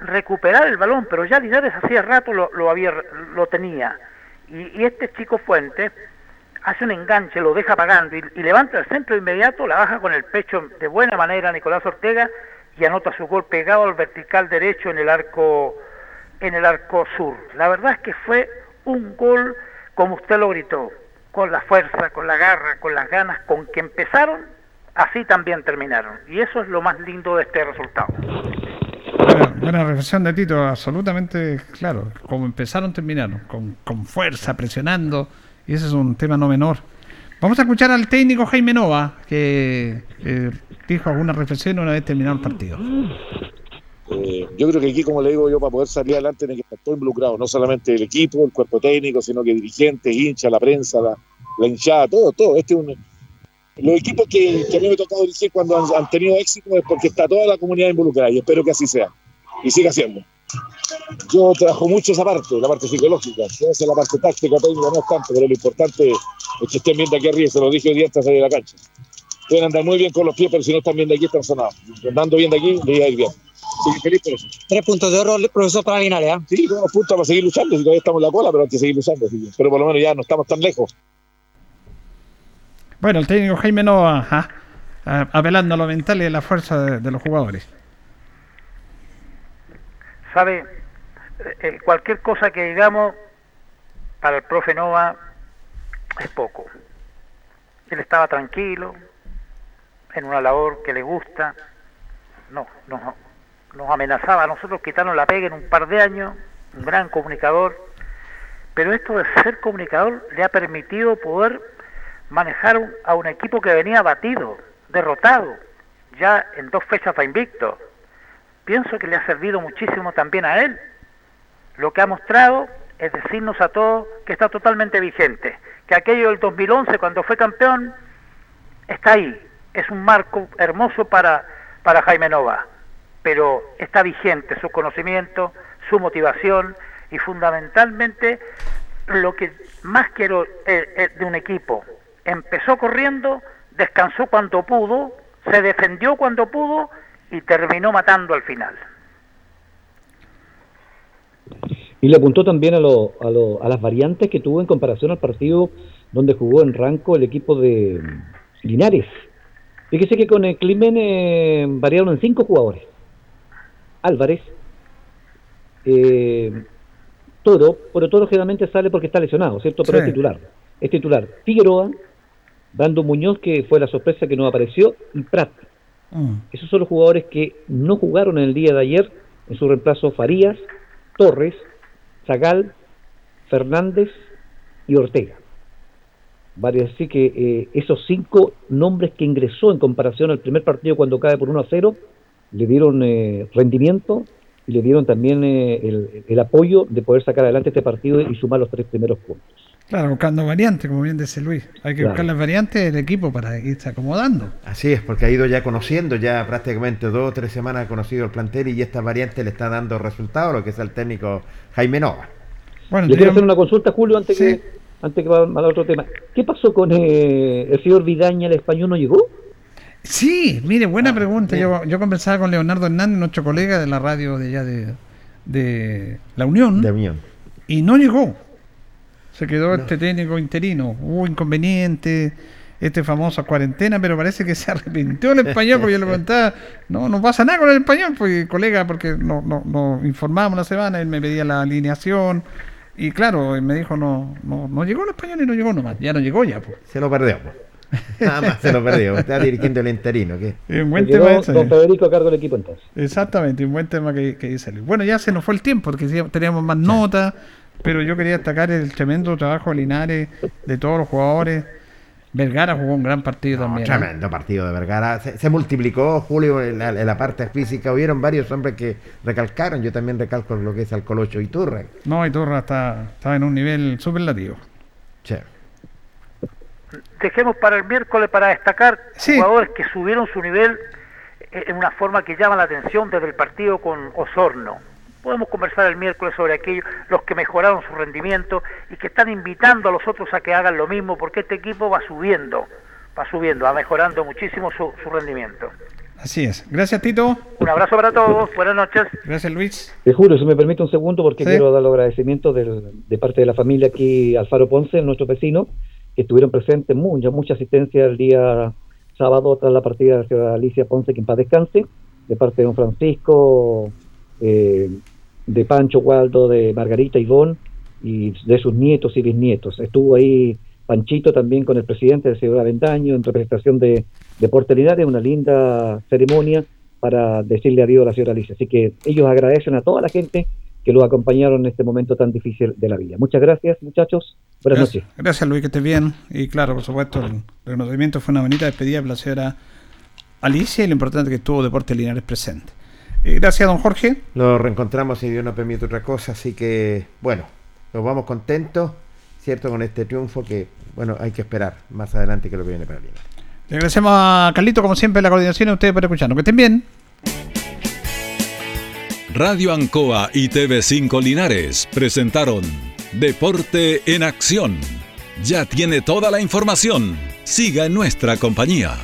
recuperar 0.00 0.66
el 0.66 0.76
balón, 0.76 1.06
pero 1.08 1.24
ya 1.26 1.38
Linares 1.38 1.72
hacía 1.80 2.02
rato 2.02 2.32
lo, 2.32 2.50
lo 2.54 2.70
había 2.70 2.92
lo 3.34 3.46
tenía. 3.46 3.96
Y, 4.48 4.80
y 4.80 4.84
este 4.84 5.12
chico 5.12 5.38
Fuentes 5.38 5.92
hace 6.64 6.84
un 6.84 6.90
enganche, 6.90 7.40
lo 7.40 7.54
deja 7.54 7.76
pagando 7.76 8.16
y, 8.16 8.24
y 8.34 8.42
levanta 8.42 8.80
el 8.80 8.86
centro 8.86 9.16
inmediato, 9.16 9.68
la 9.68 9.76
baja 9.76 10.00
con 10.00 10.12
el 10.12 10.24
pecho 10.24 10.70
de 10.80 10.88
buena 10.88 11.16
manera 11.16 11.52
Nicolás 11.52 11.86
Ortega 11.86 12.28
y 12.76 12.84
anota 12.84 13.16
su 13.16 13.28
gol 13.28 13.44
pegado 13.44 13.84
al 13.84 13.94
vertical 13.94 14.48
derecho 14.48 14.90
en 14.90 14.98
el 14.98 15.08
arco 15.08 15.76
en 16.40 16.54
el 16.54 16.64
arco 16.64 17.06
sur. 17.16 17.36
La 17.54 17.68
verdad 17.68 17.92
es 17.92 17.98
que 17.98 18.12
fue 18.12 18.50
un 18.84 19.16
gol 19.16 19.56
como 19.94 20.16
usted 20.16 20.38
lo 20.38 20.48
gritó, 20.48 20.90
con 21.32 21.50
la 21.50 21.60
fuerza, 21.62 22.10
con 22.10 22.26
la 22.26 22.36
garra, 22.36 22.78
con 22.80 22.94
las 22.94 23.08
ganas, 23.10 23.40
con 23.46 23.66
que 23.72 23.80
empezaron, 23.80 24.42
así 24.94 25.24
también 25.24 25.62
terminaron. 25.62 26.18
Y 26.28 26.40
eso 26.40 26.62
es 26.62 26.68
lo 26.68 26.80
más 26.80 26.98
lindo 27.00 27.36
de 27.36 27.42
este 27.42 27.64
resultado. 27.64 28.08
Buena, 29.56 29.84
reflexión 29.84 30.22
de 30.24 30.32
Tito, 30.32 30.62
absolutamente 30.62 31.60
claro. 31.78 32.12
Como 32.28 32.46
empezaron, 32.46 32.92
terminaron. 32.92 33.40
Con, 33.48 33.76
con 33.84 34.04
fuerza, 34.04 34.56
presionando. 34.56 35.28
Y 35.66 35.74
ese 35.74 35.86
es 35.86 35.92
un 35.92 36.14
tema 36.14 36.36
no 36.36 36.48
menor. 36.48 36.78
Vamos 37.40 37.58
a 37.58 37.62
escuchar 37.62 37.90
al 37.90 38.08
técnico 38.08 38.46
Jaime 38.46 38.72
Nova, 38.72 39.14
que 39.26 40.02
eh, 40.24 40.50
dijo 40.88 41.10
alguna 41.10 41.32
reflexión 41.32 41.78
una 41.78 41.92
vez 41.92 42.04
terminado 42.04 42.36
el 42.36 42.42
partido. 42.42 42.78
Eh, 44.10 44.46
yo 44.58 44.68
creo 44.68 44.80
que 44.80 44.90
aquí, 44.90 45.02
como 45.02 45.22
le 45.22 45.30
digo 45.30 45.48
yo, 45.48 45.58
para 45.58 45.70
poder 45.70 45.88
salir 45.88 46.14
adelante 46.14 46.46
tiene 46.46 46.56
que 46.56 46.62
estar 46.62 46.78
todo 46.84 46.94
involucrado, 46.94 47.38
no 47.38 47.46
solamente 47.46 47.94
el 47.94 48.02
equipo, 48.02 48.44
el 48.44 48.52
cuerpo 48.52 48.78
técnico, 48.80 49.22
sino 49.22 49.42
que 49.42 49.54
dirigentes, 49.54 50.14
hinchas, 50.14 50.50
la 50.50 50.60
prensa, 50.60 51.00
la, 51.00 51.16
la 51.58 51.66
hinchada, 51.66 52.08
todo, 52.08 52.32
todo. 52.32 52.56
Este 52.56 52.74
es 52.74 52.80
un, 52.80 52.94
los 53.76 53.94
equipos 53.96 54.26
que, 54.28 54.64
que 54.70 54.76
a 54.76 54.80
mí 54.80 54.88
me 54.88 54.94
ha 54.94 54.96
tocado 54.96 55.22
dirigir 55.22 55.50
cuando 55.50 55.76
han, 55.76 55.84
han 55.94 56.08
tenido 56.10 56.36
éxito 56.36 56.76
es 56.76 56.84
porque 56.86 57.08
está 57.08 57.26
toda 57.26 57.46
la 57.46 57.58
comunidad 57.58 57.88
involucrada 57.88 58.30
y 58.30 58.38
espero 58.38 58.62
que 58.62 58.70
así 58.70 58.86
sea 58.86 59.08
y 59.62 59.70
siga 59.70 59.92
siendo. 59.92 60.20
Yo 61.32 61.52
trabajo 61.58 61.88
mucho 61.88 62.12
esa 62.12 62.24
parte, 62.24 62.60
la 62.60 62.68
parte 62.68 62.86
psicológica, 62.86 63.44
esa 63.44 63.70
es 63.70 63.80
la 63.80 63.94
parte 63.94 64.18
táctica, 64.18 64.56
técnica, 64.56 64.88
no 64.92 65.00
es 65.00 65.06
tanto, 65.08 65.26
pero 65.28 65.48
lo 65.48 65.52
importante 65.52 66.10
es 66.10 66.70
que 66.70 66.78
estén 66.78 66.96
bien 66.96 67.10
de 67.10 67.16
aquí 67.16 67.28
arriba, 67.28 67.50
se 67.50 67.60
lo 67.60 67.70
dije 67.70 67.88
hoy 67.88 67.94
día 67.94 68.06
antes 68.06 68.24
de 68.24 68.30
salir 68.30 68.42
de 68.42 68.48
la 68.48 68.54
cancha. 68.54 68.76
Pueden 69.48 69.64
andar 69.66 69.84
muy 69.84 69.98
bien 69.98 70.12
con 70.12 70.26
los 70.26 70.34
pies, 70.34 70.50
pero 70.50 70.62
si 70.62 70.72
no 70.72 70.78
están 70.78 70.96
bien 70.96 71.08
de 71.08 71.16
aquí, 71.16 71.26
están 71.26 71.42
sonados. 71.42 71.76
Andando 72.08 72.36
bien 72.36 72.50
de 72.50 72.56
aquí, 72.58 72.80
les 72.84 72.96
iba 72.96 73.06
a 73.06 73.08
ir 73.08 73.16
bien. 73.16 73.30
Sí, 73.30 74.00
feliz 74.02 74.20
por 74.22 74.32
eso. 74.34 74.46
Tres 74.68 74.84
puntos 74.84 75.12
de 75.12 75.18
oro, 75.18 75.36
profesor, 75.52 75.84
para 75.84 76.00
Linares. 76.00 76.30
¿ah? 76.32 76.40
Sí, 76.48 76.66
tenemos 76.68 76.90
puntos 76.92 77.16
para 77.16 77.24
seguir 77.24 77.44
luchando, 77.44 77.76
si 77.76 77.82
todavía 77.82 77.98
estamos 77.98 78.22
en 78.22 78.26
la 78.26 78.32
cola, 78.32 78.50
pero 78.52 78.62
hay 78.64 78.68
que 78.70 78.78
seguir 78.78 78.96
luchando. 78.96 79.26
así 79.26 79.44
que- 79.44 79.50
pero 79.56 79.70
por 79.70 79.80
lo 79.80 79.86
menos 79.86 80.02
ya 80.02 80.14
no 80.14 80.20
estamos 80.22 80.46
tan 80.46 80.60
lejos. 80.60 80.96
Bueno, 83.00 83.18
el 83.18 83.26
técnico 83.26 83.56
Jaime 83.56 83.82
Nova, 83.82 84.18
ajá, 84.20 84.48
apelando 85.32 85.74
a 85.74 85.76
lo 85.78 85.86
mental 85.86 86.22
y 86.22 86.24
a 86.26 86.30
la 86.30 86.40
fuerza 86.40 86.82
de, 86.82 87.00
de 87.00 87.10
los 87.10 87.20
jugadores. 87.20 87.68
¿Sabe? 90.32 90.58
Eh, 91.40 91.56
eh, 91.60 91.78
cualquier 91.84 92.20
cosa 92.22 92.50
que 92.50 92.62
digamos 92.64 93.14
para 94.20 94.38
el 94.38 94.42
profe 94.44 94.72
Nova 94.74 95.16
es 96.18 96.28
poco. 96.30 96.64
Él 97.90 98.00
estaba 98.00 98.26
tranquilo, 98.26 98.94
en 100.14 100.24
una 100.24 100.40
labor 100.40 100.82
que 100.84 100.92
le 100.92 101.02
gusta. 101.02 101.54
No, 102.50 102.66
no, 102.88 102.98
no, 102.98 103.14
nos 103.74 103.90
amenazaba 103.90 104.44
a 104.44 104.46
nosotros 104.46 104.80
quitarnos 104.82 105.16
la 105.16 105.26
pega 105.26 105.46
en 105.46 105.52
un 105.54 105.68
par 105.68 105.86
de 105.88 106.00
años, 106.00 106.34
un 106.76 106.84
gran 106.84 107.08
comunicador. 107.08 107.76
Pero 108.74 108.92
esto 108.92 109.16
de 109.18 109.24
ser 109.42 109.60
comunicador 109.60 110.26
le 110.34 110.42
ha 110.44 110.48
permitido 110.48 111.16
poder 111.16 111.60
manejar 112.30 112.76
un- 112.78 112.92
a 113.04 113.14
un 113.14 113.26
equipo 113.26 113.60
que 113.60 113.74
venía 113.74 114.02
batido, 114.02 114.58
derrotado, 114.88 115.56
ya 116.18 116.44
en 116.56 116.70
dos 116.70 116.84
fechas 116.84 117.14
va 117.18 117.24
invicto. 117.24 117.78
Pienso 118.64 118.98
que 118.98 119.06
le 119.06 119.16
ha 119.16 119.26
servido 119.26 119.60
muchísimo 119.60 120.12
también 120.12 120.44
a 120.44 120.58
él. 120.60 120.78
Lo 121.76 121.92
que 121.92 122.00
ha 122.00 122.06
mostrado 122.06 122.68
es 122.98 123.12
decirnos 123.12 123.60
a 123.60 123.68
todos 123.68 124.06
que 124.24 124.32
está 124.32 124.48
totalmente 124.48 125.00
vigente, 125.00 125.58
que 125.86 125.94
aquello 125.94 126.30
del 126.30 126.38
2011 126.38 126.98
cuando 126.98 127.22
fue 127.24 127.36
campeón 127.36 127.94
está 128.88 129.12
ahí, 129.12 129.48
es 129.74 129.90
un 129.90 130.02
marco 130.02 130.48
hermoso 130.58 131.04
para, 131.04 131.46
para 131.82 132.02
Jaime 132.02 132.28
Nova, 132.28 132.66
pero 133.22 133.62
está 133.78 134.02
vigente 134.02 134.58
su 134.60 134.70
conocimiento, 134.70 135.52
su 135.90 135.98
motivación 135.98 136.76
y 137.10 137.18
fundamentalmente 137.18 138.38
lo 139.08 139.34
que 139.34 139.52
más 139.82 140.10
quiero 140.12 140.44
eh, 140.44 140.48
eh, 140.96 141.08
de 141.18 141.24
un 141.24 141.34
equipo. 141.34 141.84
Empezó 142.24 142.78
corriendo, 142.78 143.42
descansó 143.72 144.26
cuando 144.26 144.62
pudo, 144.62 145.12
se 145.50 145.60
defendió 145.60 146.16
cuando 146.16 146.46
pudo 146.46 146.90
y 147.30 147.40
terminó 147.42 147.92
matando 147.92 148.34
al 148.34 148.42
final. 148.42 148.74
Y 152.00 152.08
le 152.08 152.16
apuntó 152.16 152.44
también 152.44 152.74
a, 152.74 152.80
lo, 152.80 153.12
a, 153.20 153.30
lo, 153.30 153.62
a 153.62 153.68
las 153.68 153.80
variantes 153.80 154.30
que 154.30 154.40
tuvo 154.40 154.60
en 154.60 154.66
comparación 154.66 155.10
al 155.10 155.18
partido 155.18 155.70
donde 156.12 156.34
jugó 156.34 156.62
en 156.62 156.74
Ranco 156.74 157.16
el 157.16 157.22
equipo 157.22 157.58
de 157.58 158.00
Linares. 158.62 159.06
Fíjese 159.90 160.16
que 160.16 160.26
con 160.26 160.44
el 160.44 160.56
Climen 160.56 160.96
eh, 160.96 161.66
variaron 161.68 162.08
en 162.10 162.20
cinco 162.20 162.44
jugadores. 162.44 162.82
Álvarez, 164.02 164.40
eh, 165.84 166.64
Toro, 167.42 167.76
pero 167.92 168.08
Toro 168.08 168.26
generalmente 168.26 168.66
sale 168.68 168.90
porque 168.90 169.06
está 169.06 169.20
lesionado, 169.20 169.60
¿cierto? 169.60 169.82
Pero 169.84 169.98
Sí. 169.98 170.04
es 170.04 170.10
titular. 170.10 170.38
Es 170.80 170.90
titular. 170.90 171.28
Figueroa, 171.44 171.90
Dando 172.72 173.02
Muñoz, 173.04 173.38
que 173.38 173.64
fue 173.68 173.78
la 173.78 173.86
sorpresa 173.86 174.26
que 174.26 174.36
no 174.36 174.46
apareció, 174.46 174.96
y 175.14 175.22
Prat. 175.22 175.50
Mm. 176.10 176.34
Esos 176.52 176.68
son 176.70 176.80
los 176.80 176.88
jugadores 176.88 177.24
que 177.30 177.54
no 177.68 177.96
jugaron 177.96 178.38
en 178.38 178.44
el 178.44 178.54
día 178.54 178.72
de 178.74 178.80
ayer. 178.80 179.12
En 179.48 179.56
su 179.56 179.68
reemplazo, 179.68 180.10
Farías, 180.12 180.56
Torres, 181.18 181.54
Zagal, 182.26 182.72
Fernández 183.48 184.08
y 184.86 184.96
Ortega. 184.96 185.36
Vale 186.56 186.84
decir 186.84 187.08
que 187.08 187.26
eh, 187.26 187.68
esos 187.74 188.04
cinco 188.06 188.52
nombres 188.68 189.12
que 189.18 189.24
ingresó 189.24 189.72
en 189.72 189.78
comparación 189.78 190.30
al 190.30 190.38
primer 190.38 190.62
partido 190.62 190.94
cuando 190.96 191.18
cae 191.18 191.36
por 191.36 191.48
1 191.50 191.60
a 191.60 191.66
0, 191.68 191.96
le 192.52 192.66
dieron 192.66 193.02
eh, 193.02 193.48
rendimiento 193.54 194.24
y 194.66 194.72
le 194.72 194.80
dieron 194.82 195.04
también 195.04 195.42
eh, 195.42 195.76
el, 195.82 196.24
el 196.28 196.38
apoyo 196.38 196.86
de 196.88 197.02
poder 197.02 197.24
sacar 197.24 197.44
adelante 197.44 197.70
este 197.70 197.82
partido 197.82 198.20
y 198.20 198.34
sumar 198.36 198.60
los 198.60 198.70
tres 198.70 198.86
primeros 198.86 199.18
puntos. 199.18 199.44
Claro, 199.88 200.08
buscando 200.08 200.46
variantes, 200.46 200.88
como 200.88 201.02
bien 201.02 201.18
dice 201.18 201.42
Luis. 201.42 201.68
Hay 201.82 201.94
que 201.94 202.00
Claro. 202.02 202.10
buscar 202.10 202.24
las 202.24 202.38
variantes 202.38 202.84
del 202.84 202.96
equipo 203.02 203.30
para 203.32 203.58
irse 203.58 203.90
acomodando. 203.90 204.50
Así 204.64 204.90
es, 204.92 205.02
porque 205.02 205.26
ha 205.26 205.30
ido 205.30 205.44
ya 205.44 205.62
conociendo, 205.62 206.16
ya 206.16 206.46
prácticamente 206.46 207.08
dos 207.10 207.28
o 207.30 207.32
tres 207.34 207.52
semanas 207.52 207.84
ha 207.84 207.88
conocido 207.88 208.24
el 208.24 208.30
plantel 208.30 208.68
y 208.68 208.80
esta 208.80 209.02
variante 209.02 209.44
le 209.44 209.50
está 209.50 209.68
dando 209.68 209.98
resultados, 209.98 210.54
lo 210.54 210.64
que 210.64 210.70
es 210.70 210.78
el 210.78 210.92
técnico 210.92 211.42
Jaime 211.72 212.00
Nova. 212.00 212.28
Bueno, 212.90 213.08
Yo 213.08 213.16
quiero 213.16 213.32
hacer 213.32 213.42
una 213.42 213.56
consulta, 213.56 213.92
Julio, 213.92 214.16
antes 214.16 214.38
que 214.38 214.62
antes 215.04 215.22
que 215.22 215.28
va 215.28 215.42
al 215.42 215.64
otro 215.64 215.84
tema. 215.84 216.04
¿Qué 216.34 216.44
pasó 216.44 216.72
con 216.72 216.90
eh, 216.92 217.68
el 217.70 217.82
señor 217.82 218.04
Vidaña, 218.04 218.48
el 218.48 218.54
español 218.54 218.88
no 218.88 218.96
llegó? 218.96 219.28
Sí, 220.02 220.60
mire, 220.64 220.86
buena 220.86 221.10
Ah, 221.10 221.14
pregunta. 221.14 221.56
Yo, 221.56 221.84
yo 221.84 221.98
conversaba 221.98 222.38
con 222.38 222.50
Leonardo 222.50 222.86
Hernández, 222.86 223.18
nuestro 223.18 223.44
colega 223.44 223.78
de 223.78 223.86
la 223.86 223.98
radio 223.98 224.38
de 224.38 224.48
allá 224.48 224.64
de, 224.64 224.94
de 225.44 226.18
La 226.36 226.46
Unión. 226.46 226.80
De 226.80 226.90
Unión. 226.90 227.20
Y 227.66 227.82
no 227.82 227.96
llegó. 227.96 228.34
Se 229.32 229.46
quedó 229.46 229.74
este 229.74 229.98
técnico 229.98 230.38
interino. 230.38 230.96
Hubo 231.00 231.26
inconveniente, 231.26 232.32
este 232.80 233.04
famoso 233.04 233.44
cuarentena, 233.44 234.00
pero 234.00 234.16
parece 234.16 234.44
que 234.44 234.54
se 234.54 234.70
arrepintió 234.72 235.32
el 235.32 235.46
español, 235.46 235.80
porque 235.80 235.92
yo 235.92 235.98
le 235.98 236.06
preguntaba, 236.06 236.54
no, 236.88 237.08
no 237.08 237.20
pasa 237.20 237.44
nada 237.44 237.58
con 237.58 237.68
el 237.68 237.76
español, 237.78 238.14
porque 238.16 238.46
colega, 238.48 238.86
porque 238.86 239.16
no, 239.18 239.42
no, 239.42 239.62
no 239.64 240.00
informábamos 240.04 240.56
la 240.56 240.64
semana, 240.64 241.00
él 241.00 241.08
me 241.08 241.20
pedía 241.20 241.44
la 241.44 241.62
alineación. 241.62 242.42
Y 242.96 243.10
claro, 243.10 243.56
él 243.56 243.62
me 243.62 243.74
dijo, 243.74 243.96
no, 243.96 244.36
no, 244.42 244.68
no 244.68 244.84
llegó 244.84 245.04
el 245.04 245.10
español 245.10 245.42
y 245.42 245.46
no 245.46 245.54
llegó 245.54 245.72
nomás. 245.72 245.96
Ya 245.98 246.12
no 246.12 246.20
llegó 246.20 246.44
ya, 246.44 246.60
pues. 246.60 246.78
Se 246.84 247.00
lo 247.00 247.10
perdió. 247.10 247.38
pues. 247.42 247.54
Nada 248.20 248.40
más 248.40 248.60
se 248.60 248.72
lo 248.72 248.82
perdió. 248.82 249.18
Está 249.18 249.38
dirigiendo 249.38 249.80
el 249.80 249.88
interino. 249.88 250.38
¿qué? 250.38 250.54
Y 250.68 250.80
un 250.80 250.90
buen 250.90 251.06
tema 251.06 251.32
ese. 251.32 251.52
don 251.52 251.68
Federico 251.68 252.06
a 252.06 252.10
cargo 252.10 252.26
del 252.26 252.34
equipo 252.34 252.56
entonces. 252.56 252.84
Exactamente, 252.96 253.64
un 253.64 253.72
buen 253.72 253.86
tema 253.86 254.12
que, 254.12 254.36
que 254.36 254.48
dice. 254.48 254.70
Bueno, 254.72 255.04
ya 255.04 255.18
se 255.18 255.32
nos 255.32 255.44
fue 255.44 255.54
el 255.54 255.62
tiempo 255.62 255.90
porque 255.90 256.06
teníamos 256.30 256.62
más 256.62 256.76
notas, 256.76 257.34
pero 257.82 258.02
yo 258.02 258.16
quería 258.16 258.32
destacar 258.32 258.70
el 258.70 258.92
tremendo 258.92 259.36
trabajo 259.36 259.70
de 259.70 259.76
Linares, 259.76 260.28
de 260.66 260.78
todos 260.78 260.98
los 260.98 261.08
jugadores. 261.08 261.64
Vergara 262.34 262.74
jugó 262.74 262.94
un 262.94 263.02
gran 263.04 263.22
partido 263.22 263.60
también. 263.60 263.86
¿eh? 263.86 263.86
Tremendo 263.86 264.28
partido 264.28 264.66
de 264.66 264.72
Vergara. 264.72 265.20
Se, 265.20 265.38
se 265.38 265.48
multiplicó, 265.50 266.20
Julio, 266.20 266.60
en 266.60 266.78
la, 266.80 266.88
en 266.88 267.06
la 267.06 267.16
parte 267.16 267.46
física. 267.46 267.92
Hubieron 267.92 268.20
varios 268.20 268.50
hombres 268.50 268.74
que 268.74 268.96
recalcaron. 269.24 269.82
Yo 269.82 269.92
también 269.92 270.18
recalco 270.18 270.56
lo 270.56 270.74
que 270.74 270.82
es 270.82 270.92
al 270.92 271.04
Colocho 271.04 271.40
y 271.40 271.46
Turre. 271.46 271.86
No, 272.04 272.26
y 272.26 272.30
Torra 272.30 272.58
está, 272.58 273.04
está 273.14 273.36
en 273.36 273.44
un 273.44 273.54
nivel 273.54 274.00
superlativo. 274.00 274.56
Sí. 275.22 275.36
Dejemos 277.20 277.56
para 277.56 277.76
el 277.76 277.84
miércoles 277.84 278.28
para 278.28 278.48
destacar 278.48 278.98
jugadores 279.24 279.70
que 279.76 279.84
subieron 279.84 280.26
su 280.32 280.42
nivel 280.42 280.76
en 281.52 281.76
una 281.76 281.92
forma 281.92 282.24
que 282.24 282.36
llama 282.36 282.56
la 282.56 282.64
atención 282.64 283.10
desde 283.10 283.28
el 283.28 283.34
partido 283.34 283.78
con 283.78 284.10
Osorno. 284.16 284.78
Podemos 285.24 285.48
conversar 285.48 285.90
el 285.90 285.96
miércoles 285.96 286.34
sobre 286.36 286.54
aquellos, 286.54 286.84
los 287.08 287.22
que 287.22 287.34
mejoraron 287.34 287.80
su 287.88 287.94
rendimiento 287.96 288.62
y 288.90 288.96
que 288.96 289.08
están 289.08 289.28
invitando 289.30 289.88
a 289.88 289.92
los 289.92 290.06
otros 290.06 290.28
a 290.32 290.40
que 290.40 290.54
hagan 290.54 290.76
lo 290.76 290.86
mismo, 290.86 291.16
porque 291.16 291.40
este 291.40 291.56
equipo 291.56 291.88
va 291.90 292.00
subiendo, 292.06 292.66
va 293.18 293.28
subiendo, 293.30 293.64
va 293.64 293.72
mejorando 293.72 294.24
muchísimo 294.24 294.70
su, 294.76 294.92
su 295.02 295.10
rendimiento. 295.10 295.70
Así 296.18 296.44
es. 296.44 296.64
Gracias, 296.70 297.00
Tito. 297.02 297.36
Un 297.58 297.68
abrazo 297.68 297.96
para 297.96 298.12
todos, 298.12 298.48
buenas 298.54 298.74
noches. 298.76 299.02
Gracias, 299.24 299.52
Luis. 299.52 299.94
Te 300.04 300.12
juro, 300.12 300.38
si 300.38 300.44
me 300.44 300.54
permite 300.54 300.82
un 300.82 300.90
segundo, 300.90 301.22
porque 301.22 301.44
Sí. 301.44 301.50
quiero 301.50 301.72
dar 301.72 301.82
los 301.82 301.90
agradecimientos 301.92 302.54
del- 302.54 302.92
de 303.08 303.18
parte 303.18 303.40
de 303.40 303.46
la 303.46 303.54
familia 303.54 303.88
aquí, 303.88 304.36
Alfaro 304.36 304.68
Ponce, 304.68 305.02
nuestro 305.02 305.26
vecino, 305.26 305.66
que 306.14 306.22
estuvieron 306.22 306.50
presentes, 306.50 306.94
mucha, 306.94 307.30
mucha 307.30 307.54
asistencia 307.54 308.04
el 308.04 308.16
día 308.16 308.72
sábado 309.18 309.56
tras 309.56 309.72
la 309.72 309.80
partida 309.80 310.16
de 310.18 310.22
la 310.22 310.28
señora 310.28 310.54
Alicia 310.54 310.84
Ponce, 310.84 311.12
que 311.14 311.20
en 311.20 311.26
paz 311.26 311.36
descanse, 311.38 311.86
de 312.28 312.36
parte 312.36 312.56
de 312.58 312.64
don 312.66 312.74
Francisco, 312.74 313.90
eh, 314.40 314.88
de 315.46 315.64
Pancho 315.64 315.98
Waldo, 315.98 316.48
de 316.48 316.72
Margarita 316.72 317.18
Ivón 317.18 317.58
y 318.02 318.32
de 318.46 318.58
sus 318.58 318.74
nietos 318.74 319.16
y 319.16 319.22
bisnietos. 319.22 319.78
Estuvo 319.80 320.14
ahí 320.14 320.58
Panchito 320.86 321.32
también 321.32 321.64
con 321.64 321.76
el 321.76 321.84
presidente 321.84 322.28
del 322.28 322.38
señor 322.38 322.58
Avendaño 322.58 323.14
en 323.14 323.22
representación 323.22 323.78
de 323.78 324.04
Deporte 324.38 324.74
Linares, 324.74 325.06
una 325.06 325.20
linda 325.20 326.02
ceremonia 326.10 326.64
para 327.00 327.42
decirle 327.42 327.82
adiós 327.82 328.02
a 328.02 328.06
la 328.06 328.12
señora 328.12 328.32
Alicia. 328.32 328.54
Así 328.54 328.66
que 328.66 328.94
ellos 329.04 329.26
agradecen 329.26 329.74
a 329.74 329.82
toda 329.82 330.02
la 330.02 330.08
gente 330.08 330.46
que 330.84 330.92
los 330.92 331.02
acompañaron 331.02 331.60
en 331.60 331.66
este 331.66 331.82
momento 331.82 332.14
tan 332.14 332.30
difícil 332.30 332.74
de 332.76 332.88
la 332.88 332.96
vida. 332.96 333.16
Muchas 333.18 333.40
gracias, 333.40 333.78
muchachos. 333.82 334.36
Buenas 334.62 334.80
Gracias, 334.80 335.04
noches. 335.04 335.16
gracias, 335.16 335.48
Luis, 335.48 335.60
que 335.62 335.66
estés 335.66 335.82
bien. 335.82 336.12
Y 336.30 336.48
claro, 336.48 336.74
por 336.74 336.82
supuesto, 336.82 337.24
el 337.24 337.42
reconocimiento 337.64 338.20
fue 338.20 338.32
una 338.32 338.42
bonita 338.42 338.66
despedida 338.66 339.00
de 339.00 339.08
la 339.08 339.16
señora 339.16 339.56
Alicia 340.42 340.84
y 340.84 340.88
lo 340.88 340.92
importante 340.92 341.30
que 341.30 341.36
estuvo 341.36 341.62
Deporte 341.62 341.94
Linares 341.94 342.22
presente. 342.22 342.72
Eh, 343.24 343.38
gracias, 343.40 343.66
don 343.66 343.78
Jorge. 343.78 344.16
Nos 344.34 344.60
reencontramos 344.60 345.18
si 345.18 345.30
Dios 345.30 345.42
nos 345.42 345.54
permite 345.54 345.86
otra 345.86 346.02
cosa. 346.02 346.32
Así 346.32 346.52
que, 346.52 347.06
bueno, 347.22 347.44
nos 347.92 348.04
vamos 348.04 348.26
contentos, 348.26 348.92
¿cierto? 349.42 349.70
Con 349.70 349.82
este 349.82 350.04
triunfo 350.04 350.44
que, 350.44 350.68
bueno, 350.94 351.16
hay 351.18 351.30
que 351.30 351.42
esperar 351.42 351.78
más 351.90 352.14
adelante 352.14 352.50
que 352.50 352.56
lo 352.56 352.64
que 352.64 352.70
viene 352.70 352.86
para 352.86 353.00
Linares. 353.00 353.22
Le 353.68 353.76
agradecemos 353.76 354.12
a 354.14 354.52
Carlito, 354.54 354.82
como 354.82 354.94
siempre, 354.94 355.22
la 355.22 355.30
coordinación 355.30 355.68
y 355.68 355.70
a 355.70 355.74
ustedes 355.74 355.94
por 355.94 356.04
escucharnos. 356.04 356.36
Que 356.36 356.40
estén 356.40 356.56
bien. 356.56 356.84
Radio 359.32 359.72
Ancoa 359.72 360.30
y 360.32 360.48
TV5 360.48 361.20
Linares 361.22 361.88
presentaron 361.92 362.62
Deporte 363.12 364.02
en 364.06 364.22
Acción. 364.22 364.78
Ya 365.42 365.64
tiene 365.64 366.02
toda 366.02 366.30
la 366.30 366.40
información. 366.40 367.16
Siga 367.42 367.86
en 367.86 367.94
nuestra 367.94 368.36
compañía. 368.36 368.96